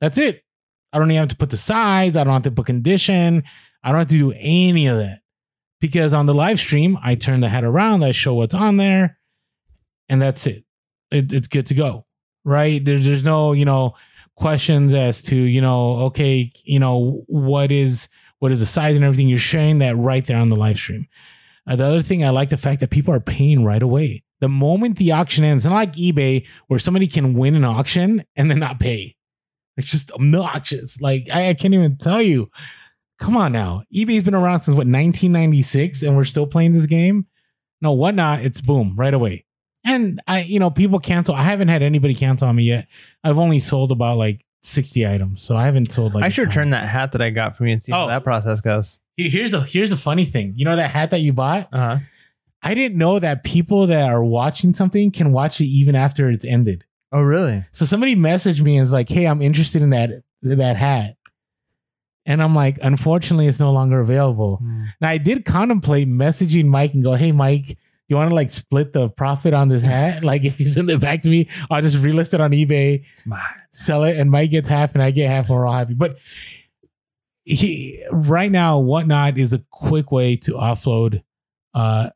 That's 0.00 0.18
it. 0.18 0.42
I 0.92 0.98
don't 0.98 1.10
even 1.10 1.20
have 1.20 1.28
to 1.28 1.36
put 1.36 1.50
the 1.50 1.56
size. 1.56 2.16
I 2.16 2.24
don't 2.24 2.32
have 2.32 2.42
to 2.42 2.50
put 2.52 2.66
condition. 2.66 3.42
I 3.82 3.90
don't 3.90 3.98
have 3.98 4.08
to 4.08 4.18
do 4.18 4.32
any 4.36 4.86
of 4.86 4.98
that 4.98 5.20
because 5.80 6.14
on 6.14 6.26
the 6.26 6.34
live 6.34 6.60
stream, 6.60 6.96
I 7.02 7.16
turn 7.16 7.40
the 7.40 7.48
hat 7.48 7.64
around, 7.64 8.04
I 8.04 8.12
show 8.12 8.34
what's 8.34 8.54
on 8.54 8.76
there, 8.76 9.18
and 10.08 10.22
that's 10.22 10.46
it. 10.46 10.64
it 11.10 11.32
it's 11.32 11.48
good 11.48 11.66
to 11.66 11.74
go. 11.74 12.06
Right? 12.44 12.82
There's 12.82 13.04
there's 13.04 13.24
no 13.24 13.52
you 13.52 13.64
know 13.64 13.94
questions 14.36 14.92
as 14.92 15.22
to 15.22 15.36
you 15.36 15.60
know 15.60 15.96
okay 15.96 16.50
you 16.64 16.80
know 16.80 17.22
what 17.26 17.70
is 17.70 18.08
what 18.44 18.52
is 18.52 18.60
the 18.60 18.66
size 18.66 18.94
and 18.96 19.04
everything. 19.06 19.26
You're 19.26 19.38
sharing 19.38 19.78
that 19.78 19.96
right 19.96 20.22
there 20.22 20.36
on 20.36 20.50
the 20.50 20.56
live 20.56 20.76
stream. 20.76 21.08
Uh, 21.66 21.76
the 21.76 21.84
other 21.86 22.02
thing 22.02 22.22
I 22.22 22.28
like 22.28 22.50
the 22.50 22.58
fact 22.58 22.80
that 22.80 22.90
people 22.90 23.14
are 23.14 23.18
paying 23.20 23.64
right 23.64 23.82
away. 23.82 24.22
The 24.40 24.50
moment 24.50 24.98
the 24.98 25.12
auction 25.12 25.44
ends, 25.44 25.64
not 25.64 25.72
like 25.72 25.94
eBay 25.94 26.46
where 26.66 26.78
somebody 26.78 27.06
can 27.06 27.32
win 27.32 27.54
an 27.54 27.64
auction 27.64 28.22
and 28.36 28.50
then 28.50 28.58
not 28.58 28.80
pay. 28.80 29.16
It's 29.78 29.90
just 29.90 30.12
obnoxious. 30.12 31.00
Like 31.00 31.28
I, 31.32 31.48
I 31.48 31.54
can't 31.54 31.72
even 31.72 31.96
tell 31.96 32.20
you. 32.20 32.50
Come 33.18 33.34
on 33.34 33.52
now. 33.52 33.84
eBay's 33.94 34.24
been 34.24 34.34
around 34.34 34.60
since 34.60 34.74
what 34.74 34.86
1996 34.86 36.02
and 36.02 36.14
we're 36.14 36.24
still 36.24 36.46
playing 36.46 36.72
this 36.72 36.84
game? 36.84 37.26
No, 37.80 37.92
whatnot, 37.92 38.44
it's 38.44 38.60
boom, 38.60 38.94
right 38.94 39.14
away. 39.14 39.46
And 39.84 40.20
I, 40.26 40.40
you 40.42 40.58
know, 40.58 40.70
people 40.70 40.98
cancel. 40.98 41.34
I 41.34 41.42
haven't 41.42 41.68
had 41.68 41.82
anybody 41.82 42.14
cancel 42.14 42.48
on 42.48 42.56
me 42.56 42.64
yet. 42.64 42.86
I've 43.22 43.38
only 43.38 43.60
sold 43.60 43.92
about 43.92 44.16
like 44.16 44.44
60 44.62 45.06
items. 45.06 45.42
So 45.42 45.56
I 45.56 45.66
haven't 45.66 45.92
sold 45.92 46.14
like 46.14 46.24
I 46.24 46.28
should 46.30 46.50
turn 46.50 46.70
that 46.70 46.86
hat 46.88 47.12
that 47.12 47.20
I 47.20 47.30
got 47.30 47.56
from 47.56 47.66
you 47.66 47.72
and 47.74 47.82
see 47.82 47.92
how 47.92 48.04
Oh. 48.04 48.08
that 48.08 48.24
process 48.24 48.60
goes. 48.60 48.98
Here's 49.16 49.50
the 49.52 49.60
here's 49.60 49.90
the 49.90 49.96
funny 49.96 50.24
thing. 50.24 50.54
You 50.56 50.64
know 50.64 50.74
that 50.76 50.90
hat 50.90 51.10
that 51.10 51.20
you 51.20 51.32
bought? 51.32 51.68
Uh 51.72 51.78
huh. 51.78 51.98
I 52.62 52.72
didn't 52.74 52.96
know 52.96 53.18
that 53.18 53.44
people 53.44 53.86
that 53.88 54.10
are 54.10 54.24
watching 54.24 54.72
something 54.72 55.10
can 55.10 55.32
watch 55.32 55.60
it 55.60 55.66
even 55.66 55.94
after 55.94 56.30
it's 56.30 56.44
ended. 56.46 56.84
Oh, 57.12 57.20
really? 57.20 57.64
So 57.72 57.84
somebody 57.84 58.16
messaged 58.16 58.62
me 58.62 58.76
and 58.76 58.80
was 58.80 58.92
like, 58.92 59.08
"Hey, 59.08 59.26
I'm 59.26 59.42
interested 59.42 59.82
in 59.82 59.90
that 59.90 60.22
that 60.42 60.76
hat," 60.76 61.16
and 62.26 62.42
I'm 62.42 62.54
like, 62.54 62.78
"Unfortunately, 62.82 63.46
it's 63.46 63.60
no 63.60 63.70
longer 63.72 64.00
available." 64.00 64.60
Now 65.00 65.10
I 65.10 65.18
did 65.18 65.44
contemplate 65.44 66.08
messaging 66.08 66.64
Mike 66.66 66.94
and 66.94 67.02
go, 67.02 67.12
"Hey, 67.14 67.32
Mike, 67.32 67.76
you 68.08 68.16
want 68.16 68.28
to 68.30 68.34
like 68.34 68.50
split 68.50 68.92
the 68.92 69.08
profit 69.08 69.54
on 69.54 69.68
this 69.68 69.82
hat? 69.82 70.22
like, 70.30 70.44
if 70.44 70.60
you 70.60 70.66
send 70.66 70.90
it 70.90 71.00
back 71.00 71.22
to 71.22 71.30
me, 71.30 71.48
I'll 71.70 71.82
just 71.82 71.96
relist 71.96 72.34
it 72.34 72.40
on 72.40 72.50
eBay, 72.52 73.04
It's 73.12 73.24
mine. 73.26 73.40
sell 73.72 74.04
it, 74.04 74.16
and 74.18 74.30
Mike 74.30 74.50
gets 74.50 74.68
half, 74.68 74.94
and 74.94 75.02
I 75.02 75.10
get 75.10 75.28
half, 75.28 75.48
and 75.48 75.56
we're 75.56 75.66
all 75.66 75.74
happy." 75.74 75.94
But 75.94 76.18
he, 77.44 78.04
right 78.10 78.50
now, 78.50 78.78
whatnot 78.78 79.38
is 79.38 79.52
a 79.52 79.62
quick 79.70 80.10
way 80.10 80.36
to 80.36 80.52
offload, 80.52 81.22
uh, 81.74 82.10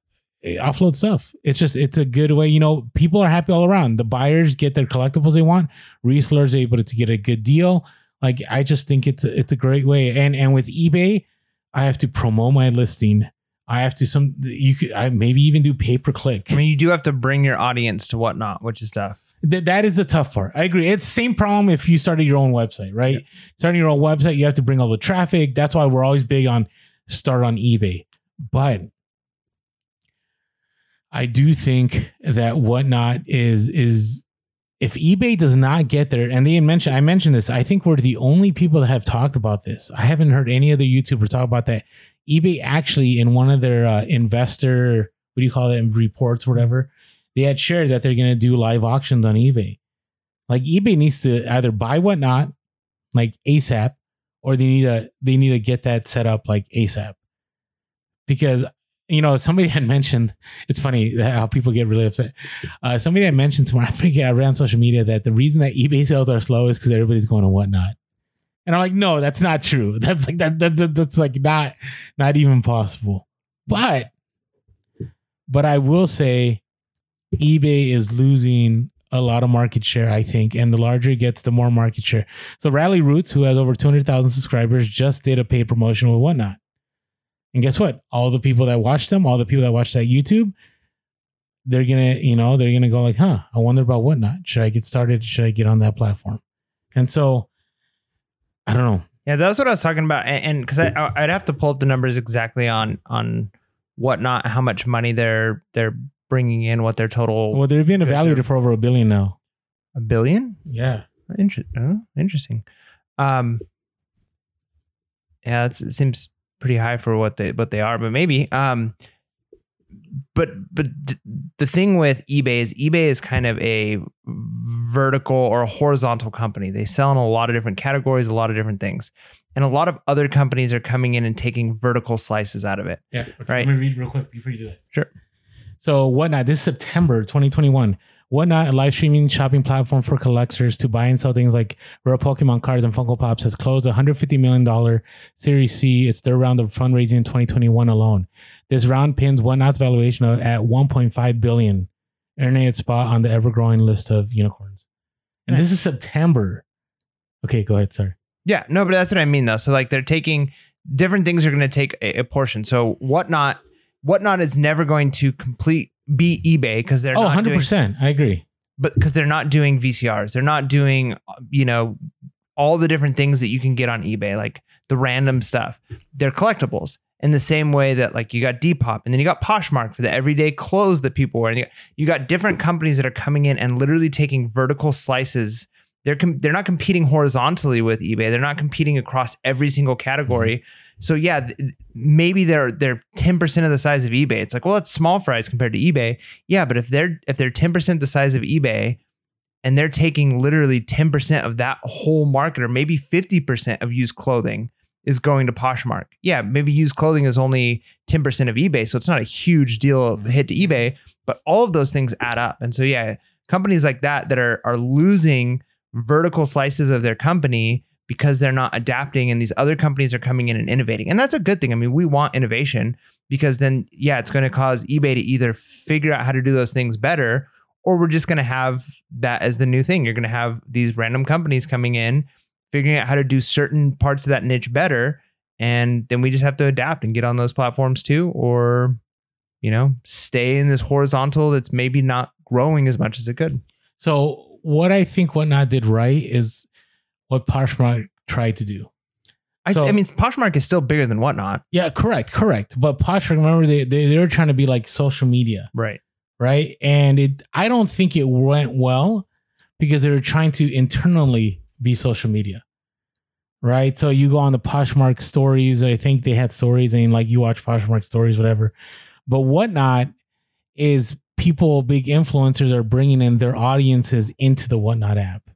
offload 0.45 0.97
stuff. 0.97 1.35
It's 1.45 1.59
just 1.59 1.77
it's 1.77 1.99
a 1.99 2.05
good 2.05 2.31
way. 2.33 2.49
You 2.49 2.61
know, 2.61 2.89
people 2.95 3.21
are 3.21 3.29
happy 3.29 3.53
all 3.53 3.65
around. 3.65 3.97
The 3.97 4.05
buyers 4.05 4.55
get 4.55 4.75
their 4.75 4.87
collectibles 4.87 5.35
they 5.35 5.43
want. 5.43 5.71
Resellers 6.05 6.55
are 6.55 6.59
able 6.59 6.83
to 6.83 6.97
get 6.97 7.11
a 7.11 7.19
good 7.19 7.43
deal. 7.43 7.87
Like 8.23 8.39
I 8.51 8.63
just 8.63 8.89
think 8.89 9.07
it's 9.07 9.25
a, 9.25 9.39
it's 9.39 9.53
a 9.53 9.57
great 9.57 9.87
way. 9.87 10.17
And 10.17 10.35
and 10.35 10.55
with 10.55 10.67
eBay, 10.69 11.27
I 11.75 11.85
have 11.85 11.99
to 11.99 12.09
promote 12.09 12.55
my 12.55 12.69
listing. 12.71 13.29
I 13.71 13.83
have 13.83 13.95
to 13.97 14.07
some 14.07 14.35
you 14.41 14.75
could 14.75 14.93
I 14.93 15.11
maybe 15.11 15.43
even 15.43 15.63
do 15.63 15.75
pay 15.75 15.99
per 15.99 16.11
click. 16.11 16.51
I 16.51 16.55
mean, 16.55 16.69
you 16.69 16.77
do 16.77 16.89
have 16.89 17.03
to 17.03 17.13
bring 17.13 17.45
your 17.45 17.59
audience 17.59 18.09
to 18.09 18.19
whatnot, 18.19 18.63
which 18.63 18.81
is 18.81 18.91
tough. 18.91 19.23
Th- 19.49 19.65
that 19.65 19.85
is 19.85 19.97
the 19.97 20.07
tough 20.07 20.33
part. 20.33 20.53
I 20.55 20.65
agree. 20.65 20.89
It's 20.89 21.05
the 21.05 21.11
same 21.11 21.35
problem 21.35 21.69
if 21.69 21.89
you 21.89 21.99
started 21.99 22.25
your 22.25 22.39
own 22.39 22.53
website, 22.53 22.93
right? 22.95 23.25
Starting 23.57 23.79
your 23.79 23.91
own 23.91 24.01
website, 24.01 24.37
you 24.37 24.47
have 24.47 24.55
to 24.55 24.63
bring 24.63 24.81
all 24.81 24.89
the 24.89 24.97
traffic. 24.97 25.55
That's 25.55 25.75
why 25.75 25.85
we're 25.85 26.03
always 26.03 26.25
big 26.25 26.47
on 26.47 26.67
start 27.09 27.45
on 27.45 27.57
eBay. 27.57 28.07
But 28.51 28.83
I 31.13 31.27
do 31.27 31.53
think 31.53 32.13
that 32.21 32.57
whatnot 32.57 33.21
is 33.27 33.69
is 33.69 34.25
if 34.81 34.95
eBay 34.95 35.37
does 35.37 35.57
not 35.57 35.89
get 35.89 36.11
there, 36.11 36.31
and 36.31 36.47
they 36.47 36.61
mentioned 36.61 36.97
I 36.97 37.01
mentioned 37.01 37.35
this, 37.35 37.51
I 37.51 37.63
think 37.63 37.85
we're 37.85 37.97
the 37.97 38.17
only 38.17 38.53
people 38.53 38.81
that 38.81 38.87
have 38.87 39.05
talked 39.05 39.37
about 39.37 39.65
this. 39.65 39.91
I 39.91 40.07
haven't 40.07 40.31
heard 40.31 40.49
any 40.49 40.73
other 40.73 40.85
YouTuber 40.85 41.29
talk 41.29 41.45
about 41.45 41.67
that. 41.67 41.85
eBay 42.29 42.61
actually 42.63 43.19
in 43.19 43.35
one 43.35 43.51
of 43.51 43.61
their 43.61 43.87
uh, 43.87 44.05
investor, 44.05 45.13
what 45.35 45.41
do 45.41 45.45
you 45.45 45.51
call 45.51 45.71
it, 45.71 45.83
reports, 45.95 46.47
whatever, 46.47 46.91
they 47.35 47.43
had 47.43 47.61
shared 47.61 47.91
that 47.91 48.03
they're 48.03 48.15
going 48.15 48.29
to 48.29 48.35
do 48.35 48.57
live 48.57 48.85
auctions 48.85 49.25
on 49.25 49.35
eBay. 49.35 49.79
Like 50.49 50.63
eBay 50.63 50.97
needs 50.97 51.21
to 51.23 51.47
either 51.47 51.71
buy 51.71 51.99
whatnot, 51.99 52.53
like 53.15 53.35
ASAP, 53.47 53.95
or 54.43 54.57
they 54.57 54.67
need 54.67 54.83
to 54.83 55.11
they 55.21 55.37
need 55.37 55.51
to 55.51 55.59
get 55.59 55.83
that 55.83 56.09
set 56.09 56.27
up 56.27 56.49
like 56.49 56.67
ASAP. 56.75 57.15
Because 58.27 58.65
you 59.09 59.23
know 59.23 59.37
somebody 59.37 59.69
had 59.77 59.87
mentioned 59.87 60.35
it's 60.69 60.81
funny 60.81 61.21
how 61.21 61.47
people 61.47 61.73
get 61.73 61.87
really 61.87 62.07
upset. 62.07 62.33
Uh, 62.83 62.99
somebody 62.99 63.25
had 63.25 63.35
mentioned 63.35 63.67
to 63.69 63.77
me 63.77 63.83
I 63.87 63.91
forget 63.91 64.29
I 64.29 64.33
ran 64.33 64.49
on 64.49 64.55
social 64.55 64.81
media 64.81 65.05
that 65.05 65.25
the 65.25 65.33
reason 65.33 65.61
that 65.61 65.75
eBay 65.75 66.07
sales 66.07 66.31
are 66.31 66.41
slow 66.41 66.69
is 66.69 66.79
because 66.79 66.93
everybody's 66.93 67.27
going 67.27 67.43
to 67.43 67.49
whatnot. 67.49 67.95
And 68.69 68.77
I'm 68.77 68.83
like, 68.83 68.93
no, 68.93 69.19
that's 69.19 69.41
not 69.41 69.63
true. 69.63 69.99
That's 69.99 70.27
like 70.27 70.37
that, 70.37 70.59
that, 70.59 70.77
that 70.77 70.95
that's 70.95 71.17
like 71.17 71.41
not 71.41 71.75
not 72.19 72.37
even 72.37 72.61
possible. 72.61 73.27
But 73.67 74.11
but 75.49 75.65
I 75.65 75.79
will 75.79 76.07
say 76.07 76.61
eBay 77.35 77.93
is 77.93 78.13
losing 78.13 78.91
a 79.11 79.23
lot 79.23 79.43
of 79.43 79.49
market 79.49 79.87
share, 79.87 80.11
I 80.11 80.23
think, 80.23 80.55
and 80.55 80.71
the 80.71 80.77
larger 80.77 81.13
it 81.13 81.17
gets, 81.17 81.41
the 81.41 81.51
more 81.51 81.71
market 81.71 82.05
share. 82.05 82.27
So 82.59 82.69
Rally 82.71 83.01
Roots, 83.01 83.33
who 83.33 83.45
has 83.45 83.57
over 83.57 83.75
200,000 83.75 84.29
subscribers, 84.29 84.87
just 84.87 85.23
did 85.23 85.39
a 85.39 85.47
paid 85.47 85.67
promotion 85.67 86.11
with 86.11 86.21
Whatnot. 86.21 86.57
And 87.55 87.63
guess 87.63 87.81
what? 87.81 88.03
All 88.13 88.31
the 88.31 88.39
people 88.39 88.67
that 88.67 88.81
watch 88.81 89.09
them, 89.09 89.25
all 89.25 89.39
the 89.39 89.47
people 89.47 89.63
that 89.63 89.73
watch 89.73 89.95
that 89.95 90.09
YouTube, 90.09 90.53
they're 91.65 91.87
gonna, 91.87 92.17
you 92.17 92.37
know, 92.37 92.59
they're 92.59 92.73
gonna 92.73 92.91
go 92.91 93.03
like, 93.03 93.17
huh, 93.17 93.39
I 93.55 93.61
wonder 93.61 93.81
about 93.81 94.03
Whatnot. 94.03 94.41
Should 94.45 94.63
I 94.63 94.69
get 94.69 94.85
started? 94.85 95.25
Should 95.25 95.47
I 95.47 95.53
get 95.53 95.67
on 95.67 95.79
that 95.79 95.97
platform? 95.97 96.41
And 96.95 97.11
so 97.11 97.48
I 98.69 98.75
don't 98.75 98.85
know. 98.85 99.03
Yeah, 99.27 99.37
that's 99.37 99.59
what 99.59 99.67
I 99.69 99.73
was 99.73 99.83
talking 99.83 100.05
about, 100.05 100.27
and 100.27 100.61
because 100.63 100.79
I 100.79 101.13
I'd 101.17 101.29
have 101.31 101.45
to 101.47 101.53
pull 101.53 101.71
up 101.71 101.81
the 101.81 101.87
numbers 101.87 102.17
exactly 102.17 102.67
on 102.69 102.99
on 103.07 103.51
whatnot, 103.97 104.47
how 104.47 104.61
much 104.61 104.87
money 104.87 105.13
they're 105.13 105.63
they're 105.75 105.95
bringing 106.31 106.63
in, 106.63 106.83
what 106.83 106.97
their 106.97 107.09
total 107.09 107.55
Well, 107.55 107.67
they're 107.69 107.85
being 107.85 108.03
evaluated 108.03 108.47
for 108.47 108.57
over 108.57 108.71
a 108.71 108.77
billion 108.77 109.09
now. 109.09 109.39
a 109.95 110.01
billion. 110.01 110.57
Yeah. 110.65 111.03
Inter- 111.39 111.65
oh, 111.77 112.01
interesting. 112.17 112.65
Um, 113.19 113.61
yeah, 115.45 115.67
it 115.67 115.77
seems 115.77 116.29
pretty 116.61 116.77
high 116.77 116.97
for 116.97 117.17
what 117.17 117.37
they 117.37 117.53
what 117.53 117.71
they 117.71 117.81
are, 117.81 117.99
but 117.99 118.13
maybe. 118.13 118.51
Um, 118.53 118.95
but 120.35 120.51
but 120.73 120.87
the 121.59 121.67
thing 121.67 121.97
with 121.97 122.23
eBay 122.29 122.61
is 122.61 122.75
eBay 122.75 123.09
is 123.09 123.21
kind 123.21 123.47
of 123.47 123.59
a 123.59 123.99
vertical 124.27 125.37
or 125.37 125.63
a 125.63 125.67
horizontal 125.67 126.31
company. 126.31 126.71
They 126.71 126.85
sell 126.85 127.11
in 127.11 127.17
a 127.17 127.27
lot 127.27 127.51
of 127.51 127.57
different 127.57 127.79
categories, 127.79 128.29
a 128.29 128.35
lot 128.35 128.51
of 128.51 128.57
different 128.57 128.81
things, 128.81 129.11
and 129.57 129.65
a 129.65 129.69
lot 129.69 129.89
of 129.89 129.99
other 130.07 130.29
companies 130.29 130.73
are 130.73 130.81
coming 130.81 131.15
in 131.15 131.25
and 131.25 131.37
taking 131.37 131.79
vertical 131.79 132.19
slices 132.19 132.65
out 132.65 132.79
of 132.79 132.87
it. 132.87 133.01
Yeah. 133.13 133.29
Right. 133.49 133.67
Let 133.67 133.75
me 133.75 133.81
read 133.81 133.97
real 133.97 134.11
quick 134.11 134.31
before 134.31 134.53
you 134.53 134.59
do 134.59 134.67
that. 134.67 134.81
Sure. 134.91 135.11
So 135.79 136.09
Whatnot, 136.09 136.47
this 136.47 136.61
September 136.61 137.23
2021. 137.23 137.99
Whatnot, 138.31 138.69
a 138.69 138.73
live 138.73 138.93
streaming 138.93 139.27
shopping 139.29 139.63
platform 139.63 140.03
for 140.03 140.19
collectors 140.19 140.77
to 140.79 140.89
buy 140.89 141.07
and 141.07 141.19
sell 141.19 141.33
things 141.33 141.55
like 141.55 141.79
rare 142.05 142.19
Pokemon 142.19 142.63
cards 142.63 142.85
and 142.85 142.93
Funko 142.93 143.19
Pops, 143.19 143.43
has 143.45 143.57
closed 143.57 143.87
a 143.87 143.93
$150 143.93 144.39
million 144.39 145.01
Series 145.37 145.75
C. 145.75 146.09
It's 146.09 146.21
their 146.21 146.37
round 146.37 146.61
of 146.61 146.71
fundraising 146.71 147.17
in 147.17 147.25
2021 147.25 147.89
alone. 147.89 148.29
This 148.69 148.85
round 148.85 149.17
pins 149.17 149.41
Whatnot's 149.41 149.79
valuation 149.79 150.27
at 150.27 150.61
1.5 150.61 151.41
billion, 151.41 151.89
earning 152.39 152.65
its 152.65 152.79
spot 152.79 153.07
on 153.07 153.23
the 153.23 153.31
ever-growing 153.31 153.81
list 153.81 154.11
of 154.11 154.31
unicorns. 154.31 154.85
And 155.47 155.57
this 155.57 155.73
is 155.73 155.81
September. 155.81 156.67
Okay, 157.47 157.65
go 157.65 157.77
ahead. 157.77 157.95
Sorry. 157.95 158.13
Yeah, 158.45 158.65
no, 158.69 158.85
but 158.85 158.91
that's 158.91 159.11
what 159.11 159.19
I 159.19 159.25
mean 159.25 159.47
though. 159.47 159.57
So 159.57 159.73
like 159.73 159.89
they're 159.89 160.03
taking 160.03 160.53
different 160.95 161.25
things 161.25 161.47
are 161.47 161.51
going 161.51 161.61
to 161.61 161.69
take 161.69 161.95
a, 162.03 162.21
a 162.21 162.25
portion. 162.25 162.65
So 162.65 162.95
whatnot, 162.99 163.61
whatnot 164.03 164.41
is 164.41 164.57
never 164.57 164.85
going 164.85 165.11
to 165.13 165.33
complete 165.33 165.93
be 166.15 166.41
eBay 166.45 166.79
because 166.79 167.03
they're 167.03 167.17
oh, 167.17 167.23
not 167.23 167.45
100%. 167.45 167.71
doing, 167.71 167.97
I 168.01 168.09
agree. 168.09 168.47
but 168.79 168.95
because 168.95 169.13
they're 169.13 169.27
not 169.27 169.51
doing 169.51 169.81
VCRs, 169.81 170.33
they're 170.33 170.43
not 170.43 170.69
doing 170.69 171.17
you 171.51 171.65
know 171.65 171.99
all 172.57 172.77
the 172.77 172.89
different 172.89 173.17
things 173.17 173.41
that 173.41 173.49
you 173.49 173.61
can 173.61 173.75
get 173.75 173.89
on 173.89 174.03
eBay, 174.03 174.37
like 174.37 174.63
the 174.89 174.97
random 174.97 175.41
stuff. 175.41 175.81
They're 176.13 176.33
collectibles 176.33 176.99
in 177.21 177.31
the 177.31 177.41
same 177.41 177.73
way 177.73 177.95
that 177.95 178.15
like 178.15 178.33
you 178.33 178.41
got 178.41 178.61
Depop 178.61 179.03
and 179.05 179.13
then 179.13 179.19
you 179.19 179.25
got 179.25 179.43
Poshmark 179.43 179.95
for 179.95 180.03
the 180.03 180.13
everyday 180.13 180.51
clothes 180.51 181.01
that 181.03 181.15
people 181.15 181.41
wear. 181.41 181.51
And 181.51 181.59
you 181.59 181.65
got, 181.65 181.73
you 181.97 182.07
got 182.07 182.29
different 182.29 182.61
companies 182.61 182.97
that 182.97 183.07
are 183.07 183.11
coming 183.11 183.47
in 183.47 183.59
and 183.59 183.79
literally 183.79 184.11
taking 184.11 184.49
vertical 184.49 184.93
slices. 184.93 185.69
They're 186.05 186.17
com- 186.17 186.39
they're 186.39 186.53
not 186.53 186.65
competing 186.65 187.05
horizontally 187.05 187.83
with 187.83 188.01
eBay. 188.01 188.31
They're 188.31 188.41
not 188.41 188.59
competing 188.59 188.99
across 188.99 189.37
every 189.45 189.71
single 189.71 189.95
mm-hmm. 189.95 190.05
category. 190.05 190.65
So 191.01 191.15
yeah, 191.15 191.51
maybe 191.95 192.45
they're 192.45 192.73
they're 192.73 193.03
ten 193.17 193.39
percent 193.39 193.65
of 193.65 193.71
the 193.71 193.79
size 193.79 194.05
of 194.05 194.11
eBay. 194.11 194.43
It's 194.43 194.55
like 194.55 194.65
well, 194.65 194.77
it's 194.77 194.91
small 194.91 195.21
fries 195.21 195.49
compared 195.49 195.73
to 195.75 195.79
eBay. 195.79 196.19
Yeah, 196.47 196.65
but 196.65 196.77
if 196.77 196.89
they're 196.89 197.21
if 197.29 197.37
they're 197.37 197.51
ten 197.51 197.73
percent 197.73 198.01
the 198.01 198.07
size 198.07 198.35
of 198.35 198.43
eBay, 198.43 198.99
and 199.65 199.77
they're 199.77 199.89
taking 199.89 200.41
literally 200.41 200.81
10% 200.81 201.43
of 201.43 201.57
that 201.57 201.79
whole 201.83 202.27
market 202.27 202.63
or 202.63 202.69
maybe 202.69 202.97
50% 202.97 203.83
of 203.83 203.93
used 203.93 204.15
clothing 204.15 204.71
is 205.05 205.19
going 205.19 205.47
to 205.47 205.53
Poshmark. 205.53 206.05
Yeah, 206.23 206.43
maybe 206.43 206.71
used 206.73 206.97
clothing 206.97 207.25
is 207.25 207.39
only 207.39 207.83
10% 208.11 208.49
of 208.49 208.57
eBay, 208.57 208.89
so 208.89 208.97
it's 208.97 209.09
not 209.09 209.21
a 209.21 209.25
huge 209.25 209.79
deal 209.79 210.07
of 210.07 210.21
mm-hmm. 210.21 210.31
hit 210.31 210.49
to 210.49 210.55
eBay, 210.55 210.97
but 211.27 211.41
all 211.47 211.65
of 211.65 211.73
those 211.73 211.93
things 211.93 212.15
add 212.21 212.39
up. 212.39 212.59
And 212.61 212.75
so 212.75 212.83
yeah, 212.83 213.17
companies 213.49 213.85
like 213.85 214.03
that 214.03 214.29
that 214.29 214.39
are 214.39 214.61
are 214.65 214.77
losing 214.77 215.63
vertical 215.95 216.47
slices 216.47 216.91
of 216.91 217.03
their 217.03 217.15
company 217.15 217.85
because 218.09 218.41
they're 218.41 218.51
not 218.51 218.75
adapting 218.75 219.31
and 219.31 219.41
these 219.41 219.53
other 219.57 219.77
companies 219.77 220.13
are 220.13 220.19
coming 220.19 220.49
in 220.49 220.57
and 220.57 220.69
innovating. 220.69 221.09
And 221.09 221.21
that's 221.21 221.35
a 221.35 221.39
good 221.39 221.61
thing. 221.61 221.73
I 221.73 221.77
mean, 221.77 221.93
we 221.93 222.05
want 222.05 222.35
innovation 222.35 222.97
because 223.29 223.59
then 223.59 223.87
yeah, 223.93 224.19
it's 224.19 224.31
going 224.31 224.43
to 224.43 224.51
cause 224.51 224.85
eBay 224.85 225.15
to 225.15 225.21
either 225.21 225.55
figure 225.55 226.13
out 226.13 226.25
how 226.25 226.33
to 226.33 226.43
do 226.43 226.53
those 226.53 226.73
things 226.73 226.97
better 226.97 227.49
or 227.85 227.99
we're 227.99 228.09
just 228.09 228.27
going 228.27 228.39
to 228.39 228.43
have 228.43 228.85
that 229.19 229.43
as 229.43 229.59
the 229.59 229.67
new 229.67 229.83
thing. 229.83 230.05
You're 230.05 230.15
going 230.15 230.23
to 230.23 230.29
have 230.29 230.61
these 230.69 230.97
random 230.97 231.25
companies 231.25 231.67
coming 231.67 231.95
in, 231.95 232.27
figuring 232.73 232.99
out 232.99 233.07
how 233.07 233.15
to 233.15 233.25
do 233.25 233.41
certain 233.41 233.97
parts 233.97 234.27
of 234.27 234.31
that 234.31 234.45
niche 234.45 234.73
better. 234.73 235.23
And 235.59 236.07
then 236.09 236.21
we 236.21 236.31
just 236.31 236.45
have 236.45 236.57
to 236.59 236.67
adapt 236.67 237.05
and 237.05 237.15
get 237.15 237.25
on 237.25 237.37
those 237.37 237.53
platforms 237.53 238.03
too, 238.03 238.31
or, 238.35 238.97
you 239.61 239.71
know, 239.71 239.95
stay 240.05 240.59
in 240.59 240.69
this 240.69 240.81
horizontal 240.81 241.51
that's 241.51 241.73
maybe 241.73 242.03
not 242.03 242.33
growing 242.45 242.89
as 242.89 242.99
much 242.99 243.19
as 243.19 243.27
it 243.27 243.39
could. 243.39 243.61
So 243.99 244.59
what 244.63 244.93
I 244.93 245.05
think 245.05 245.35
Whatnot 245.35 245.69
did 245.69 245.87
right 245.87 246.23
is 246.23 246.67
what 247.29 247.47
Poshmark 247.47 248.09
tried 248.27 248.57
to 248.57 248.65
do. 248.65 248.91
I, 249.65 249.73
So- 249.73 249.87
I 249.87 249.93
mean, 249.93 250.05
Poshmark 250.05 250.57
is 250.57 250.65
still 250.65 250.81
bigger 250.81 251.07
than 251.07 251.21
whatnot. 251.21 251.63
Yeah, 251.71 251.91
correct, 251.91 252.33
correct. 252.33 252.79
But 252.79 252.99
Poshmark, 252.99 253.37
remember 253.37 253.67
they 253.67 253.85
they, 253.85 254.07
they 254.07 254.19
were 254.19 254.27
trying 254.29 254.49
to 254.49 254.55
be 254.55 254.67
like 254.67 254.89
social 254.89 255.29
media, 255.29 255.71
Right. 255.75 256.01
right? 256.41 256.77
And 256.81 257.19
it 257.19 257.43
I 257.53 257.69
don't 257.69 257.89
think 257.91 258.17
it 258.17 258.25
went 258.25 258.75
well 258.75 259.27
because 259.79 260.03
they 260.03 260.11
were 260.11 260.21
trying 260.21 260.53
to 260.53 260.73
internally 260.75 261.63
be 261.81 261.95
social 261.95 262.31
media. 262.31 262.65
Right. 263.61 263.99
So 263.99 264.09
you 264.11 264.31
go 264.31 264.39
on 264.39 264.53
the 264.53 264.59
Poshmark 264.61 265.21
stories. 265.21 265.83
I 265.83 265.97
think 265.97 266.23
they 266.23 266.35
had 266.35 266.53
stories 266.53 266.95
and 266.95 267.13
like 267.13 267.29
you 267.29 267.41
watch 267.41 267.65
Poshmark 267.65 268.05
stories, 268.05 268.39
whatever. 268.39 268.73
But 269.27 269.41
whatnot 269.41 270.09
is 270.77 271.17
people, 271.37 271.83
big 271.83 272.07
influencers 272.07 272.71
are 272.73 272.85
bringing 272.85 273.21
in 273.21 273.39
their 273.39 273.57
audiences 273.57 274.33
into 274.39 274.69
the 274.69 274.79
whatnot 274.79 275.19
app. 275.19 275.48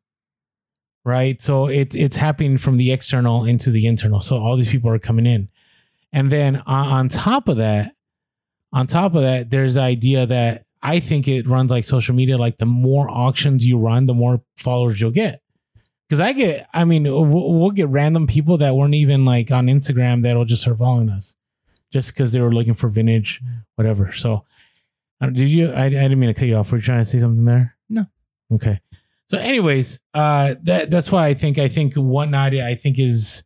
Right. 1.04 1.40
So 1.40 1.66
it's, 1.66 1.96
it's 1.96 2.16
happening 2.16 2.56
from 2.56 2.76
the 2.76 2.92
external 2.92 3.44
into 3.44 3.70
the 3.70 3.86
internal. 3.86 4.20
So 4.20 4.38
all 4.38 4.56
these 4.56 4.68
people 4.68 4.90
are 4.90 4.98
coming 4.98 5.26
in. 5.26 5.48
And 6.12 6.30
then 6.30 6.62
on, 6.66 7.08
top 7.08 7.48
of 7.48 7.56
that, 7.56 7.96
on 8.72 8.86
top 8.86 9.14
of 9.14 9.22
that, 9.22 9.50
there's 9.50 9.74
the 9.74 9.80
idea 9.80 10.26
that 10.26 10.64
I 10.80 11.00
think 11.00 11.26
it 11.26 11.48
runs 11.48 11.70
like 11.70 11.84
social 11.84 12.14
media. 12.14 12.36
Like 12.36 12.58
the 12.58 12.66
more 12.66 13.10
auctions 13.10 13.66
you 13.66 13.78
run, 13.78 14.06
the 14.06 14.14
more 14.14 14.42
followers 14.56 15.00
you'll 15.00 15.10
get. 15.10 15.42
Because 16.08 16.20
I 16.20 16.34
get, 16.34 16.68
I 16.74 16.84
mean, 16.84 17.04
we'll, 17.04 17.24
we'll 17.24 17.70
get 17.70 17.88
random 17.88 18.26
people 18.26 18.58
that 18.58 18.74
weren't 18.74 18.94
even 18.94 19.24
like 19.24 19.50
on 19.50 19.66
Instagram 19.66 20.22
that'll 20.22 20.44
just 20.44 20.62
start 20.62 20.78
following 20.78 21.08
us, 21.08 21.34
just 21.90 22.12
because 22.12 22.32
they 22.32 22.40
were 22.40 22.52
looking 22.52 22.74
for 22.74 22.88
vintage, 22.88 23.40
whatever. 23.76 24.12
So, 24.12 24.44
uh, 25.22 25.30
did 25.30 25.48
you? 25.48 25.72
I, 25.72 25.86
I 25.86 25.88
didn't 25.88 26.20
mean 26.20 26.28
to 26.28 26.38
cut 26.38 26.48
you 26.48 26.56
off. 26.56 26.70
Were 26.70 26.78
you 26.78 26.82
trying 26.82 27.00
to 27.00 27.06
say 27.06 27.18
something 27.18 27.46
there? 27.46 27.76
No. 27.88 28.04
Okay. 28.52 28.80
So, 29.28 29.38
anyways, 29.38 29.98
uh, 30.12 30.56
that 30.64 30.90
that's 30.90 31.10
why 31.10 31.26
I 31.26 31.34
think 31.34 31.58
I 31.58 31.68
think 31.68 31.94
whatnot 31.94 32.54
I 32.54 32.74
think 32.74 32.98
is 32.98 33.44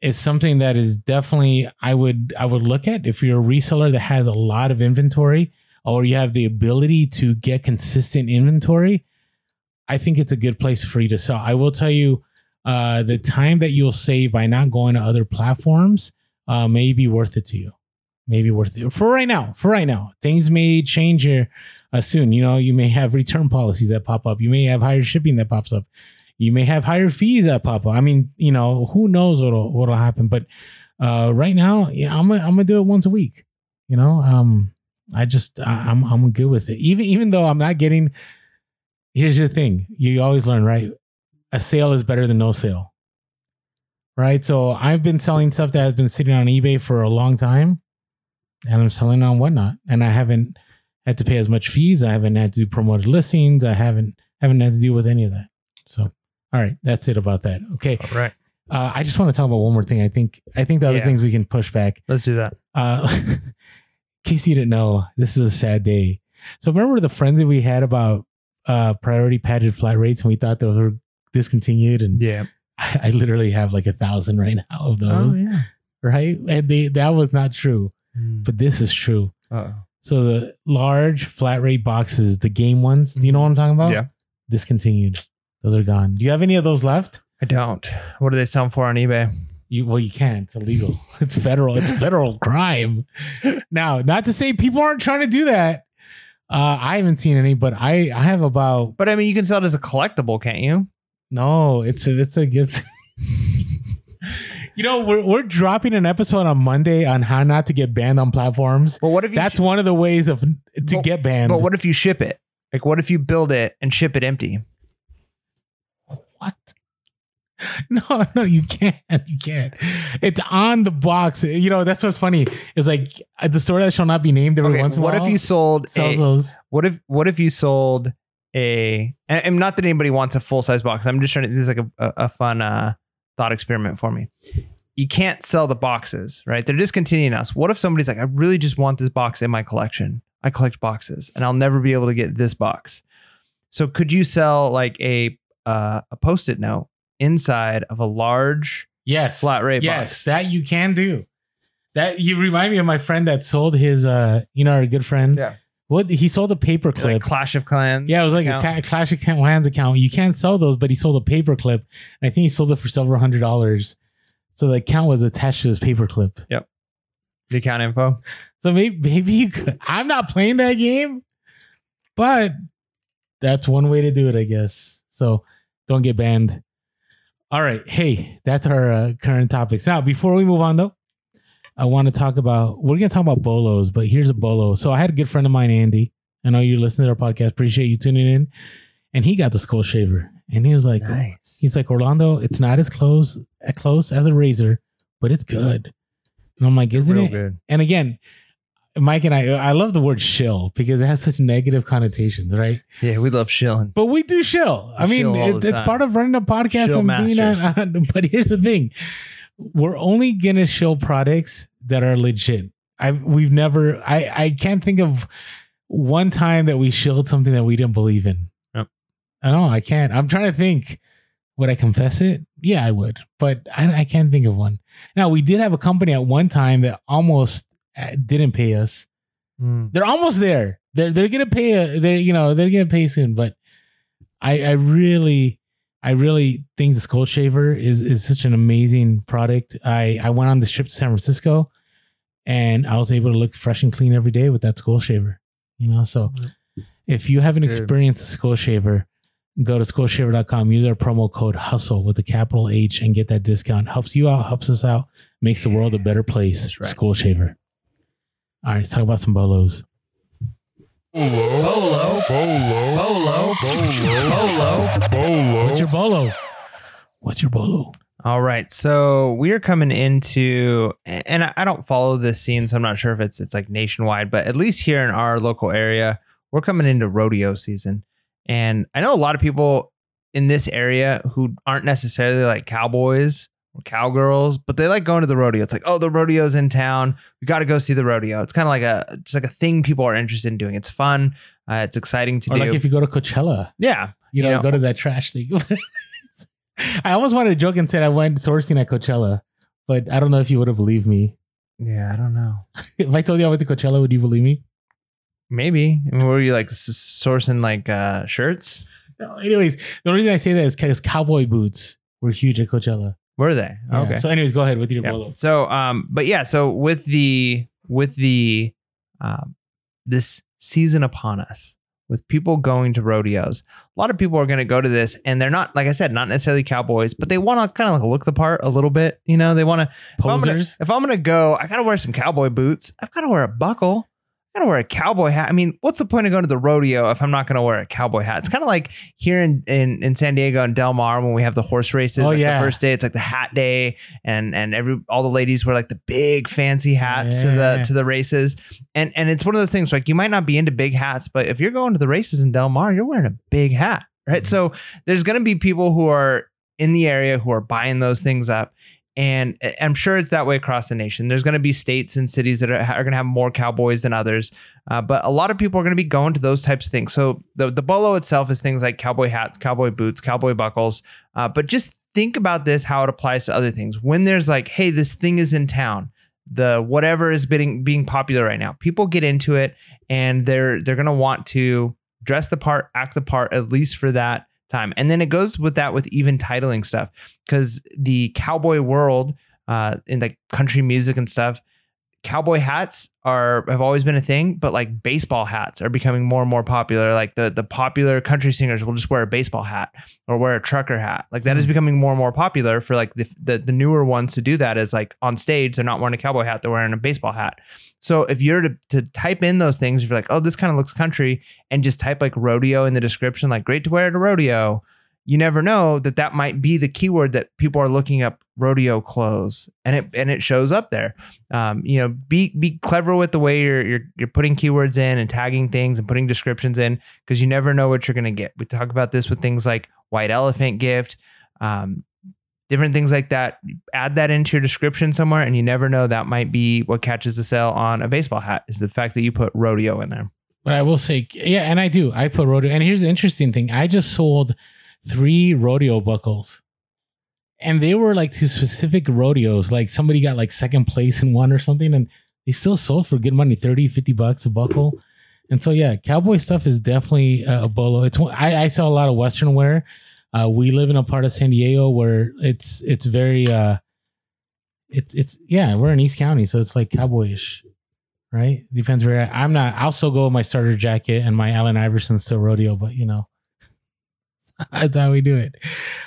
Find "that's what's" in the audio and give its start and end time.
121.84-122.18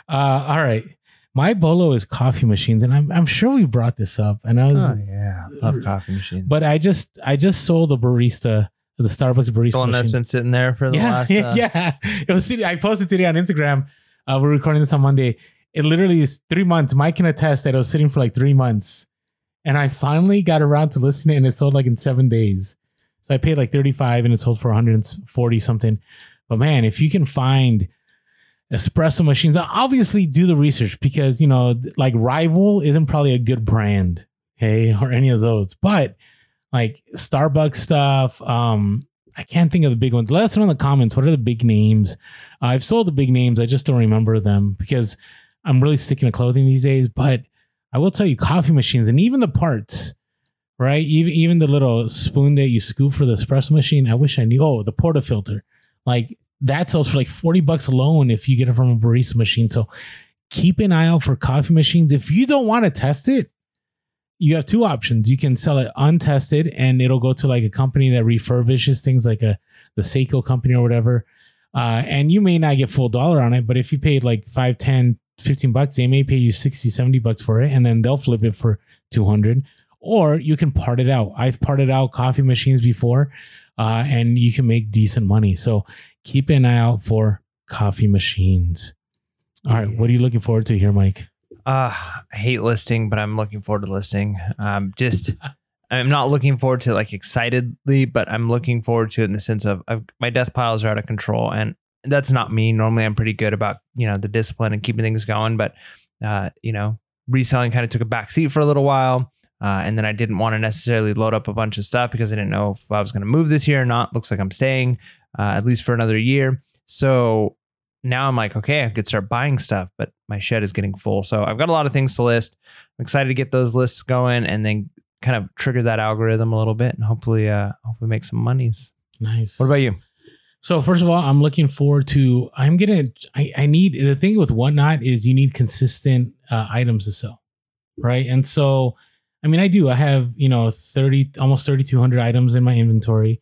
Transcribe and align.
Uh, 0.09 0.45
all 0.47 0.61
right, 0.61 0.85
my 1.33 1.53
bolo 1.53 1.93
is 1.93 2.03
coffee 2.03 2.45
machines, 2.45 2.83
and 2.83 2.93
I'm 2.93 3.11
I'm 3.11 3.25
sure 3.25 3.55
we 3.55 3.65
brought 3.65 3.95
this 3.95 4.19
up, 4.19 4.41
and 4.43 4.59
I 4.59 4.73
was, 4.73 4.83
Oh, 4.83 4.97
yeah 5.07 5.45
love 5.61 5.81
coffee 5.83 6.11
machines 6.11 6.43
but 6.45 6.63
I 6.63 6.77
just 6.77 7.17
I 7.25 7.37
just 7.37 7.65
sold 7.65 7.91
a 7.93 7.95
barista, 7.95 8.67
the 8.97 9.07
Starbucks 9.07 9.49
barista. 9.49 9.71
the 9.71 9.77
one 9.79 9.91
that's 9.91 10.07
machine. 10.07 10.11
been 10.11 10.25
sitting 10.25 10.51
there 10.51 10.75
for 10.75 10.91
the 10.91 10.97
yeah, 10.97 11.11
last 11.11 11.31
yeah, 11.31 11.49
uh, 11.49 11.55
yeah. 11.55 11.95
It 12.27 12.33
was. 12.33 12.51
I 12.51 12.75
posted 12.75 13.07
today 13.07 13.25
on 13.25 13.35
Instagram. 13.35 13.87
Uh, 14.27 14.39
we're 14.41 14.49
recording 14.49 14.81
this 14.81 14.91
on 14.91 14.99
Monday. 14.99 15.37
It 15.73 15.85
literally 15.85 16.19
is 16.19 16.41
three 16.49 16.65
months. 16.65 16.93
Mike 16.93 17.15
can 17.15 17.25
attest 17.25 17.63
that 17.63 17.73
it 17.73 17.77
was 17.77 17.89
sitting 17.89 18.09
for 18.09 18.19
like 18.19 18.35
three 18.35 18.53
months, 18.53 19.07
and 19.63 19.77
I 19.77 19.87
finally 19.87 20.41
got 20.41 20.61
around 20.61 20.89
to 20.89 20.99
listening, 20.99 21.37
and 21.37 21.47
it 21.47 21.51
sold 21.51 21.73
like 21.73 21.85
in 21.85 21.95
seven 21.95 22.27
days. 22.27 22.75
So 23.21 23.33
I 23.33 23.37
paid 23.37 23.57
like 23.57 23.71
thirty 23.71 23.93
five, 23.93 24.25
and 24.25 24.33
it 24.33 24.39
sold 24.39 24.59
for 24.59 24.67
one 24.67 24.75
hundred 24.75 24.95
and 24.95 25.29
forty 25.29 25.59
something. 25.59 26.01
But 26.49 26.59
man, 26.59 26.83
if 26.83 26.99
you 26.99 27.09
can 27.09 27.23
find 27.23 27.87
espresso 28.73 29.23
machines, 29.23 29.55
obviously 29.55 30.25
do 30.25 30.45
the 30.45 30.57
research 30.57 30.99
because 30.99 31.39
you 31.39 31.47
know, 31.47 31.79
like 31.95 32.13
Rival 32.13 32.81
isn't 32.81 33.05
probably 33.05 33.33
a 33.33 33.39
good 33.39 33.63
brand, 33.63 34.25
okay, 34.57 34.93
or 34.93 35.13
any 35.13 35.29
of 35.29 35.39
those, 35.39 35.73
but 35.75 36.17
like 36.73 37.01
Starbucks 37.15 37.77
stuff. 37.77 38.41
Um, 38.41 39.06
I 39.37 39.43
can't 39.43 39.71
think 39.71 39.85
of 39.85 39.91
the 39.91 39.97
big 39.97 40.13
ones. 40.13 40.31
Let 40.31 40.43
us 40.43 40.57
know 40.57 40.63
in 40.63 40.69
the 40.69 40.75
comments. 40.75 41.15
What 41.15 41.25
are 41.25 41.31
the 41.31 41.37
big 41.37 41.63
names? 41.63 42.17
Uh, 42.61 42.67
I've 42.67 42.83
sold 42.83 43.07
the 43.07 43.11
big 43.11 43.29
names. 43.29 43.59
I 43.59 43.67
just 43.67 43.85
don't 43.85 43.97
remember 43.97 44.39
them 44.39 44.75
because 44.79 45.15
I'm 45.63 45.81
really 45.81 45.97
sticking 45.97 46.27
to 46.27 46.31
clothing 46.31 46.65
these 46.65 46.83
days. 46.83 47.07
But 47.07 47.41
I 47.93 47.99
will 47.99 48.09
tell 48.09 48.25
you, 48.25 48.35
coffee 48.35 48.73
machines 48.73 49.07
and 49.07 49.19
even 49.19 49.39
the 49.39 49.47
parts, 49.47 50.15
right? 50.79 51.03
Even 51.03 51.33
even 51.33 51.59
the 51.59 51.67
little 51.67 52.09
spoon 52.09 52.55
that 52.55 52.69
you 52.69 52.79
scoop 52.79 53.13
for 53.13 53.25
the 53.25 53.35
espresso 53.35 53.71
machine. 53.71 54.07
I 54.07 54.15
wish 54.15 54.39
I 54.39 54.45
knew. 54.45 54.63
Oh, 54.63 54.81
the 54.81 54.91
portafilter, 54.91 55.61
like 56.05 56.37
that 56.61 56.89
sells 56.89 57.09
for 57.09 57.17
like 57.17 57.27
forty 57.27 57.61
bucks 57.61 57.85
alone 57.85 58.31
if 58.31 58.49
you 58.49 58.57
get 58.57 58.69
it 58.69 58.73
from 58.73 58.89
a 58.89 58.97
barista 58.97 59.35
machine. 59.35 59.69
So 59.69 59.87
keep 60.49 60.79
an 60.79 60.91
eye 60.91 61.07
out 61.07 61.23
for 61.23 61.35
coffee 61.35 61.73
machines. 61.73 62.11
If 62.11 62.31
you 62.31 62.47
don't 62.47 62.65
want 62.65 62.85
to 62.85 62.91
test 62.91 63.29
it, 63.29 63.51
you 64.39 64.55
have 64.55 64.65
two 64.65 64.85
options. 64.85 65.29
You 65.29 65.37
can 65.37 65.55
sell 65.55 65.77
it 65.79 65.91
untested 65.95 66.67
and 66.67 67.01
it'll 67.01 67.19
go 67.19 67.33
to 67.33 67.47
like 67.47 67.63
a 67.63 67.69
company 67.69 68.09
that 68.11 68.23
refurbishes 68.23 69.03
things 69.03 69.25
like 69.25 69.41
a 69.41 69.57
the 69.95 70.03
Seiko 70.03 70.43
company 70.43 70.75
or 70.75 70.83
whatever. 70.83 71.25
Uh, 71.73 72.03
and 72.05 72.31
you 72.31 72.41
may 72.41 72.57
not 72.57 72.77
get 72.77 72.89
full 72.89 73.09
dollar 73.09 73.41
on 73.41 73.53
it, 73.53 73.67
but 73.67 73.77
if 73.77 73.91
you 73.91 73.99
paid 73.99 74.23
like 74.23 74.47
5, 74.47 74.77
10, 74.77 75.19
15 75.39 75.71
bucks, 75.71 75.95
they 75.95 76.07
may 76.07 76.23
pay 76.23 76.37
you 76.37 76.51
60, 76.51 76.89
70 76.89 77.19
bucks 77.19 77.41
for 77.41 77.61
it 77.61 77.71
and 77.71 77.85
then 77.85 78.01
they'll 78.01 78.17
flip 78.17 78.43
it 78.43 78.55
for 78.55 78.79
200 79.11 79.63
or 79.99 80.35
you 80.35 80.55
can 80.55 80.71
part 80.71 80.99
it 80.99 81.09
out. 81.09 81.33
I've 81.35 81.59
parted 81.59 81.89
out 81.89 82.11
coffee 82.11 82.41
machines 82.43 82.81
before 82.81 83.31
uh, 83.77 84.03
and 84.07 84.37
you 84.37 84.53
can 84.53 84.67
make 84.67 84.91
decent 84.91 85.25
money. 85.25 85.55
So 85.55 85.85
keep 86.23 86.49
an 86.49 86.65
eye 86.65 86.77
out 86.77 87.03
for 87.03 87.41
coffee 87.67 88.07
machines. 88.07 88.93
All 89.67 89.73
right. 89.73 89.97
What 89.97 90.09
are 90.09 90.13
you 90.13 90.19
looking 90.19 90.39
forward 90.39 90.67
to 90.67 90.77
here, 90.77 90.93
Mike? 90.93 91.27
Uh, 91.67 91.91
I 92.31 92.37
hate 92.37 92.61
listing, 92.61 93.09
but 93.09 93.19
I'm 93.19 93.35
looking 93.35 93.61
forward 93.61 93.85
to 93.85 93.91
listing. 93.91 94.39
Um, 94.57 94.93
just 94.95 95.31
I'm 95.91 96.07
not 96.07 96.29
looking 96.29 96.55
forward 96.55 96.79
to 96.81 96.93
like 96.93 97.11
excitedly, 97.11 98.05
but 98.05 98.31
I'm 98.31 98.49
looking 98.49 98.81
forward 98.81 99.11
to 99.11 99.21
it 99.21 99.25
in 99.25 99.33
the 99.33 99.41
sense 99.41 99.65
of 99.65 99.83
I've, 99.85 100.05
my 100.21 100.29
death 100.29 100.53
piles 100.53 100.85
are 100.85 100.87
out 100.87 100.97
of 100.97 101.05
control, 101.05 101.51
and 101.51 101.75
that's 102.05 102.31
not 102.31 102.53
me. 102.53 102.71
Normally, 102.71 103.03
I'm 103.03 103.15
pretty 103.15 103.33
good 103.33 103.53
about 103.53 103.79
you 103.95 104.07
know 104.07 104.15
the 104.15 104.29
discipline 104.29 104.71
and 104.71 104.81
keeping 104.81 105.03
things 105.03 105.25
going, 105.25 105.57
but 105.57 105.73
uh, 106.25 106.51
you 106.61 106.71
know, 106.71 106.97
reselling 107.27 107.71
kind 107.71 107.83
of 107.83 107.89
took 107.89 108.01
a 108.01 108.05
back 108.05 108.31
seat 108.31 108.47
for 108.47 108.61
a 108.61 108.65
little 108.65 108.85
while. 108.85 109.33
Uh, 109.59 109.81
and 109.83 109.97
then 109.97 110.05
I 110.05 110.13
didn't 110.13 110.37
want 110.37 110.53
to 110.53 110.59
necessarily 110.59 111.13
load 111.13 111.33
up 111.33 111.49
a 111.49 111.53
bunch 111.53 111.77
of 111.77 111.85
stuff 111.85 112.11
because 112.11 112.31
I 112.31 112.35
didn't 112.35 112.51
know 112.51 112.75
if 112.77 112.91
I 112.91 113.01
was 113.01 113.11
going 113.11 113.21
to 113.21 113.27
move 113.27 113.49
this 113.49 113.67
year 113.67 113.81
or 113.81 113.85
not. 113.85 114.13
Looks 114.13 114.31
like 114.31 114.39
I'm 114.39 114.51
staying 114.51 114.99
uh, 115.37 115.41
at 115.41 115.65
least 115.65 115.83
for 115.83 115.93
another 115.93 116.17
year. 116.17 116.61
So 116.85 117.57
now 118.03 118.27
I'm 118.27 118.35
like, 118.35 118.55
okay, 118.55 118.85
I 118.85 118.89
could 118.89 119.07
start 119.07 119.29
buying 119.29 119.59
stuff, 119.59 119.89
but 119.97 120.11
my 120.27 120.39
shed 120.39 120.63
is 120.63 120.73
getting 120.73 120.95
full. 120.95 121.23
So 121.23 121.43
I've 121.43 121.57
got 121.57 121.69
a 121.69 121.71
lot 121.71 121.85
of 121.85 121.93
things 121.93 122.15
to 122.15 122.23
list. 122.23 122.57
I'm 122.97 123.03
excited 123.03 123.27
to 123.29 123.33
get 123.33 123.51
those 123.51 123.75
lists 123.75 124.01
going 124.01 124.45
and 124.45 124.65
then 124.65 124.89
kind 125.21 125.35
of 125.35 125.53
trigger 125.55 125.83
that 125.83 125.99
algorithm 125.99 126.53
a 126.53 126.57
little 126.57 126.75
bit 126.75 126.93
and 126.93 127.03
hopefully 127.03 127.49
uh 127.49 127.71
hopefully 127.83 128.07
make 128.07 128.23
some 128.23 128.37
monies. 128.39 128.91
Nice. 129.19 129.59
What 129.59 129.65
about 129.65 129.75
you? 129.75 129.95
So 130.61 130.81
first 130.81 131.01
of 131.01 131.09
all, 131.09 131.21
I'm 131.21 131.41
looking 131.41 131.67
forward 131.67 132.07
to. 132.07 132.49
I'm 132.55 132.77
gonna. 132.77 133.03
I, 133.35 133.53
I 133.55 133.65
need 133.67 133.93
the 133.93 134.15
thing 134.15 134.37
with 134.37 134.51
whatnot 134.51 135.03
is 135.03 135.25
you 135.25 135.33
need 135.33 135.53
consistent 135.53 136.33
uh, 136.49 136.67
items 136.69 137.05
to 137.05 137.11
sell, 137.11 137.41
right? 137.97 138.25
And 138.25 138.45
so, 138.45 138.95
I 139.43 139.47
mean, 139.47 139.59
I 139.59 139.67
do. 139.67 139.89
I 139.89 139.93
have 139.93 140.33
you 140.35 140.49
know 140.49 140.71
thirty, 140.71 141.31
almost 141.39 141.65
thirty 141.65 141.83
two 141.83 141.99
hundred 141.99 142.19
items 142.19 142.55
in 142.55 142.63
my 142.63 142.75
inventory, 142.75 143.41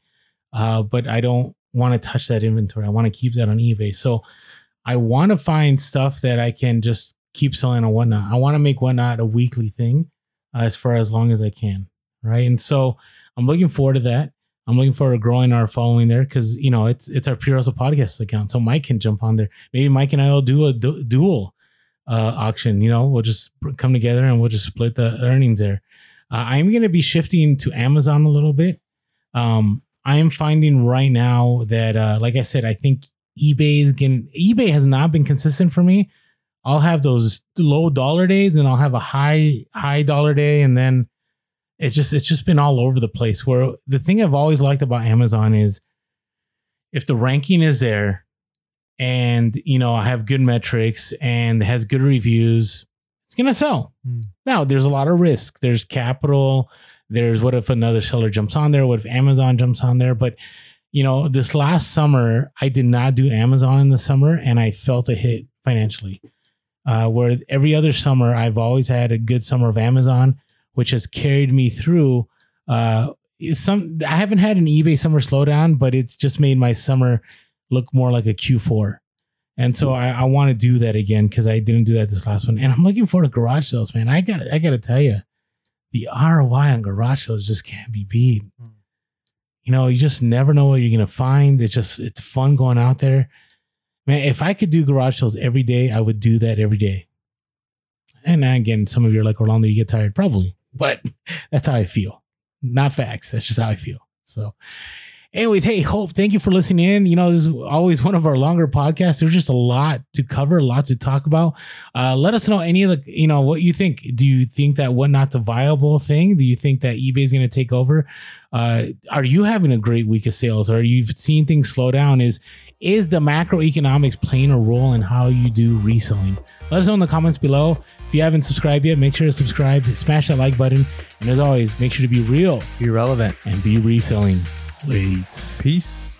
uh, 0.53 0.83
but 0.83 1.07
I 1.07 1.21
don't 1.21 1.55
want 1.75 1.93
to 1.93 2.09
touch 2.09 2.27
that 2.29 2.43
inventory. 2.43 2.85
I 2.85 2.89
want 2.89 3.05
to 3.05 3.11
keep 3.11 3.33
that 3.33 3.49
on 3.49 3.57
eBay. 3.57 3.95
So 3.95 4.23
I 4.85 4.95
want 4.95 5.31
to 5.31 5.37
find 5.37 5.79
stuff 5.79 6.21
that 6.21 6.39
I 6.39 6.51
can 6.51 6.81
just 6.81 7.15
keep 7.33 7.55
selling 7.55 7.83
on 7.83 7.91
whatnot. 7.91 8.31
I 8.31 8.37
want 8.37 8.55
to 8.55 8.59
make 8.59 8.81
whatnot 8.81 9.19
a 9.19 9.25
weekly 9.25 9.67
thing, 9.67 10.09
uh, 10.55 10.59
as 10.59 10.75
far 10.75 10.95
as 10.95 11.11
long 11.11 11.31
as 11.31 11.41
I 11.41 11.49
can, 11.49 11.87
right? 12.23 12.47
And 12.47 12.59
so 12.59 12.97
I'm 13.35 13.45
looking 13.45 13.67
forward 13.67 13.93
to 13.93 13.99
that. 14.01 14.31
I'm 14.67 14.77
looking 14.77 14.93
forward 14.93 15.13
to 15.13 15.19
growing 15.19 15.53
our 15.53 15.67
following 15.67 16.07
there 16.07 16.23
because 16.23 16.55
you 16.55 16.71
know 16.71 16.87
it's 16.87 17.07
it's 17.07 17.27
our 17.27 17.35
Pure 17.35 17.57
Hustle 17.57 17.73
podcast 17.73 18.19
account, 18.19 18.49
so 18.49 18.59
Mike 18.59 18.83
can 18.83 18.99
jump 18.99 19.21
on 19.21 19.35
there. 19.35 19.49
Maybe 19.73 19.89
Mike 19.89 20.13
and 20.13 20.21
I 20.21 20.31
will 20.31 20.41
do 20.41 20.65
a 20.65 20.73
du- 20.73 21.03
dual 21.03 21.53
uh, 22.07 22.33
auction. 22.35 22.81
You 22.81 22.89
know, 22.89 23.05
we'll 23.05 23.21
just 23.21 23.51
come 23.77 23.93
together 23.93 24.23
and 24.23 24.39
we'll 24.39 24.49
just 24.49 24.65
split 24.65 24.95
the 24.95 25.19
earnings 25.21 25.59
there. 25.59 25.81
Uh, 26.31 26.45
I'm 26.47 26.71
going 26.71 26.81
to 26.81 26.89
be 26.89 27.01
shifting 27.01 27.57
to 27.57 27.71
Amazon 27.73 28.25
a 28.25 28.29
little 28.29 28.53
bit. 28.53 28.81
Um, 29.35 29.83
I 30.05 30.17
am 30.17 30.29
finding 30.29 30.85
right 30.85 31.11
now 31.11 31.63
that, 31.67 31.95
uh, 31.95 32.19
like 32.21 32.35
I 32.35 32.43
said, 32.43 32.63
I 32.63 32.73
think 32.73 33.05
eBay 33.41 33.83
is 33.83 33.93
getting 33.93 34.29
eBay 34.39 34.69
has 34.69 34.85
not 34.85 35.11
been 35.11 35.25
consistent 35.25 35.73
for 35.73 35.83
me. 35.83 36.09
I'll 36.63 36.79
have 36.79 37.03
those 37.03 37.41
low 37.57 37.89
dollar 37.89 38.27
days 38.27 38.55
and 38.55 38.67
I'll 38.67 38.77
have 38.77 38.93
a 38.93 38.99
high 38.99 39.65
high 39.73 40.03
dollar 40.03 40.33
day 40.33 40.61
and 40.61 40.77
then 40.77 41.07
it's 41.77 41.95
just 41.95 42.13
it's 42.13 42.27
just 42.27 42.45
been 42.45 42.59
all 42.59 42.79
over 42.79 42.99
the 42.99 43.09
place 43.09 43.45
where 43.45 43.73
the 43.87 43.99
thing 43.99 44.21
I've 44.21 44.33
always 44.33 44.61
liked 44.61 44.81
about 44.81 45.05
Amazon 45.05 45.53
is 45.53 45.81
if 46.91 47.05
the 47.05 47.15
ranking 47.15 47.61
is 47.61 47.81
there 47.81 48.25
and 48.97 49.53
you 49.65 49.77
know 49.77 49.93
I 49.93 50.05
have 50.05 50.25
good 50.25 50.41
metrics 50.41 51.11
and 51.21 51.61
has 51.61 51.85
good 51.85 52.01
reviews 52.01 52.85
it's 53.35 53.35
going 53.35 53.47
to 53.47 53.53
sell. 53.53 53.93
Hmm. 54.05 54.17
Now, 54.45 54.63
there's 54.63 54.85
a 54.85 54.89
lot 54.89 55.07
of 55.07 55.19
risk. 55.19 55.59
There's 55.59 55.83
capital. 55.83 56.69
There's 57.09 57.41
what 57.41 57.55
if 57.55 57.69
another 57.69 58.01
seller 58.01 58.29
jumps 58.29 58.55
on 58.55 58.71
there? 58.71 58.87
What 58.87 58.99
if 58.99 59.05
Amazon 59.05 59.57
jumps 59.57 59.83
on 59.83 59.97
there? 59.97 60.15
But, 60.15 60.35
you 60.91 61.03
know, 61.03 61.27
this 61.27 61.53
last 61.53 61.93
summer, 61.93 62.51
I 62.59 62.69
did 62.69 62.85
not 62.85 63.15
do 63.15 63.29
Amazon 63.29 63.79
in 63.79 63.89
the 63.89 63.97
summer 63.97 64.37
and 64.37 64.59
I 64.59 64.71
felt 64.71 65.09
a 65.09 65.15
hit 65.15 65.45
financially. 65.63 66.21
Uh, 66.87 67.09
where 67.09 67.37
every 67.49 67.73
other 67.73 67.91
summer, 67.91 68.33
I've 68.35 68.59
always 68.59 68.87
had 68.87 69.11
a 69.11 69.17
good 69.17 69.43
summer 69.43 69.69
of 69.69 69.77
Amazon, 69.77 70.39
which 70.73 70.91
has 70.91 71.07
carried 71.07 71.51
me 71.51 71.69
through. 71.69 72.27
Uh, 72.67 73.13
some 73.51 73.97
I 74.05 74.15
haven't 74.15 74.37
had 74.37 74.57
an 74.57 74.67
eBay 74.67 74.97
summer 74.97 75.19
slowdown, 75.19 75.79
but 75.79 75.95
it's 75.95 76.15
just 76.15 76.39
made 76.39 76.59
my 76.59 76.73
summer 76.73 77.21
look 77.71 77.91
more 77.91 78.11
like 78.11 78.27
a 78.27 78.35
Q4. 78.35 78.99
And 79.57 79.75
so 79.75 79.91
I, 79.91 80.09
I 80.09 80.23
want 80.25 80.49
to 80.49 80.53
do 80.53 80.77
that 80.79 80.95
again 80.95 81.27
because 81.27 81.47
I 81.47 81.59
didn't 81.59 81.85
do 81.85 81.93
that 81.93 82.09
this 82.09 82.27
last 82.27 82.47
one. 82.47 82.57
And 82.57 82.73
I'm 82.73 82.83
looking 82.83 83.05
forward 83.05 83.25
to 83.25 83.29
garage 83.29 83.67
sales, 83.67 83.95
man. 83.95 84.09
I 84.09 84.21
got 84.21 84.41
I 84.51 84.59
got 84.59 84.71
to 84.71 84.77
tell 84.77 85.01
you, 85.01 85.17
the 85.95 86.09
ROI 86.13 86.73
on 86.73 86.81
garage 86.81 87.25
sales 87.25 87.47
just 87.47 87.65
can't 87.65 87.89
be 87.89 88.03
beat. 88.03 88.43
Hmm. 88.59 88.67
You 89.63 89.71
know, 89.71 89.87
you 89.87 89.95
just 89.95 90.21
never 90.21 90.53
know 90.53 90.65
what 90.65 90.81
you're 90.81 90.95
gonna 90.95 91.07
find. 91.07 91.61
It's 91.61 91.73
just 91.73 91.99
it's 91.99 92.19
fun 92.19 92.57
going 92.57 92.77
out 92.77 92.97
there, 92.97 93.29
man. 94.05 94.23
If 94.23 94.41
I 94.41 94.53
could 94.53 94.71
do 94.71 94.83
garage 94.83 95.19
sales 95.19 95.37
every 95.37 95.63
day, 95.63 95.91
I 95.91 96.01
would 96.01 96.19
do 96.19 96.37
that 96.39 96.59
every 96.59 96.77
day. 96.77 97.07
And 98.25 98.43
again, 98.43 98.87
some 98.87 99.05
of 99.05 99.13
you 99.13 99.21
are 99.21 99.23
like 99.23 99.39
Orlando, 99.39 99.69
you 99.69 99.75
get 99.75 99.87
tired, 99.87 100.13
probably, 100.13 100.57
but 100.73 100.99
that's 101.51 101.67
how 101.67 101.75
I 101.75 101.85
feel. 101.85 102.23
Not 102.61 102.91
facts. 102.91 103.31
That's 103.31 103.47
just 103.47 103.59
how 103.59 103.69
I 103.69 103.75
feel. 103.75 103.99
So, 104.23 104.53
anyways, 105.35 105.63
hey, 105.65 105.81
Hope, 105.81 106.13
thank 106.13 106.33
you 106.33 106.39
for 106.39 106.49
listening 106.51 106.85
in. 106.85 107.05
You 107.05 107.15
know, 107.15 107.31
this 107.31 107.45
is 107.45 107.53
always 107.53 108.01
one 108.03 108.15
of 108.15 108.25
our 108.25 108.37
longer 108.37 108.67
podcasts. 108.67 109.19
There's 109.19 109.33
just 109.33 109.49
a 109.49 109.53
lot 109.53 110.01
to 110.13 110.23
cover, 110.23 110.57
a 110.57 110.63
lot 110.63 110.85
to 110.85 110.97
talk 110.97 111.27
about. 111.27 111.53
Uh, 111.93 112.15
let 112.15 112.33
us 112.33 112.47
know 112.47 112.59
any 112.59 112.83
of 112.83 112.89
the, 112.89 113.03
you 113.05 113.27
know, 113.27 113.41
what 113.41 113.61
you 113.61 113.73
think. 113.73 114.01
Do 114.15 114.25
you 114.25 114.45
think 114.45 114.77
that 114.77 114.93
whatnot's 114.93 115.35
a 115.35 115.39
viable 115.39 115.99
thing? 115.99 116.37
Do 116.37 116.43
you 116.45 116.55
think 116.55 116.81
that 116.81 116.95
eBay 116.95 117.23
is 117.23 117.31
going 117.31 117.43
to 117.43 117.53
take 117.53 117.71
over? 117.71 118.07
Uh, 118.51 118.85
are 119.11 119.23
you 119.23 119.43
having 119.43 119.71
a 119.71 119.77
great 119.77 120.07
week 120.07 120.25
of 120.25 120.33
sales? 120.33 120.69
Or 120.69 120.81
you've 120.81 121.09
seen 121.09 121.45
things 121.45 121.69
slow 121.69 121.91
down? 121.91 122.21
Is 122.21 122.39
is 122.79 123.09
the 123.09 123.19
macroeconomics 123.19 124.19
playing 124.19 124.51
a 124.51 124.59
role 124.59 124.93
in 124.93 125.01
how 125.01 125.27
you 125.27 125.49
do 125.49 125.77
reselling? 125.79 126.37
Let 126.69 126.79
us 126.79 126.87
know 126.87 126.93
in 126.93 126.99
the 126.99 127.07
comments 127.07 127.37
below. 127.37 127.77
If 128.07 128.13
you 128.13 128.21
haven't 128.21 128.41
subscribed 128.43 128.85
yet, 128.85 128.97
make 128.97 129.15
sure 129.15 129.25
to 129.25 129.31
subscribe, 129.31 129.85
smash 129.85 130.27
that 130.27 130.37
like 130.37 130.57
button, 130.57 130.85
and 131.21 131.29
as 131.29 131.39
always, 131.39 131.79
make 131.79 131.93
sure 131.93 132.05
to 132.05 132.13
be 132.13 132.21
real 132.21 132.61
Be 132.77 132.89
relevant. 132.89 133.35
and 133.45 133.61
be 133.63 133.77
reselling 133.77 134.41
Peace. 135.61 136.14